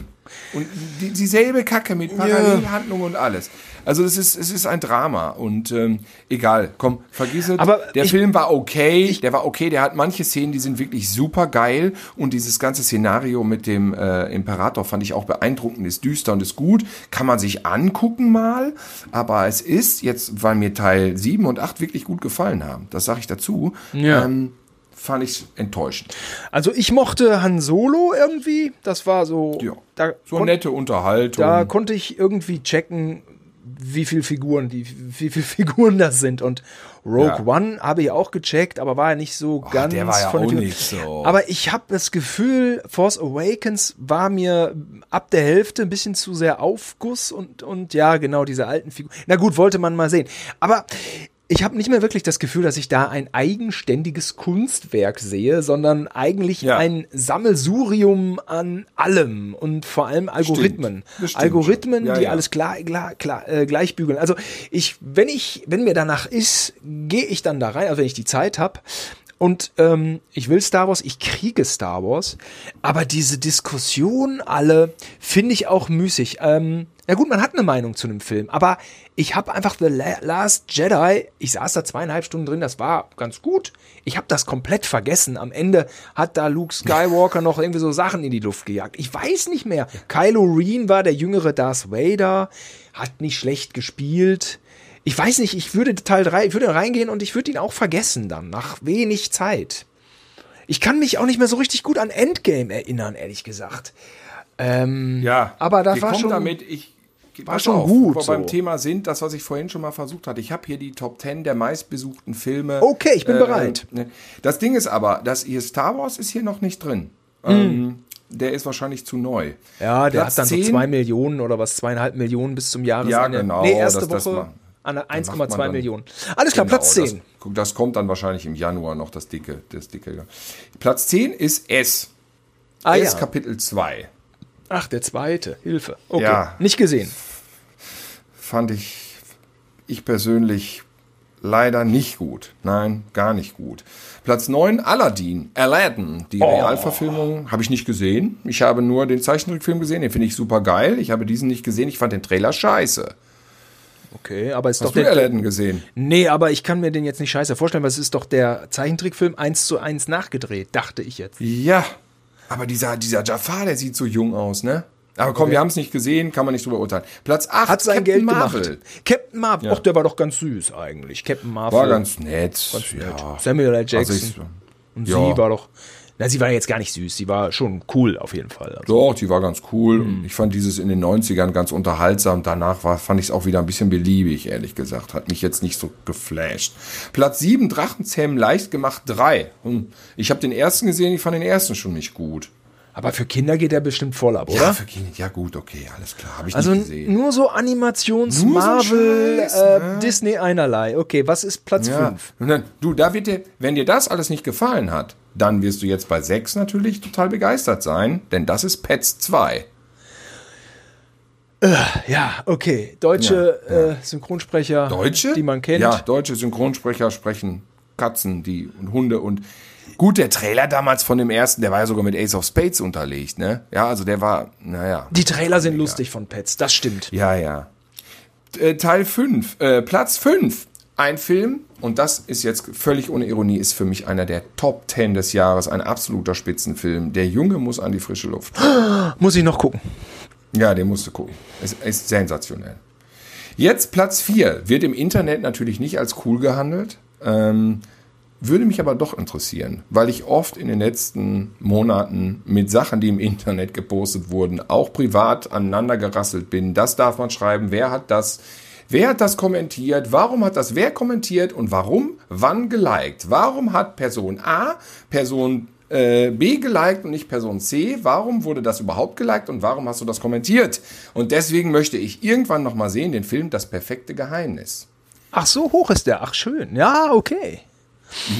Und 0.53 0.66
die, 1.01 1.11
dieselbe 1.11 1.64
Kacke 1.64 1.95
mit 1.95 2.16
Parallelhandlung 2.16 3.01
und 3.03 3.16
alles. 3.16 3.51
Also 3.85 4.05
es 4.05 4.18
ist, 4.18 4.37
es 4.37 4.51
ist 4.51 4.66
ein 4.66 4.81
Drama 4.81 5.31
und 5.31 5.72
ähm, 5.72 6.01
egal, 6.29 6.70
komm, 6.76 6.99
vergiss 7.11 7.49
es. 7.49 7.59
Aber 7.59 7.81
der 7.95 8.05
ich- 8.05 8.11
Film 8.11 8.35
war 8.35 8.53
okay, 8.53 9.16
der 9.22 9.33
war 9.33 9.47
okay, 9.47 9.70
der 9.70 9.81
hat 9.81 9.97
manche 9.97 10.24
Szenen, 10.24 10.53
die 10.53 10.59
sind 10.59 10.79
wirklich 10.79 11.09
super 11.09 11.47
geil 11.47 11.95
und 12.16 12.35
dieses 12.35 12.59
ganze 12.59 12.83
Szenario 12.83 13.45
mit 13.45 13.66
dem 13.66 13.95
äh, 13.95 14.26
Imperator 14.35 14.85
fand 14.85 15.03
ich 15.05 15.14
auch 15.14 15.24
beeindruckend, 15.24 15.87
ist 15.87 16.05
düster 16.05 16.35
und 16.35 16.43
ist 16.43 16.55
gut, 16.55 16.85
kann 17.11 17.24
man 17.26 17.39
sich 17.39 17.64
angucken 17.64 18.31
mal, 18.31 18.74
aber 19.11 19.47
es 19.47 19.62
ist 19.62 20.03
jetzt, 20.03 20.43
weil 20.43 20.55
mir 20.57 20.74
Teil 20.74 21.16
7 21.16 21.47
und 21.47 21.59
8 21.59 21.81
wirklich 21.81 22.05
gut 22.05 22.20
gefallen 22.20 22.64
haben, 22.64 22.89
das 22.91 23.07
sage 23.07 23.20
ich 23.20 23.26
dazu, 23.26 23.72
Ja. 23.95 24.24
ähm, 24.26 24.53
fand 24.99 25.25
ich 25.25 25.47
enttäuschend. 25.57 26.15
Also 26.51 26.73
ich 26.75 26.93
mochte 26.93 27.43
Han 27.43 27.61
Solo 27.61 28.13
irgendwie. 28.19 28.73
Das 28.83 29.07
war 29.07 29.25
so. 29.27 29.59
Ja. 29.63 29.73
Da, 29.95 30.13
So 30.25 30.45
nette 30.45 30.71
Unterhaltung. 30.71 31.43
da 31.45 31.65
konnte 31.65 31.95
ich 31.95 32.19
irgendwie 32.19 32.63
checken, 32.63 33.23
wie 33.81 34.05
viel 34.05 34.23
Figuren, 34.23 34.69
die, 34.69 34.87
wie 35.19 35.31
viel 35.31 35.43
Figuren 35.57 35.99
das 35.99 36.21
sind. 36.21 36.43
Und 36.43 36.63
Rogue 37.07 37.27
Ja. 37.39 37.47
One 37.47 37.79
habe 37.81 38.03
ich 38.03 38.11
auch 38.11 38.31
gecheckt, 38.31 38.79
aber 38.79 38.97
war 38.97 39.11
ja 39.11 39.17
nicht 39.17 39.37
so 39.37 39.61
ganz 39.61 39.95
der 39.95 40.07
war 40.07 40.21
ja 40.21 40.29
auch 40.29 40.53
nicht 40.53 40.79
so. 40.79 41.25
Aber 41.25 41.49
ich 41.49 41.73
habe 41.73 41.85
das 41.89 42.11
Gefühl, 42.11 42.83
Force 42.89 43.19
Awakens 43.19 43.95
war 43.99 44.29
mir 44.31 44.75
ab 45.11 45.31
der 45.31 45.43
Hälfte 45.43 45.83
ein 45.83 45.89
bisschen 45.91 46.15
zu 46.15 46.35
sehr 46.35 46.61
Aufguss 46.61 47.33
und, 47.33 47.63
und 47.63 47.95
ja, 47.95 48.17
genau, 48.17 48.45
diese 48.45 48.67
alten 48.67 48.91
Figuren. 48.91 49.15
Na 49.27 49.37
gut, 49.37 49.57
wollte 49.57 49.79
man 49.79 49.97
mal 49.97 50.11
sehen. 50.11 50.27
Aber 50.61 50.85
ich 51.51 51.63
habe 51.63 51.77
nicht 51.77 51.89
mehr 51.89 52.03
wirklich 52.03 52.23
das 52.23 52.39
Gefühl, 52.39 52.63
dass 52.63 52.77
ich 52.77 52.89
da 52.89 53.09
ein 53.09 53.33
eigenständiges 53.33 54.37
Kunstwerk 54.37 55.19
sehe, 55.19 55.63
sondern 55.63 56.07
eigentlich 56.07 56.61
Ja. 56.61 56.77
ein 56.77 57.07
Sammelsurium 57.11 58.39
an 58.45 58.85
allem 58.97 59.55
und 59.55 59.87
vor 59.87 60.07
allem 60.09 60.29
Algorithmen. 60.29 61.05
Stimmt 61.17 61.37
Algorithmen. 61.37 62.05
Ja, 62.07 62.19
die 62.19 62.25
ja. 62.25 62.31
alles 62.31 62.51
klar, 62.51 62.77
klar, 62.77 63.15
klar 63.15 63.49
äh, 63.49 63.65
gleich 63.65 63.97
bügeln. 63.97 64.19
Also 64.19 64.35
ich, 64.71 64.97
wenn 65.01 65.29
ich, 65.29 65.63
wenn 65.67 65.85
mir 65.85 65.95
danach 65.95 66.27
ist, 66.27 66.75
gehe 66.85 67.25
ich 67.25 67.41
dann 67.41 67.61
da 67.61 67.71
rein, 67.71 67.89
also 67.89 67.99
wenn 67.99 68.07
ich 68.07 68.15
die 68.15 68.25
Zeit 68.27 68.59
habe. 68.59 68.81
Und 69.39 69.72
ähm, 69.78 70.20
ich 70.32 70.49
will 70.49 70.61
Star 70.61 70.89
Wars, 70.89 71.01
ich 71.01 71.20
kriege 71.20 71.64
Star 71.64 72.03
Wars, 72.03 72.36
aber 72.82 73.05
diese 73.05 73.39
Diskussion 73.39 74.41
alle 74.41 74.95
finde 75.20 75.53
ich 75.53 75.68
auch 75.68 75.89
müßig. 75.89 76.39
Ähm, 76.41 76.89
ja 77.09 77.14
gut, 77.14 77.28
man 77.28 77.41
hat 77.41 77.55
eine 77.55 77.62
Meinung 77.62 77.95
zu 77.95 78.09
einem 78.09 78.20
Film, 78.20 78.51
aber 78.51 78.78
ich 79.14 79.36
habe 79.36 79.55
einfach 79.55 79.76
The 79.78 79.86
La 79.86 80.18
Last 80.20 80.64
Jedi, 80.76 81.28
ich 81.39 81.53
saß 81.53 81.72
da 81.72 81.84
zweieinhalb 81.84 82.24
Stunden 82.24 82.47
drin, 82.47 82.61
das 82.61 82.78
war 82.80 83.09
ganz 83.16 83.41
gut. 83.41 83.72
Ich 84.05 84.16
habe 84.16 84.26
das 84.28 84.45
komplett 84.45 84.86
vergessen. 84.86 85.36
Am 85.36 85.53
Ende 85.53 85.86
hat 86.14 86.36
da 86.36 86.49
Luke 86.49 86.74
Skywalker 86.74 87.41
noch 87.41 87.59
irgendwie 87.59 87.80
so 87.80 87.93
Sachen 87.93 88.24
in 88.24 88.30
die 88.30 88.41
Luft 88.41 88.66
gejagt. 88.66 88.97
Ich 88.99 89.12
weiß 89.12 89.49
nicht 89.49 89.66
mehr. 89.66 89.86
Kylo 90.09 90.43
Ren 90.43 90.89
war 90.89 91.03
der 91.03 91.14
jüngere 91.14 91.53
Darth 91.53 91.91
Vader, 91.91 92.51
hat 92.93 93.20
nicht 93.20 93.39
schlecht 93.39 93.72
gespielt. 93.72 94.61
Ich 95.09 95.17
weiß 95.17 95.39
nicht, 95.39 95.55
ich 95.55 95.75
würde 95.75 95.95
Teil 95.95 96.23
3, 96.23 96.45
ich 96.49 96.53
würde 96.53 96.75
reingehen 96.75 97.09
und 97.09 97.23
ich 97.23 97.35
würde 97.35 97.51
ihn 97.51 97.57
auch 97.57 97.73
vergessen 97.73 98.29
dann, 98.29 98.51
nach 98.51 98.77
wenig 98.83 99.33
Zeit. 99.33 99.87
Ich 100.67 100.83
kann 100.83 100.99
mich 100.99 101.17
auch 101.17 101.25
nicht 101.25 101.39
mehr 101.39 101.49
so 101.49 101.57
richtig 101.57 101.83
gut 101.83 101.97
an 101.97 102.11
Endgame 102.11 102.71
erinnern, 102.75 103.15
ehrlich 103.15 103.43
gesagt. 103.43 103.95
Ähm, 104.59 105.23
Ja, 105.23 105.55
aber 105.59 105.83
das 105.83 105.95
wir 105.97 106.03
war 106.03 106.15
schon- 106.15 106.29
damit, 106.29 106.61
ich 106.61 106.93
war 107.47 107.59
schon 107.59 107.77
auf, 107.77 107.89
gut 107.89 108.17
Wo 108.17 108.19
wir 108.19 108.23
so. 108.23 108.33
beim 108.33 108.47
Thema 108.47 108.77
sind, 108.77 109.07
das, 109.07 109.23
was 109.23 109.33
ich 109.33 109.43
vorhin 109.43 109.71
schon 109.71 109.81
mal 109.81 109.93
versucht 109.93 110.27
hatte. 110.27 110.43
Ich 110.43 110.53
habe 110.53 110.65
hier 110.67 110.77
die 110.77 110.93
Top 110.93 111.23
10 111.23 111.43
der 111.43 111.55
meistbesuchten 111.55 112.35
Filme. 112.35 112.83
Okay, 112.83 113.13
ich 113.15 113.25
bin 113.25 113.39
bereit. 113.39 113.87
ne. 113.91 114.11
Das 114.43 114.59
Ding 114.59 114.75
ist 114.75 114.89
aber, 114.89 115.23
dass 115.25 115.45
hier 115.45 115.63
Star 115.63 115.97
Wars 115.97 116.19
ist 116.19 116.29
hier 116.29 116.43
noch 116.43 116.61
nicht 116.61 116.85
drin. 116.85 117.09
Ähm, 117.45 118.03
der 118.29 118.53
ist 118.53 118.67
wahrscheinlich 118.67 119.07
zu 119.07 119.17
neu. 119.17 119.53
Ja, 119.81 120.11
der 120.11 120.21
Platz 120.21 120.33
hat 120.33 120.39
dann 120.41 120.49
10. 120.49 120.65
so 120.65 120.71
zwei 120.73 120.87
Millionen 120.87 121.41
oder 121.41 121.59
was, 121.59 121.77
zweieinhalb 121.77 122.15
Millionen 122.15 122.55
bis 122.55 122.71
zum 122.73 122.85
Jahresende. 122.85 123.15
Ja, 123.39 123.41
genau, 123.43 123.63
Nee, 123.63 123.73
erste 123.73 124.01
das- 124.01 124.09
das 124.09 124.27
Woche 124.27 124.35
ma- 124.37 124.53
an 124.89 124.97
macht 124.97 125.11
1,2 125.11 125.36
man 125.39 125.49
dann- 125.59 125.72
Millionen. 125.72 126.05
Alles 126.36 126.53
klar, 126.55 126.66
Platz 126.66 126.95
Genau, 126.95 127.07
10. 127.07 127.22
Das, 127.45 127.53
das 127.55 127.74
kommt 127.74 127.97
dann 127.97 128.09
wahrscheinlich 128.09 128.47
im 128.47 128.55
Januar 128.55 128.95
noch, 128.95 129.11
das 129.11 129.28
dicke. 129.28 129.62
Das 129.70 129.89
dicke. 129.89 130.26
Platz 130.80 131.07
10 131.09 131.32
ist 131.32 131.70
S. 131.70 132.11
ah 132.84 132.97
S 132.97 133.12
ja. 133.12 133.18
Kapitel 133.18 133.57
2. 133.57 134.09
Ach, 134.70 134.86
der 134.86 135.01
zweite. 135.03 135.57
Hilfe. 135.62 135.97
Okay. 136.09 136.22
Ja. 136.24 136.55
Nicht 136.59 136.76
gesehen. 136.76 137.11
fand 138.39 138.70
ich, 138.70 139.14
ich 139.86 140.05
persönlich 140.05 140.82
leider 141.43 141.84
nicht 141.84 142.18
gut. 142.18 142.53
Nein, 142.62 143.05
gar 143.12 143.34
nicht 143.34 143.57
gut. 143.57 143.84
Platz 144.24 144.49
9, 144.49 144.80
Aladdin, 144.80 145.51
Aladdin. 145.55 146.26
Die 146.32 146.41
Oh. 146.41 146.47
Realverfilmung 146.57 147.51
habe 147.51 147.62
ich 147.62 147.70
nicht 147.70 147.84
gesehen. 147.84 148.39
Ich 148.45 148.62
habe 148.62 148.82
nur 148.82 149.07
den 149.07 149.20
Zeichentrickfilm 149.22 149.80
gesehen. 149.80 150.03
Den 150.03 150.11
finde 150.11 150.26
ich 150.26 150.34
super 150.34 150.61
geil. 150.62 150.99
Ich 150.99 151.11
habe 151.11 151.24
diesen 151.26 151.49
nicht 151.49 151.64
gesehen. 151.64 151.89
Ich 151.89 151.99
fand 151.99 152.12
den 152.12 152.22
Trailer 152.22 152.53
scheiße. 152.53 153.14
Okay, 154.15 154.53
aber 154.53 154.71
ist 154.71 154.81
Hast 154.81 154.89
doch 154.89 154.95
du 154.95 155.01
der. 155.03 155.11
Aladdin 155.13 155.43
gesehen? 155.43 155.83
Nee, 155.95 156.29
aber 156.29 156.51
ich 156.51 156.63
kann 156.63 156.81
mir 156.81 156.91
den 156.91 157.05
jetzt 157.05 157.21
nicht 157.21 157.31
scheiße 157.31 157.57
vorstellen, 157.57 157.83
weil 157.83 157.89
es 157.91 157.99
ist 157.99 158.15
doch 158.15 158.25
der 158.25 158.67
Zeichentrickfilm 158.71 159.35
eins 159.37 159.67
zu 159.67 159.79
eins 159.79 160.09
nachgedreht, 160.09 160.69
dachte 160.73 161.03
ich 161.03 161.19
jetzt. 161.19 161.41
Ja. 161.41 161.85
Aber 162.49 162.67
dieser, 162.67 162.97
dieser 162.97 163.23
Jafar, 163.23 163.67
der 163.67 163.77
sieht 163.77 163.95
so 163.97 164.07
jung 164.07 164.35
aus, 164.35 164.63
ne? 164.63 164.85
Aber 165.19 165.35
komm, 165.35 165.51
wir 165.51 165.59
haben 165.59 165.67
es 165.67 165.75
nicht 165.77 165.91
gesehen, 165.91 166.31
kann 166.33 166.45
man 166.47 166.55
nicht 166.55 166.65
drüber 166.65 166.79
urteilen. 166.79 167.03
Platz 167.25 167.49
8, 167.51 167.69
Hat 167.69 167.83
sein 167.83 167.97
Captain 167.97 168.05
Geld 168.05 168.25
Marvel. 168.25 168.63
gemacht. 168.63 168.79
Captain 169.05 169.41
Marvel, 169.41 169.69
Ja. 169.69 169.75
ach, 169.75 169.81
der 169.81 169.95
war 169.97 170.05
doch 170.05 170.15
ganz 170.17 170.39
süß 170.39 170.73
eigentlich. 170.75 171.25
Captain 171.25 171.53
Marvel. 171.53 171.79
War 171.79 171.89
ganz 171.89 172.19
nett. 172.21 172.53
Ganz 172.73 172.93
nett. 172.93 173.03
ja. 173.19 173.37
Samuel 173.41 173.75
L. 173.75 173.81
Jackson. 173.87 173.99
Also 173.99 174.13
ich- 174.15 174.35
Und 174.95 175.09
ja. 175.09 175.17
sie 175.17 175.37
war 175.37 175.49
doch. 175.51 175.69
Na, 176.19 176.29
sie 176.29 176.41
war 176.41 176.51
jetzt 176.51 176.66
gar 176.66 176.79
nicht 176.79 176.93
süß. 176.93 177.16
Sie 177.16 177.29
war 177.29 177.53
schon 177.53 177.83
cool 177.95 178.19
auf 178.19 178.35
jeden 178.35 178.51
Fall. 178.51 178.71
Also, 178.71 178.83
Doch, 178.87 179.14
die 179.14 179.29
war 179.29 179.41
ganz 179.41 179.62
cool. 179.73 180.01
Hm. 180.01 180.19
Und 180.19 180.25
Ich 180.25 180.35
fand 180.35 180.53
dieses 180.53 180.79
in 180.81 180.89
den 180.89 181.03
90ern 181.05 181.53
ganz 181.53 181.71
unterhaltsam. 181.71 182.43
Danach 182.43 182.83
war, 182.83 182.99
fand 182.99 183.21
ich 183.21 183.27
es 183.27 183.31
auch 183.31 183.45
wieder 183.47 183.61
ein 183.61 183.66
bisschen 183.66 183.89
beliebig, 183.89 184.49
ehrlich 184.49 184.75
gesagt. 184.75 185.14
Hat 185.14 185.29
mich 185.29 185.43
jetzt 185.43 185.62
nicht 185.62 185.79
so 185.79 185.91
geflasht. 186.05 186.73
Platz 187.12 187.39
7, 187.39 187.69
Drachenzähmen 187.69 188.37
leicht 188.37 188.71
gemacht 188.73 189.03
3. 189.07 189.51
Hm. 189.62 189.87
Ich 190.16 190.31
habe 190.31 190.41
den 190.41 190.51
ersten 190.53 190.87
gesehen, 190.87 191.14
ich 191.14 191.21
fand 191.21 191.35
den 191.37 191.43
ersten 191.43 191.75
schon 191.77 191.93
nicht 191.93 192.14
gut. 192.14 192.51
aber 192.95 193.12
für 193.12 193.25
Kinder 193.27 193.57
geht 193.57 193.71
der 193.71 193.79
bestimmt 193.81 194.16
voll 194.16 194.37
ab, 194.37 194.51
oder? 194.51 194.61
Ja, 194.61 194.73
für 194.73 194.87
Kinder, 194.87 195.11
ja 195.16 195.29
gut, 195.29 195.55
okay, 195.55 195.89
alles 195.97 196.16
klar. 196.16 196.37
Habe 196.39 196.49
ich 196.49 196.57
also 196.57 196.73
nicht 196.73 196.83
gesehen. 196.89 197.12
nur 197.12 197.31
so 197.31 197.49
Animations 197.49 198.43
Nur 198.43 198.61
so 198.61 198.69
Marvel 198.69 199.39
Scheiß, 199.39 199.55
äh, 199.55 199.79
ne? 199.79 199.99
Disney 200.03 200.37
einerlei. 200.37 200.99
Okay, 200.99 201.25
was 201.29 201.45
ist 201.45 201.64
Platz 201.64 201.87
Ja. 201.87 202.09
5? 202.09 202.33
Und 202.41 202.49
dann, 202.49 202.64
du, 202.81 202.95
da 202.95 203.14
wird 203.14 203.29
dir, 203.29 203.43
wenn 203.61 203.77
dir 203.77 203.85
das 203.85 204.09
alles 204.09 204.31
nicht 204.31 204.43
gefallen 204.43 204.91
hat, 204.91 205.14
dann 205.39 205.62
wirst 205.62 205.82
du 205.82 205.86
jetzt 205.86 206.09
bei 206.09 206.20
6 206.20 206.57
natürlich 206.57 207.01
total 207.01 207.28
begeistert 207.28 207.82
sein, 207.82 208.20
denn 208.32 208.47
das 208.47 208.64
ist 208.64 208.78
Pets 208.78 209.18
2. 209.18 209.64
Ja, 212.07 212.34
okay. 212.47 212.97
Deutsche 213.01 213.97
Äh, 214.01 214.05
Synchronsprecher, 214.05 214.89
Deutsche? 214.89 215.32
die 215.34 215.43
man 215.43 215.61
kennt. 215.61 215.80
Ja, 215.80 215.99
deutsche 215.99 216.36
Synchronsprecher 216.36 217.11
sprechen 217.11 217.62
Katzen 217.97 218.45
die, 218.45 218.70
und 218.80 218.93
Hunde 218.93 219.18
und 219.18 219.41
gut, 219.97 220.18
der 220.18 220.30
Trailer 220.30 220.68
damals 220.68 221.03
von 221.03 221.18
dem 221.18 221.30
ersten, 221.30 221.62
der 221.62 221.72
war 221.72 221.80
ja 221.80 221.86
sogar 221.86 222.05
mit 222.05 222.14
Ace 222.14 222.36
of 222.36 222.45
Spades 222.45 222.80
unterlegt, 222.80 223.41
ne? 223.41 223.64
Ja, 223.72 223.89
also 223.89 224.05
der 224.05 224.20
war, 224.20 224.53
naja. 224.61 225.09
Die 225.11 225.24
Trailer 225.24 225.61
sind 225.61 225.76
lustig 225.76 226.11
von 226.11 226.26
Pets, 226.26 226.57
das 226.59 226.72
stimmt. 226.72 227.11
Ja, 227.11 227.34
ja. 227.34 227.66
Äh, 228.61 228.76
Teil 228.76 229.05
5, 229.05 229.57
äh, 229.59 229.82
Platz 229.82 230.16
5. 230.16 230.68
Ein 230.99 231.17
Film, 231.17 231.61
und 231.81 232.01
das 232.01 232.19
ist 232.19 232.43
jetzt 232.43 232.75
völlig 232.77 233.09
ohne 233.09 233.25
Ironie, 233.25 233.57
ist 233.57 233.73
für 233.73 233.85
mich 233.85 234.09
einer 234.09 234.27
der 234.27 234.43
Top 234.57 234.91
10 234.91 235.15
des 235.15 235.33
Jahres, 235.33 235.69
ein 235.69 235.81
absoluter 235.81 236.35
Spitzenfilm. 236.35 237.13
Der 237.13 237.25
Junge 237.29 237.59
muss 237.59 237.79
an 237.79 237.93
die 237.93 238.01
frische 238.01 238.27
Luft. 238.27 238.53
Muss 239.21 239.37
ich 239.37 239.45
noch 239.45 239.59
gucken. 239.59 239.81
Ja, 240.57 240.75
den 240.75 240.89
musst 240.89 241.07
du 241.07 241.13
gucken. 241.13 241.35
Es 241.63 241.73
ist 241.73 242.09
sensationell. 242.09 242.75
Jetzt 243.57 243.93
Platz 243.93 244.21
4. 244.23 244.63
Wird 244.65 244.83
im 244.83 244.93
Internet 244.93 245.41
natürlich 245.41 245.79
nicht 245.79 246.01
als 246.01 246.17
cool 246.25 246.41
gehandelt. 246.41 246.99
Ähm, 247.23 247.83
würde 248.41 248.65
mich 248.65 248.81
aber 248.81 248.97
doch 248.97 249.17
interessieren, 249.17 249.85
weil 249.91 250.09
ich 250.09 250.25
oft 250.25 250.57
in 250.57 250.67
den 250.67 250.81
letzten 250.81 251.55
Monaten 251.61 252.43
mit 252.45 252.73
Sachen, 252.73 253.01
die 253.01 253.09
im 253.09 253.21
Internet 253.21 253.73
gepostet 253.73 254.31
wurden, 254.31 254.61
auch 254.69 254.93
privat 254.93 255.53
aneinander 255.53 255.97
gerasselt 255.97 256.51
bin. 256.51 256.75
Das 256.75 256.97
darf 256.97 257.19
man 257.19 257.31
schreiben. 257.31 257.71
Wer 257.71 257.93
hat 257.93 258.11
das? 258.11 258.41
Wer 258.91 259.09
hat 259.11 259.20
das 259.20 259.36
kommentiert? 259.36 260.12
Warum 260.12 260.45
hat 260.45 260.57
das 260.57 260.74
wer 260.74 260.91
kommentiert 260.91 261.53
und 261.53 261.70
warum 261.70 262.18
wann 262.30 262.70
geliked? 262.70 263.28
Warum 263.28 263.72
hat 263.74 263.97
Person 263.97 264.41
A 264.43 264.76
Person 265.11 265.68
äh, 265.91 266.30
B 266.30 266.57
geliked 266.57 267.05
und 267.05 267.11
nicht 267.11 267.28
Person 267.28 267.61
C? 267.61 267.99
Warum 268.03 268.45
wurde 268.45 268.62
das 268.62 268.80
überhaupt 268.80 269.16
geliked 269.16 269.51
und 269.51 269.61
warum 269.61 269.86
hast 269.89 270.01
du 270.01 270.07
das 270.07 270.20
kommentiert? 270.20 270.80
Und 271.12 271.32
deswegen 271.32 271.70
möchte 271.70 271.99
ich 271.99 272.24
irgendwann 272.24 272.62
noch 272.62 272.74
mal 272.74 272.89
sehen 272.89 273.12
den 273.12 273.24
Film 273.24 273.51
Das 273.51 273.66
perfekte 273.66 274.14
Geheimnis. 274.14 274.86
Ach, 275.30 275.47
so 275.47 275.70
hoch 275.70 275.91
ist 275.91 276.07
der. 276.07 276.22
Ach, 276.22 276.32
schön. 276.32 276.74
Ja, 276.74 277.12
okay. 277.12 277.61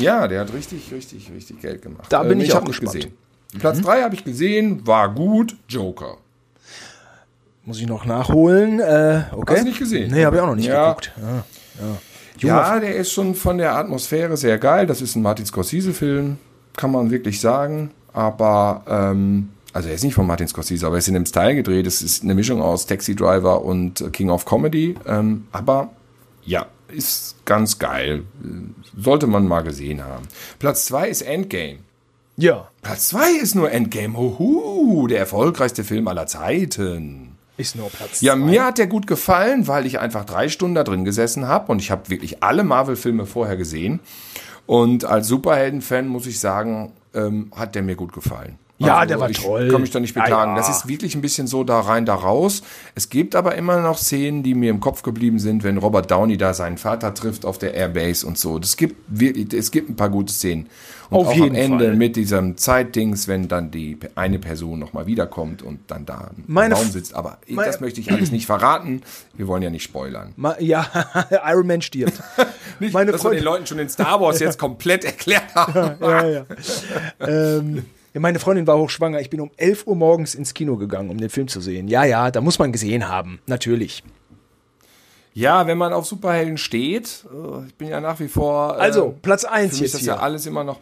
Ja, 0.01 0.27
der 0.29 0.41
hat 0.41 0.55
richtig, 0.55 0.91
richtig, 0.91 1.31
richtig 1.31 1.61
Geld 1.61 1.83
gemacht. 1.83 2.07
Da 2.09 2.23
bin 2.23 2.41
ich 2.41 2.55
hab 2.55 2.63
auch 2.63 2.69
gespannt. 2.69 2.95
gesehen. 2.95 3.13
Platz 3.59 3.81
3 3.83 4.03
habe 4.03 4.15
ich 4.15 4.25
gesehen, 4.25 4.87
war 4.87 5.15
gut, 5.15 5.57
Joker. 5.69 6.17
Muss 7.69 7.81
ich 7.81 7.87
noch 7.87 8.07
nachholen. 8.07 8.81
Äh, 8.81 9.25
okay. 9.31 9.53
Hast 9.53 9.61
du 9.61 9.69
nicht 9.69 9.79
gesehen? 9.79 10.11
Nee, 10.11 10.25
habe 10.25 10.37
ich 10.37 10.43
auch 10.43 10.47
noch 10.47 10.55
nicht 10.55 10.69
Ja. 10.69 10.89
geguckt. 10.89 11.13
Ja. 11.21 11.45
Ja, 12.41 12.81
der 12.81 12.97
ist 12.97 13.13
schon 13.13 13.35
von 13.35 13.59
der 13.59 13.77
Atmosphäre 13.77 14.39
sehr 14.39 14.57
geil. 14.57 14.87
Das 14.87 15.03
ist 15.03 15.17
ein 15.17 15.23
Martin 15.23 15.45
Scorsese-Film, 15.45 16.39
kann 16.79 16.91
man 16.93 17.11
wirklich 17.11 17.41
sagen. 17.43 17.91
Aber, 18.15 18.85
ähm, 18.89 19.51
also 19.75 19.89
er 19.91 19.97
ist 19.97 20.03
nicht 20.03 20.15
von 20.15 20.27
Martin 20.27 20.49
Scorsese, 20.49 20.87
aber 20.87 20.97
er 20.97 21.01
ist 21.01 21.09
in 21.09 21.15
dem 21.15 21.27
Style 21.27 21.57
gedreht. 21.57 21.87
Es 21.87 22.01
ist 22.01 22.23
eine 22.25 22.35
Mischung 22.35 22.63
aus 22.63 22.87
Taxi 22.87 23.15
Driver 23.15 23.63
und 23.63 24.03
King 24.15 24.31
of 24.31 24.47
Comedy. 24.47 24.95
Ähm, 25.07 25.47
aber 25.53 25.91
ja, 26.47 26.65
ist 26.89 27.37
ganz 27.45 27.79
geil. 27.79 28.23
Sollte 28.97 29.27
man 29.27 29.47
mal 29.47 29.61
gesehen 29.61 30.03
haben. 30.03 30.27
Platz 30.59 30.87
2 30.87 31.09
ist 31.11 31.21
Endgame. 31.21 31.81
ja. 32.39 32.69
Platz 32.81 33.09
2 33.09 33.33
ist 33.43 33.55
nur 33.57 33.71
Endgame. 33.71 34.17
Huhu, 34.17 35.07
der 35.09 35.19
erfolgreichste 35.19 35.85
Film 35.85 36.09
aller 36.09 36.27
Zeiten. 36.27 37.28
Ist 37.59 37.77
nur 37.77 37.91
Platz 37.91 38.23
Ja, 38.23 38.33
zwei. 38.35 38.39
mir 38.41 38.65
hat 38.65 38.79
der 38.79 38.87
gut 38.87 39.07
gefallen, 39.07 39.67
weil 39.67 39.85
ich 39.85 39.99
einfach 39.99 40.25
drei 40.25 40.49
Stunden 40.49 40.75
da 40.77 40.85
drin 40.85 41.05
gesessen 41.05 41.47
habe 41.47 41.71
und 41.71 41.81
ich 41.83 41.91
habe 41.91 42.09
wirklich 42.09 42.43
alle 42.43 42.65
Marvel-Filme 42.65 43.27
vorher 43.27 43.57
gesehen. 43.59 44.01
Und 44.67 45.05
als 45.05 45.29
Superhelden-Fan 45.29 46.09
muss 46.09 46.27
ich 46.27 46.41
sagen, 46.41 46.93
ähm, 47.15 47.51
hat 47.55 47.75
der 47.75 47.83
mir 47.83 47.97
gut 47.97 48.13
gefallen. 48.13 48.59
Also 48.81 48.93
Ja, 48.93 49.07
der 49.07 49.19
war 49.19 49.29
ich 49.29 49.41
toll. 49.41 49.69
kann 49.73 49.81
mich 49.81 49.91
da 49.91 49.99
nicht 49.99 50.15
Ja, 50.15 50.23
beklagen. 50.23 50.53
ja. 50.53 50.57
Das 50.57 50.69
ist 50.69 50.87
wirklich 50.87 51.15
ein 51.17 51.21
bisschen 51.21 51.47
so 51.49 51.65
da 51.65 51.81
rein, 51.81 52.07
da 52.07 52.15
raus. 52.15 52.63
Es 52.95 53.09
gibt 53.09 53.35
aber 53.35 53.57
immer 53.57 53.81
noch 53.81 53.99
Szenen, 53.99 54.43
die 54.45 54.55
mir 54.55 54.71
im 54.71 54.79
Kopf 54.79 55.03
geblieben 55.03 55.41
sind, 55.41 55.65
wenn 55.65 55.79
Robert 55.79 56.11
Downey 56.11 56.37
da 56.37 56.55
seinen 56.55 56.79
Vater 56.79 57.13
trifft 57.13 57.45
auf 57.45 57.59
der 57.59 57.75
Airbase 57.75 58.25
und 58.25 58.39
so. 58.39 58.59
Das 58.61 58.77
gibt 58.77 58.97
wirklich, 59.09 59.53
es 59.53 59.73
gibt 59.73 59.91
ein 59.91 59.97
paar 59.97 60.11
gute 60.11 60.33
Szenen. 60.33 60.69
Und 61.11 61.21
Auf 61.21 61.29
auch 61.29 61.33
jeden 61.33 61.49
am 61.49 61.55
Ende 61.55 61.85
Fall. 61.87 61.97
mit 61.97 62.17
diesem 62.17 62.59
Zeitdings, 62.59 63.29
wenn 63.29 63.49
dann 63.49 63.71
die 63.71 63.99
eine 64.15 64.39
Person 64.39 64.79
nochmal 64.79 65.07
wiederkommt 65.07 65.63
und 65.63 65.81
dann 65.91 66.05
da 66.05 66.31
im 66.37 66.45
Meine 66.47 66.75
Raum 66.75 66.85
F- 66.85 66.93
sitzt. 66.93 67.15
Aber 67.15 67.39
das 67.49 67.81
möchte 67.81 67.99
ich 68.01 68.13
alles 68.13 68.31
nicht 68.31 68.45
verraten. 68.45 69.01
Wir 69.35 69.49
wollen 69.49 69.63
ja 69.63 69.71
nicht 69.71 69.85
spoilern. 69.85 70.35
Ma 70.37 70.55
ja, 70.61 70.87
Iron 71.47 71.67
Man 71.67 71.81
stirbt. 71.83 72.23
Nicht, 72.81 72.93
meine 72.93 73.11
dass 73.11 73.25
wir 73.25 73.31
den 73.33 73.43
Leuten 73.43 73.67
schon 73.67 73.79
den 73.79 73.89
Star 73.89 74.21
Wars 74.21 74.39
jetzt 74.39 74.57
komplett 74.61 75.05
erklärt 75.05 75.53
haben. 75.55 75.97
ja, 76.01 76.29
ja. 76.29 76.45
ähm, 77.27 77.77
ja, 77.77 77.83
meine 78.19 78.39
Freundin 78.39 78.67
war 78.67 78.79
hochschwanger. 78.79 79.21
Ich 79.21 79.31
bin 79.31 79.41
um 79.41 79.51
11 79.57 79.87
Uhr 79.87 79.97
morgens 79.97 80.35
ins 80.35 80.55
Kino 80.55 80.77
gegangen, 80.77 81.11
um 81.11 81.19
den 81.19 81.31
Film 81.31 81.49
zu 81.49 81.61
sehen. 81.61 81.89
Ja, 81.89 82.05
ja, 82.05 82.31
da 82.31 82.41
muss 82.41 82.59
man 82.59 82.73
gesehen 82.73 83.09
haben. 83.09 83.41
Natürlich. 83.47 84.03
Ja, 85.35 85.69
wenn 85.69 85.79
man 85.79 85.93
auf 85.93 86.05
Superhelden 86.05 86.59
steht, 86.59 87.25
äh, 87.33 87.67
ich 87.69 87.75
bin 87.77 87.89
ja 87.89 88.01
nach 88.01 88.19
wie 88.19 88.27
vor. 88.27 88.77
äh, 88.77 88.81
Also, 88.81 89.15
Platz 89.23 89.45
1 89.45 89.71
Für 89.71 89.75
mich 89.77 89.85
ist 89.85 89.95
das 89.95 90.05
ja 90.05 90.17
alles 90.17 90.47
immer 90.47 90.65
noch. 90.65 90.81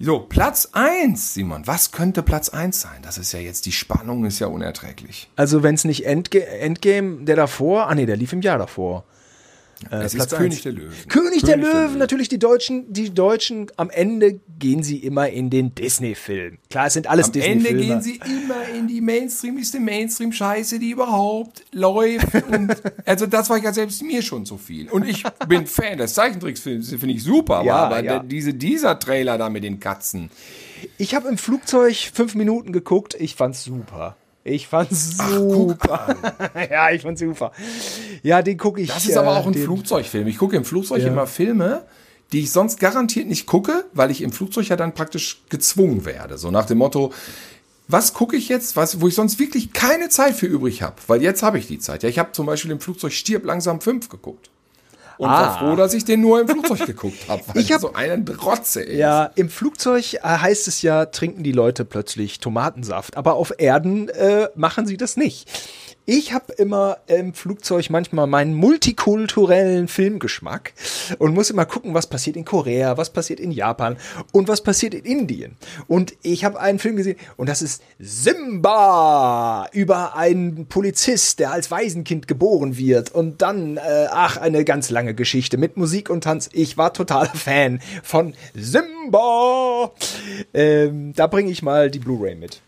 So, 0.00 0.20
Platz 0.20 0.70
1, 0.72 1.34
Simon. 1.34 1.66
Was 1.66 1.92
könnte 1.92 2.22
Platz 2.22 2.48
1 2.48 2.80
sein? 2.80 3.00
Das 3.02 3.18
ist 3.18 3.32
ja 3.32 3.38
jetzt, 3.40 3.66
die 3.66 3.72
Spannung 3.72 4.24
ist 4.24 4.38
ja 4.38 4.46
unerträglich. 4.46 5.28
Also, 5.36 5.62
wenn 5.62 5.74
es 5.74 5.84
nicht 5.84 6.06
Endga 6.06 6.38
Endgame, 6.38 7.24
der 7.24 7.36
davor, 7.36 7.88
ah 7.88 7.94
nee, 7.94 8.06
der 8.06 8.16
lief 8.16 8.32
im 8.32 8.40
Jahr 8.40 8.56
davor. 8.56 9.04
Äh, 9.90 9.96
es 10.04 10.14
Platz 10.14 10.32
ist 10.32 10.38
König 10.38 10.62
der 10.62 10.72
Löwen. 10.72 10.92
König, 11.08 11.42
der, 11.42 11.56
Löwen, 11.56 11.72
Löwen. 11.72 11.98
natürlich 11.98 12.28
die 12.28 12.38
Deutschen, 12.38 12.92
die 12.92 13.10
Deutschen, 13.10 13.70
am 13.76 13.90
Ende 13.90 14.40
gehen 14.58 14.82
sie 14.82 14.98
immer 14.98 15.28
in 15.28 15.50
den 15.50 15.74
Disney-Film. 15.74 16.58
Klar, 16.70 16.86
es 16.86 16.94
sind 16.94 17.06
alles 17.06 17.26
Am 17.28 17.40
Ende 17.40 17.74
Disney-Filme. 17.74 17.86
gehen 17.86 18.02
sie 18.02 18.20
immer 18.24 18.68
in 18.76 18.88
die 18.88 19.00
mainstreamigste 19.00 19.80
Mainstream-Scheiße, 19.80 20.78
die 20.78 20.90
überhaupt 20.90 21.64
läuft. 21.72 22.34
Und 22.50 22.74
also 23.04 23.26
das 23.26 23.50
war 23.50 23.58
ja 23.58 23.72
selbst 23.72 24.02
mir 24.02 24.22
schon 24.22 24.44
zu 24.46 24.58
viel. 24.58 24.88
Und 24.90 25.06
ich 25.06 25.22
bin 25.48 25.66
Fan 25.66 25.98
des 25.98 26.14
Zeichentricksfilms, 26.14 26.90
finde 26.90 27.10
ich 27.10 27.22
super. 27.22 27.62
Ja, 27.64 27.76
aber 27.76 27.96
ja. 27.96 28.18
der, 28.18 28.22
diese, 28.24 28.54
dieser 28.54 28.98
Trailer 28.98 29.38
da 29.38 29.48
mit 29.48 29.64
den 29.64 29.80
Katzen. 29.80 30.30
Ich 30.96 31.14
habe 31.14 31.28
im 31.28 31.38
Flugzeug 31.38 31.96
fünf 32.12 32.34
Minuten 32.34 32.72
geguckt. 32.72 33.16
Ich 33.18 33.34
fand's 33.34 33.64
super. 33.64 34.16
Ich 34.44 34.66
fand's 34.68 35.18
super. 35.18 36.16
ja, 36.70 36.90
ich 36.90 37.02
fand's 37.02 37.20
super. 37.20 37.52
Ja, 38.22 38.40
den 38.42 38.56
gucke 38.56 38.80
ich. 38.80 38.88
Das 38.88 39.04
ist 39.06 39.16
aber 39.16 39.34
äh, 39.34 39.38
auch 39.40 39.46
ein 39.46 39.52
den- 39.52 39.64
Flugzeugfilm. 39.64 40.26
Ich 40.28 40.38
gucke 40.38 40.56
im 40.56 40.64
Flugzeug 40.64 41.02
Ja. 41.02 41.08
immer 41.08 41.26
Filme, 41.26 41.84
die 42.32 42.40
ich 42.40 42.50
sonst 42.52 42.78
garantiert 42.80 43.26
nicht 43.26 43.46
gucke, 43.46 43.84
weil 43.92 44.10
ich 44.10 44.22
im 44.22 44.32
Flugzeug 44.32 44.68
ja 44.68 44.76
dann 44.76 44.94
praktisch 44.94 45.42
gezwungen 45.48 46.04
werde. 46.04 46.38
So 46.38 46.50
nach 46.50 46.66
dem 46.66 46.78
Motto, 46.78 47.12
was 47.88 48.12
gucke 48.14 48.36
ich 48.36 48.48
jetzt, 48.48 48.76
was, 48.76 49.00
wo 49.00 49.08
ich 49.08 49.14
sonst 49.14 49.38
wirklich 49.38 49.72
keine 49.72 50.08
Zeit 50.08 50.34
für 50.34 50.46
übrig 50.46 50.82
habe? 50.82 50.96
Weil 51.06 51.22
jetzt 51.22 51.42
habe 51.42 51.58
ich 51.58 51.66
die 51.66 51.78
Zeit. 51.78 52.02
Ja, 52.02 52.08
ich 52.08 52.18
habe 52.18 52.32
zum 52.32 52.46
Beispiel 52.46 52.70
im 52.70 52.80
Flugzeug 52.80 53.12
Stirb 53.12 53.44
langsam 53.44 53.80
5 53.80 54.08
geguckt. 54.08 54.50
Und 55.18 55.28
Ah. 55.28 55.42
war 55.42 55.58
froh, 55.58 55.76
dass 55.76 55.94
ich 55.94 56.04
den 56.04 56.20
nur 56.20 56.40
im 56.40 56.48
Flugzeug 56.48 56.86
geguckt 56.86 57.28
habe. 57.28 57.42
Weil 57.48 57.60
Ich 57.62 57.72
hab- 57.72 57.80
so 57.80 57.92
einen 57.92 58.26
Rotze 58.28 58.80
ist. 58.82 58.96
Ja, 58.98 59.30
im 59.34 59.50
Flugzeug 59.50 60.14
äh, 60.14 60.18
heißt 60.22 60.68
es 60.68 60.80
ja, 60.82 61.06
trinken 61.06 61.42
die 61.42 61.52
Leute 61.52 61.84
plötzlich 61.84 62.38
Tomatensaft. 62.40 63.16
Aber 63.16 63.34
auf 63.34 63.52
Erden 63.58 64.08
äh, 64.10 64.48
machen 64.54 64.86
sie 64.86 64.96
das 64.96 65.16
nicht. 65.16 65.50
Ich 66.10 66.32
habe 66.32 66.54
immer 66.54 66.96
im 67.06 67.34
Flugzeug 67.34 67.90
manchmal 67.90 68.26
meinen 68.26 68.54
multikulturellen 68.54 69.88
Filmgeschmack 69.88 70.72
und 71.18 71.34
muss 71.34 71.50
immer 71.50 71.66
gucken, 71.66 71.92
was 71.92 72.06
passiert 72.06 72.34
in 72.36 72.46
Korea, 72.46 72.96
was 72.96 73.10
passiert 73.10 73.40
in 73.40 73.50
Japan 73.50 73.98
und 74.32 74.48
was 74.48 74.62
passiert 74.62 74.94
in 74.94 75.04
Indien. 75.04 75.58
Und 75.86 76.14
ich 76.22 76.46
habe 76.46 76.60
einen 76.60 76.78
Film 76.78 76.96
gesehen 76.96 77.18
und 77.36 77.50
das 77.50 77.60
ist 77.60 77.82
Simba 77.98 79.68
über 79.72 80.16
einen 80.16 80.64
Polizist, 80.64 81.40
der 81.40 81.52
als 81.52 81.70
Waisenkind 81.70 82.26
geboren 82.26 82.78
wird 82.78 83.14
und 83.14 83.42
dann, 83.42 83.76
äh, 83.76 84.06
ach, 84.10 84.38
eine 84.38 84.64
ganz 84.64 84.88
lange 84.88 85.12
Geschichte 85.12 85.58
mit 85.58 85.76
Musik 85.76 86.08
und 86.08 86.24
Tanz. 86.24 86.48
Ich 86.54 86.78
war 86.78 86.94
totaler 86.94 87.26
Fan 87.34 87.80
von 88.02 88.32
Simba. 88.54 89.92
Ähm, 90.54 91.12
da 91.14 91.26
bringe 91.26 91.50
ich 91.50 91.60
mal 91.60 91.90
die 91.90 91.98
Blu-ray 91.98 92.34
mit. 92.34 92.62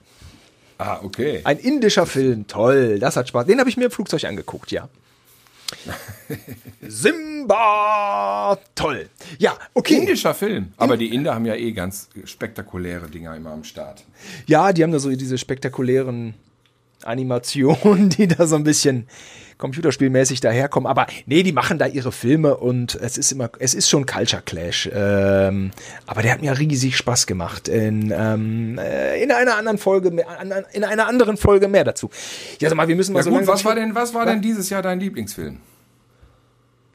Ah, 0.81 1.01
okay. 1.03 1.43
Ein 1.45 1.59
indischer 1.59 2.07
Film, 2.07 2.47
toll, 2.47 2.99
das 2.99 3.15
hat 3.15 3.29
Spaß. 3.29 3.45
Den 3.45 3.61
habe 3.61 3.69
ich 3.69 3.77
mir 3.77 3.85
im 3.85 3.91
Flugzeug 3.91 4.25
angeguckt, 4.25 4.71
ja. 4.71 4.89
Simba, 6.81 8.59
toll. 8.75 9.11
Ja, 9.39 9.59
okay. 9.75 9.97
Indischer 9.97 10.33
Film. 10.33 10.73
Aber 10.79 10.97
die 10.97 11.15
Inder 11.15 11.35
haben 11.35 11.45
ja 11.45 11.55
eh 11.55 11.73
ganz 11.73 12.09
spektakuläre 12.25 13.09
Dinger 13.11 13.37
immer 13.37 13.51
am 13.51 13.63
Start. 13.63 14.05
Ja, 14.47 14.73
die 14.73 14.83
haben 14.83 14.91
da 14.91 14.99
so 14.99 15.11
diese 15.11 15.37
spektakulären 15.37 16.33
Animationen, 17.05 18.09
die 18.17 18.29
da 18.29 18.47
so 18.47 18.57
ein 18.57 18.65
bisschen 18.65 19.07
computerspielmäßig 19.59 20.41
daherkommen. 20.41 20.87
Aber 20.91 21.07
nee, 21.27 21.43
die 21.43 21.53
machen 21.53 21.79
da 21.79 21.87
ihre 21.87 22.13
Filme 22.13 22.57
und 22.57 22.95
es 22.95 23.19
ist 23.19 23.31
immer, 23.33 23.51
es 23.59 23.75
ist 23.75 23.91
schon 23.91 24.07
Culture 24.07 24.41
Clash. 24.43 24.89
Ähm, 24.93 25.71
aber 26.07 26.23
der 26.23 26.33
hat 26.33 26.41
mir 26.41 26.59
riesig 26.59 26.97
Spaß 26.97 27.27
gemacht. 27.27 27.69
In, 27.69 28.11
ähm, 28.17 28.79
äh, 28.79 29.23
in 29.23 29.31
einer 29.31 29.57
anderen 29.57 29.77
Folge, 29.77 30.11
mehr- 30.11 30.27
in 30.73 30.85
einer 30.85 31.07
anderen 31.07 31.37
Folge 31.37 31.69
mehr 31.69 31.85
dazu. 31.85 32.09
Ja, 32.59 32.71
sag 32.71 32.77
mal, 32.77 32.89
wir 32.89 32.97
müssen 32.97 33.13
mal 33.13 33.19
Ja 33.21 33.25
so 33.25 33.31
gut, 33.31 33.47
was 33.47 33.65
war 33.65 33.75
denn, 33.75 33.95
was 33.95 34.15
war 34.15 34.25
denn 34.25 34.41
dieses 34.41 34.71
Jahr 34.71 34.81
dein 34.83 34.99
Lieblingsfilm? 34.99 35.59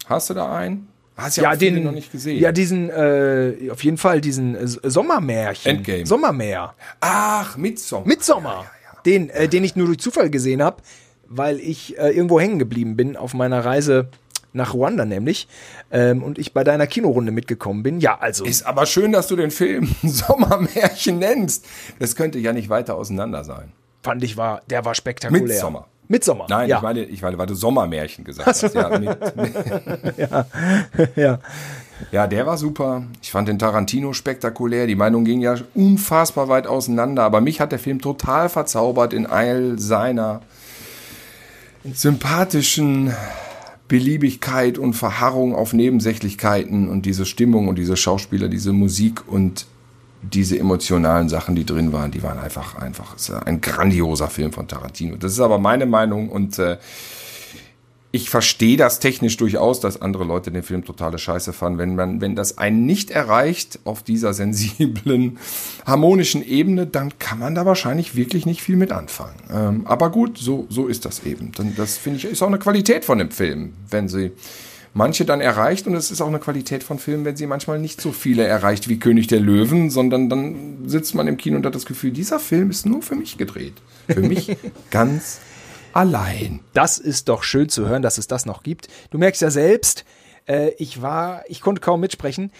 Hast 0.07 0.29
du 0.29 0.33
da 0.33 0.55
einen? 0.55 0.87
Hast 1.17 1.37
Ja, 1.37 1.51
viele 1.55 1.75
den 1.75 1.83
noch 1.85 1.91
nicht 1.93 2.11
gesehen. 2.11 2.39
Ja, 2.41 2.51
diesen, 2.51 2.89
äh, 2.89 3.69
auf 3.71 3.83
jeden 3.83 3.97
Fall 3.97 4.19
diesen 4.21 4.55
äh, 4.55 4.67
Sommermärchen. 4.67 5.77
Endgame. 5.77 6.05
Sommermär. 6.05 6.73
Ach, 6.99 7.55
Midsommar. 7.57 8.05
Midsommar. 8.07 8.65
Den, 9.05 9.29
äh, 9.29 9.47
den 9.47 9.63
ich 9.63 9.75
nur 9.75 9.87
durch 9.87 9.99
Zufall 9.99 10.29
gesehen 10.29 10.61
habe, 10.63 10.81
weil 11.27 11.59
ich 11.59 11.97
äh, 11.97 12.09
irgendwo 12.09 12.39
hängen 12.39 12.59
geblieben 12.59 12.95
bin 12.95 13.17
auf 13.17 13.33
meiner 13.33 13.63
Reise 13.63 14.09
nach 14.55 14.73
Ruanda 14.73 15.05
nämlich 15.05 15.47
ähm, 15.91 16.23
und 16.23 16.39
ich 16.39 16.53
bei 16.53 16.63
deiner 16.63 16.87
Kinorunde 16.87 17.31
mitgekommen 17.31 17.83
bin. 17.83 17.99
Ja, 17.99 18.17
also 18.19 18.45
Ist 18.45 18.65
aber 18.65 18.85
schön, 18.85 19.11
dass 19.11 19.27
du 19.27 19.35
den 19.35 19.51
Film 19.51 19.93
Sommermärchen 20.03 21.19
nennst. 21.19 21.65
Das 21.99 22.15
könnte 22.15 22.39
ja 22.39 22.53
nicht 22.53 22.69
weiter 22.69 22.95
auseinander 22.95 23.43
sein. 23.43 23.73
fand 24.01 24.23
ich 24.23 24.37
war, 24.37 24.61
der 24.69 24.85
war 24.85 24.95
spektakulär. 24.95 25.43
Midsommar. 25.43 25.87
Midsommar. 26.07 26.47
Nein, 26.49 26.69
ja. 26.69 26.77
ich 26.77 26.83
meine, 26.83 27.03
ich 27.03 27.21
meine, 27.21 27.37
weil 27.37 27.47
du 27.47 27.55
Sommermärchen 27.55 28.23
gesagt 28.23 28.47
hast. 28.47 28.73
Ja, 28.75 28.97
mit, 28.97 29.09
ja. 30.17 30.45
ja, 31.15 31.39
der 32.27 32.45
war 32.45 32.57
super. 32.57 33.03
Ich 33.21 33.31
fand 33.31 33.47
den 33.47 33.59
Tarantino 33.59 34.13
spektakulär. 34.13 34.87
Die 34.87 34.95
Meinungen 34.95 35.25
gingen 35.25 35.41
ja 35.41 35.55
unfassbar 35.73 36.47
weit 36.47 36.67
auseinander. 36.67 37.23
Aber 37.23 37.41
mich 37.41 37.61
hat 37.61 37.71
der 37.71 37.79
Film 37.79 38.01
total 38.01 38.49
verzaubert 38.49 39.13
in 39.13 39.25
all 39.25 39.79
seiner 39.79 40.41
sympathischen 41.83 43.13
Beliebigkeit 43.87 44.77
und 44.77 44.93
Verharrung 44.93 45.53
auf 45.53 45.73
Nebensächlichkeiten 45.73 46.89
und 46.89 47.05
diese 47.05 47.25
Stimmung 47.25 47.67
und 47.67 47.77
diese 47.77 47.95
Schauspieler, 47.95 48.47
diese 48.47 48.73
Musik 48.73 49.27
und 49.27 49.67
diese 50.23 50.57
emotionalen 50.57 51.29
Sachen, 51.29 51.55
die 51.55 51.65
drin 51.65 51.93
waren, 51.93 52.09
die 52.09 52.23
waren 52.23 52.39
einfach, 52.39 52.75
einfach, 52.75 53.15
es 53.15 53.29
ist 53.29 53.35
ein 53.35 53.61
grandioser 53.61 54.27
Film 54.27 54.51
von 54.51 54.67
Tarantino. 54.67 55.17
Das 55.17 55.33
ist 55.33 55.39
aber 55.39 55.59
meine 55.59 55.85
Meinung 55.85 56.29
und 56.29 56.57
äh, 56.57 56.77
ich 58.15 58.29
verstehe 58.29 58.77
das 58.77 58.99
technisch 58.99 59.35
durchaus, 59.35 59.81
dass 59.81 60.01
andere 60.01 60.23
Leute 60.23 60.49
den 60.49 60.63
Film 60.63 60.85
totale 60.85 61.17
Scheiße 61.17 61.51
fanden. 61.51 61.79
Wenn 61.79 61.95
man, 61.95 62.21
wenn 62.21 62.33
das 62.33 62.57
einen 62.57 62.85
nicht 62.85 63.11
erreicht 63.11 63.79
auf 63.83 64.03
dieser 64.03 64.33
sensiblen, 64.33 65.37
harmonischen 65.85 66.41
Ebene, 66.41 66.87
dann 66.87 67.19
kann 67.19 67.39
man 67.39 67.55
da 67.55 67.65
wahrscheinlich 67.65 68.15
wirklich 68.15 68.45
nicht 68.45 68.61
viel 68.61 68.77
mit 68.77 68.93
anfangen. 68.93 69.35
Ähm, 69.53 69.85
aber 69.85 70.11
gut, 70.11 70.37
so, 70.37 70.65
so 70.69 70.87
ist 70.87 71.03
das 71.03 71.25
eben. 71.25 71.51
Dann, 71.57 71.75
das 71.75 71.97
finde 71.97 72.19
ich, 72.19 72.23
ist 72.25 72.41
auch 72.41 72.47
eine 72.47 72.57
Qualität 72.57 73.03
von 73.03 73.17
dem 73.17 73.31
Film, 73.31 73.73
wenn 73.89 74.07
sie 74.07 74.31
manche 74.93 75.25
dann 75.25 75.41
erreicht 75.41 75.85
und 75.85 75.93
es 75.93 76.09
ist 76.09 76.21
auch 76.21 76.27
eine 76.27 76.39
Qualität 76.39 76.83
von 76.83 76.99
Filmen, 76.99 77.25
wenn 77.25 77.35
sie 77.35 77.47
manchmal 77.47 77.79
nicht 77.79 77.99
so 77.99 78.13
viele 78.13 78.45
erreicht 78.45 78.87
wie 78.87 78.97
König 78.97 79.27
der 79.27 79.41
Löwen, 79.41 79.89
sondern 79.89 80.29
dann 80.29 80.77
sitzt 80.85 81.15
man 81.15 81.27
im 81.27 81.35
Kino 81.35 81.57
und 81.57 81.65
hat 81.65 81.75
das 81.75 81.85
Gefühl, 81.85 82.11
dieser 82.11 82.39
Film 82.39 82.69
ist 82.69 82.85
nur 82.85 83.01
für 83.01 83.15
mich 83.15 83.37
gedreht. 83.37 83.73
Für 84.07 84.21
mich 84.21 84.55
ganz 84.91 85.41
allein. 85.95 86.59
Das 86.73 86.99
ist 86.99 87.29
doch 87.29 87.41
schön 87.41 87.69
zu 87.69 87.87
hören, 87.87 88.03
dass 88.03 88.19
es 88.19 88.27
das 88.27 88.45
noch 88.45 88.61
gibt. 88.61 88.87
Du 89.09 89.17
merkst 89.17 89.41
ja 89.41 89.49
selbst, 89.49 90.05
äh, 90.45 90.71
ich 90.77 91.01
war, 91.01 91.43
ich 91.47 91.61
konnte 91.61 91.81
kaum 91.81 92.01
mitsprechen. 92.01 92.51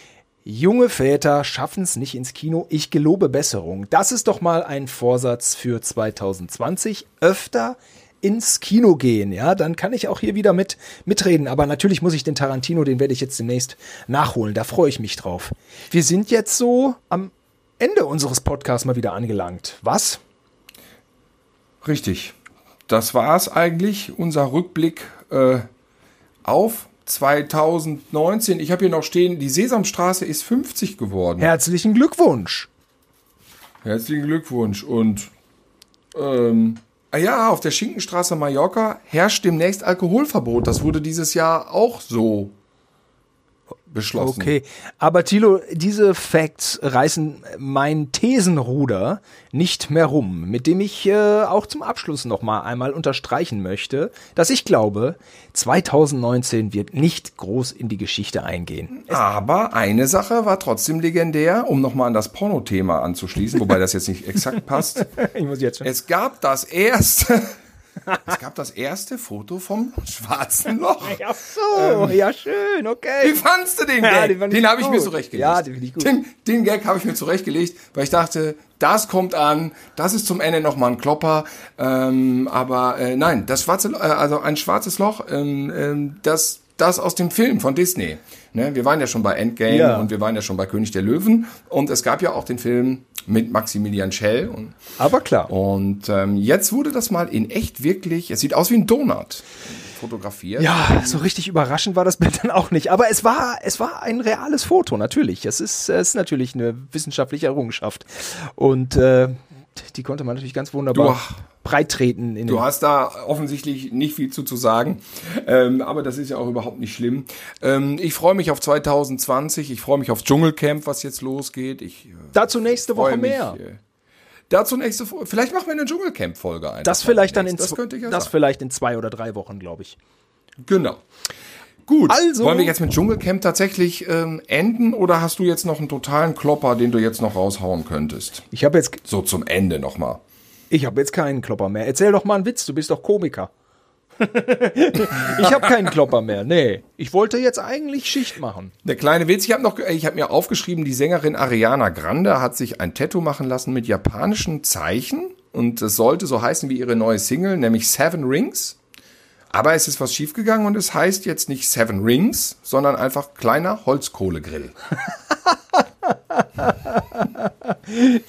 Junge 0.44 0.90
Väter 0.90 1.44
schaffen 1.44 1.84
es 1.84 1.96
nicht 1.96 2.16
ins 2.16 2.34
Kino. 2.34 2.66
Ich 2.70 2.92
gelobe 2.92 3.30
Besserung. 3.30 3.88
Das 3.90 4.12
ist 4.12 4.28
doch 4.28 4.42
mal 4.42 4.64
ein 4.64 4.88
Vorsatz 4.88 5.54
für 5.54 5.82
2020. 5.82 7.08
Öfter 7.20 7.78
ins 8.22 8.60
Kino 8.60 8.96
gehen, 8.96 9.32
ja, 9.32 9.54
dann 9.54 9.76
kann 9.76 9.94
ich 9.94 10.08
auch 10.08 10.20
hier 10.20 10.34
wieder 10.34 10.52
mit 10.52 10.78
mitreden. 11.06 11.48
Aber 11.48 11.68
natürlich 11.68 12.02
muss 12.02 12.14
ich 12.14 12.24
den 12.24 12.34
Tarantino, 12.34 12.84
den 12.84 13.00
werde 13.00 13.14
ich 13.14 13.22
jetzt 13.22 13.38
demnächst 13.38 13.78
nachholen. 14.08 14.56
Da 14.56 14.64
freue 14.64 14.90
ich 14.90 15.00
mich 15.00 15.16
drauf. 15.16 15.54
Wir 15.92 16.04
sind 16.04 16.32
jetzt 16.32 16.58
so 16.58 16.96
am 17.10 17.32
Ende 17.78 18.06
unseres 18.06 18.42
Podcasts 18.42 18.86
mal 18.86 18.96
wieder 18.96 19.14
angelangt. 19.14 19.78
Was? 19.84 20.20
Richtig. 21.88 22.34
Das 22.88 23.14
war 23.14 23.36
es 23.36 23.50
eigentlich, 23.50 24.18
unser 24.18 24.52
Rückblick 24.52 25.02
äh, 25.32 25.60
auf 26.44 26.88
2019. 27.06 28.60
Ich 28.60 28.72
habe 28.72 28.86
hier 28.86 28.90
noch 28.90 29.04
stehen, 29.04 29.40
die 29.40 29.50
Sesamstraße 29.50 30.26
ist 30.26 30.44
50 30.44 30.98
geworden. 30.98 31.40
Herzlichen 31.40 31.94
Glückwunsch. 31.94 32.70
Herzlichen 33.84 34.26
Glückwunsch. 34.26 34.84
Und 34.84 35.30
ähm, 36.18 36.76
ah 37.12 37.18
ja, 37.18 37.50
auf 37.50 37.60
der 37.60 37.72
Schinkenstraße 37.72 38.36
Mallorca 38.36 39.00
herrscht 39.06 39.46
demnächst 39.46 39.84
Alkoholverbot. 39.84 40.68
Das 40.68 40.84
wurde 40.84 41.02
dieses 41.02 41.34
Jahr 41.34 41.72
auch 41.74 42.02
so 42.02 42.52
beschlossen. 43.96 44.40
Okay, 44.40 44.62
aber 45.00 45.24
Thilo, 45.24 45.60
diese 45.72 46.14
Facts 46.14 46.80
reißen 46.84 47.44
mein 47.58 48.12
Thesenruder 48.12 49.22
nicht 49.52 49.90
mehr 49.90 50.06
rum, 50.06 50.42
mit 50.50 50.68
dem 50.68 50.82
ich 50.82 51.08
äh, 51.08 51.44
auch 51.44 51.66
zum 51.66 51.82
Abschluss 51.82 52.26
noch 52.26 52.44
mal 52.44 52.62
einmal 52.62 52.92
unterstreichen 52.92 53.64
möchte, 53.64 54.12
dass 54.36 54.52
ich 54.52 54.66
glaube, 54.66 55.16
2019 55.54 56.74
wird 56.74 56.94
nicht 56.94 57.38
groß 57.38 57.72
in 57.72 57.90
die 57.90 57.98
Geschichte 57.98 58.44
eingehen. 58.44 59.04
Aber 59.08 59.74
eine 59.74 60.08
Sache 60.08 60.46
war 60.46 60.60
trotzdem 60.60 61.00
legendär, 61.00 61.66
um 61.68 61.82
nochmal 61.82 62.08
an 62.08 62.14
das 62.14 62.30
Porno-Thema 62.30 63.02
anzuschließen, 63.02 63.60
wobei 63.60 63.80
das 63.80 63.94
jetzt 63.94 64.10
nicht 64.10 64.28
exakt 64.28 64.66
passt. 64.66 65.06
Ich 65.34 65.44
muss 65.44 65.62
jetzt 65.62 65.80
schon. 65.80 65.88
Es 65.88 66.08
gab 66.08 66.40
das 66.42 66.64
erste, 66.64 67.42
es 68.26 68.40
gab 68.40 68.56
das 68.56 68.72
erste 68.72 69.18
Foto 69.18 69.60
vom 69.60 69.94
schwarzen 70.06 70.80
Loch. 70.80 71.02
Ach 71.26 71.36
so, 71.36 72.08
ja 72.08 72.32
schön, 72.34 72.86
okay. 72.88 73.30
Wie 73.32 73.34
fandst 73.34 73.80
du 73.82 73.86
den 73.86 74.04
Ja, 74.04 74.28
Gag? 74.28 74.40
den 74.40 74.50
den 74.50 74.68
habe 74.68 74.82
ich 74.82 74.90
mir 74.90 75.00
zurechtgelegt. 75.00 75.42
Ja, 75.42 75.62
den 75.62 75.74
finde 75.74 75.88
ich 75.88 75.94
gut. 75.94 76.06
Den, 76.06 76.26
den 76.48 76.64
Gag 76.64 76.86
habe 76.86 76.98
ich 77.00 77.06
mir 77.06 77.14
zurechtgelegt, 77.14 77.78
weil 77.94 78.04
ich 78.04 78.10
dachte, 78.10 78.56
das 78.80 79.08
kommt 79.08 79.34
an, 79.34 79.72
das 79.96 80.14
ist 80.14 80.28
zum 80.28 80.42
Ende 80.42 80.60
nochmal 80.62 80.92
ein 80.92 80.98
Klopper. 80.98 81.46
Ähm, 81.78 82.48
aber 82.52 82.98
äh, 83.00 83.16
nein, 83.16 83.46
das 83.46 83.64
schwarze, 83.64 83.90
äh, 83.94 83.96
also 83.98 84.40
ein 84.40 84.58
schwarzes 84.58 85.00
Loch, 85.00 85.26
ähm, 85.30 85.72
ähm, 85.76 86.18
das, 86.24 86.60
das 86.78 87.00
aus 87.00 87.16
dem 87.16 87.32
Film 87.32 87.60
von 87.60 87.74
Disney. 87.76 88.18
Ne? 88.54 88.76
Wir 88.76 88.84
waren 88.86 89.00
ja 89.00 89.08
schon 89.08 89.24
bei 89.24 89.34
Endgame 89.36 89.78
Ja. 89.78 89.98
und 89.98 90.10
wir 90.12 90.20
waren 90.20 90.36
ja 90.36 90.42
schon 90.42 90.58
bei 90.58 90.66
König 90.66 90.92
der 90.92 91.02
Löwen 91.02 91.46
und 91.70 91.90
es 91.90 92.04
gab 92.04 92.22
ja 92.22 92.34
auch 92.34 92.44
den 92.44 92.58
Film 92.60 93.04
mit 93.28 93.52
Maximilian 93.52 94.12
Schell 94.12 94.48
und 94.50 94.74
Aber 94.98 95.22
klar. 95.22 95.50
und 95.52 96.10
ähm, 96.10 96.36
jetzt 96.38 96.72
wurde 96.74 96.92
das 96.92 97.12
mal 97.12 97.28
in 97.30 97.50
echt 97.50 97.82
wirklich, 97.84 98.30
es 98.32 98.40
sieht 98.40 98.54
aus 98.54 98.70
wie 98.72 98.76
ein 98.76 98.88
Donut 98.88 99.44
fotografiert. 100.00 100.62
Ja, 100.62 101.02
so 101.06 101.20
richtig 101.20 101.48
überraschend 101.48 101.96
war 101.96 102.04
das 102.06 102.18
Bild 102.20 102.44
dann 102.44 102.52
auch 102.52 102.70
nicht. 102.70 102.92
Aber 102.92 103.10
es 103.10 103.24
war, 103.24 103.58
es 103.64 103.80
war 103.80 104.04
ein 104.04 104.20
reales 104.20 104.66
Foto, 104.66 104.98
natürlich. 104.98 105.46
Es 105.46 105.62
ist, 105.62 105.88
es 105.90 106.10
ist 106.10 106.16
natürlich 106.16 106.54
eine 106.54 106.76
wissenschaftliche 106.92 107.48
Errungenschaft. 107.48 108.06
Und 108.56 108.98
äh, 108.98 109.30
die 109.96 110.04
konnte 110.04 110.24
man 110.24 110.36
natürlich 110.36 110.54
ganz 110.54 110.74
wunderbar 110.74 111.20
Du- 111.30 111.36
breit 111.64 111.90
treten. 111.92 112.46
Du 112.48 112.62
hast 112.62 112.84
da 112.84 113.10
offensichtlich 113.26 113.92
nicht 113.92 114.16
viel 114.16 114.32
zu, 114.32 114.44
zu 114.44 114.56
sagen, 114.56 115.02
ähm, 115.48 115.82
aber 115.82 116.04
das 116.04 116.18
ist 116.18 116.30
ja 116.30 116.38
auch 116.38 116.48
überhaupt 116.48 116.80
nicht 116.80 116.94
schlimm. 116.94 117.26
Ähm, 117.62 117.98
ich 118.00 118.14
freue 118.14 118.36
mich 118.36 118.52
auf 118.52 118.60
2020, 118.62 119.72
ich 119.72 119.82
freue 119.82 119.98
mich 119.98 120.12
auf 120.12 120.24
Dschungelcamp, 120.24 120.86
was 120.88 121.02
jetzt 121.04 121.22
losgeht. 121.22 121.82
Ich 121.82 122.06
äh, 122.08 122.14
Dazu 122.34 122.60
nächste 122.60 122.96
Woche 122.98 123.12
mich. 123.18 123.22
mehr. 123.32 123.56
Äh, 123.60 123.74
dazu 124.50 124.78
nächste 124.78 125.06
Folge. 125.06 125.26
Vielleicht 125.26 125.54
machen 125.54 125.66
wir 125.66 125.74
eine 125.74 125.86
Dschungelcamp-Folge 125.86 126.72
ein. 126.72 126.84
Das 126.84 127.02
vielleicht 127.04 127.36
dann 127.36 127.48
in, 127.48 127.56
das 127.56 127.72
zw- 127.74 127.76
könnte 127.76 127.96
ich 127.98 128.04
ja 128.04 128.10
das 128.12 128.28
vielleicht 128.28 128.62
in 128.62 128.70
zwei 128.70 128.98
oder 128.98 129.10
drei 129.10 129.34
Wochen, 129.36 129.58
glaube 129.60 129.82
ich. 129.82 129.98
Genau. 130.68 130.98
Gut, 131.86 132.12
Also- 132.12 132.44
wollen 132.46 132.58
wir 132.58 132.66
jetzt 132.66 132.82
mit 132.82 132.92
Dschungelcamp 132.92 133.42
tatsächlich 133.42 134.08
ähm, 134.10 134.42
enden 134.48 134.94
oder 134.94 135.22
hast 135.22 135.40
du 135.40 135.44
jetzt 135.44 135.66
noch 135.66 135.78
einen 135.80 135.90
totalen 135.90 136.34
Klopper, 136.36 136.76
den 136.76 136.92
du 136.92 136.98
jetzt 136.98 137.22
noch 137.22 137.36
raushauen 137.36 137.86
könntest? 137.86 138.44
Ich 138.52 138.64
habe 138.66 138.78
jetzt, 138.78 139.06
So 139.06 139.22
zum 139.22 139.46
Ende 139.46 139.78
nochmal. 139.80 140.20
ich 140.70 140.86
habe 140.86 141.00
jetzt 141.00 141.14
keinen 141.14 141.42
Klopper 141.42 141.70
mehr. 141.70 141.86
Erzähl 141.86 142.12
doch 142.12 142.24
mal 142.26 142.36
einen 142.36 142.46
Witz. 142.46 142.66
Du 142.66 142.74
bist 142.74 142.90
doch 142.90 143.04
Komiker. 143.04 143.52
ich 144.20 145.52
habe 145.52 145.68
keinen 145.68 145.90
Klopper 145.90 146.22
mehr. 146.22 146.44
Nee, 146.46 146.84
ich 146.98 147.14
wollte 147.14 147.38
jetzt 147.38 147.60
eigentlich 147.60 148.06
Schicht 148.06 148.40
machen. 148.40 148.72
Der 148.86 148.96
kleine 148.96 149.28
Witz, 149.28 149.46
ich 149.46 149.52
habe 149.52 149.62
noch, 149.62 149.78
ich 149.78 150.06
habe 150.06 150.16
mir 150.16 150.30
aufgeschrieben, 150.32 150.86
die 150.86 150.94
Sängerin 150.94 151.36
Ariana 151.36 151.90
Grande 151.90 152.40
hat 152.42 152.56
sich 152.56 152.80
ein 152.80 152.94
Tattoo 152.94 153.20
machen 153.22 153.48
lassen 153.48 153.74
mit 153.74 153.88
japanischen 153.88 154.64
Zeichen 154.64 155.32
und 155.52 155.82
es 155.82 155.98
sollte 155.98 156.28
so 156.28 156.42
heißen 156.42 156.70
wie 156.70 156.80
ihre 156.80 156.96
neue 156.96 157.20
Single, 157.20 157.58
nämlich 157.58 157.90
Seven 157.90 158.24
Rings. 158.24 158.78
Aber 159.56 159.74
es 159.74 159.88
ist 159.88 160.02
was 160.02 160.14
schiefgegangen 160.14 160.68
und 160.68 160.76
es 160.76 160.94
heißt 160.94 161.26
jetzt 161.26 161.48
nicht 161.48 161.70
Seven 161.70 162.04
Rings, 162.04 162.58
sondern 162.62 162.98
einfach 162.98 163.34
kleiner 163.36 163.86
Holzkohlegrill. 163.86 164.72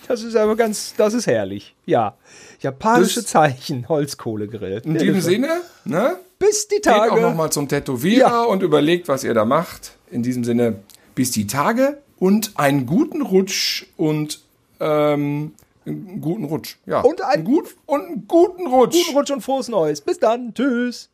Das 0.09 0.22
ist 0.22 0.37
aber 0.37 0.55
ganz, 0.57 0.95
das 0.97 1.14
ist 1.14 1.27
herrlich. 1.27 1.74
Ja. 1.87 2.14
Japanische 2.61 3.20
Das- 3.22 3.27
Zeichen, 3.31 3.89
Holzkohlegrill. 3.89 4.83
In 4.85 4.95
diesem 4.99 5.20
Sinne, 5.20 5.61
ne? 5.85 6.16
Bis 6.39 6.68
die 6.68 6.77
Geht 6.77 6.89
auch 6.89 7.09
Tage. 7.09 7.20
nochmal 7.22 7.51
zum 7.51 7.68
Tätowierer 7.68 8.29
Ja. 8.29 8.43
und 8.43 8.62
überlegt, 8.62 9.09
was 9.09 9.24
ihr 9.24 9.35
da 9.35 9.45
macht. 9.45 9.93
In 10.11 10.22
diesem 10.22 10.45
Sinne, 10.45 10.81
bis 11.14 11.31
die 11.31 11.47
Tage 11.47 11.99
und 12.18 12.53
einen 12.57 12.87
guten 12.87 13.22
Rutsch 13.22 13.87
und 13.97 14.41
ähm, 14.81 15.55
einen 15.87 16.20
guten 16.20 16.45
Rutsch. 16.45 16.77
Ja. 16.87 17.01
Und 17.01 17.22
ein- 17.22 17.45
gut 17.45 17.74
und 17.87 18.05
einen 18.07 18.29
guten 18.29 18.66
Rutsch. 18.66 18.97
Guten 19.07 19.16
Rutsch 19.18 19.31
und 19.31 19.41
frohes 19.41 19.68
Neues. 19.68 20.01
Bis 20.01 20.18
dann. 20.18 20.53
Tschüss. 20.55 21.09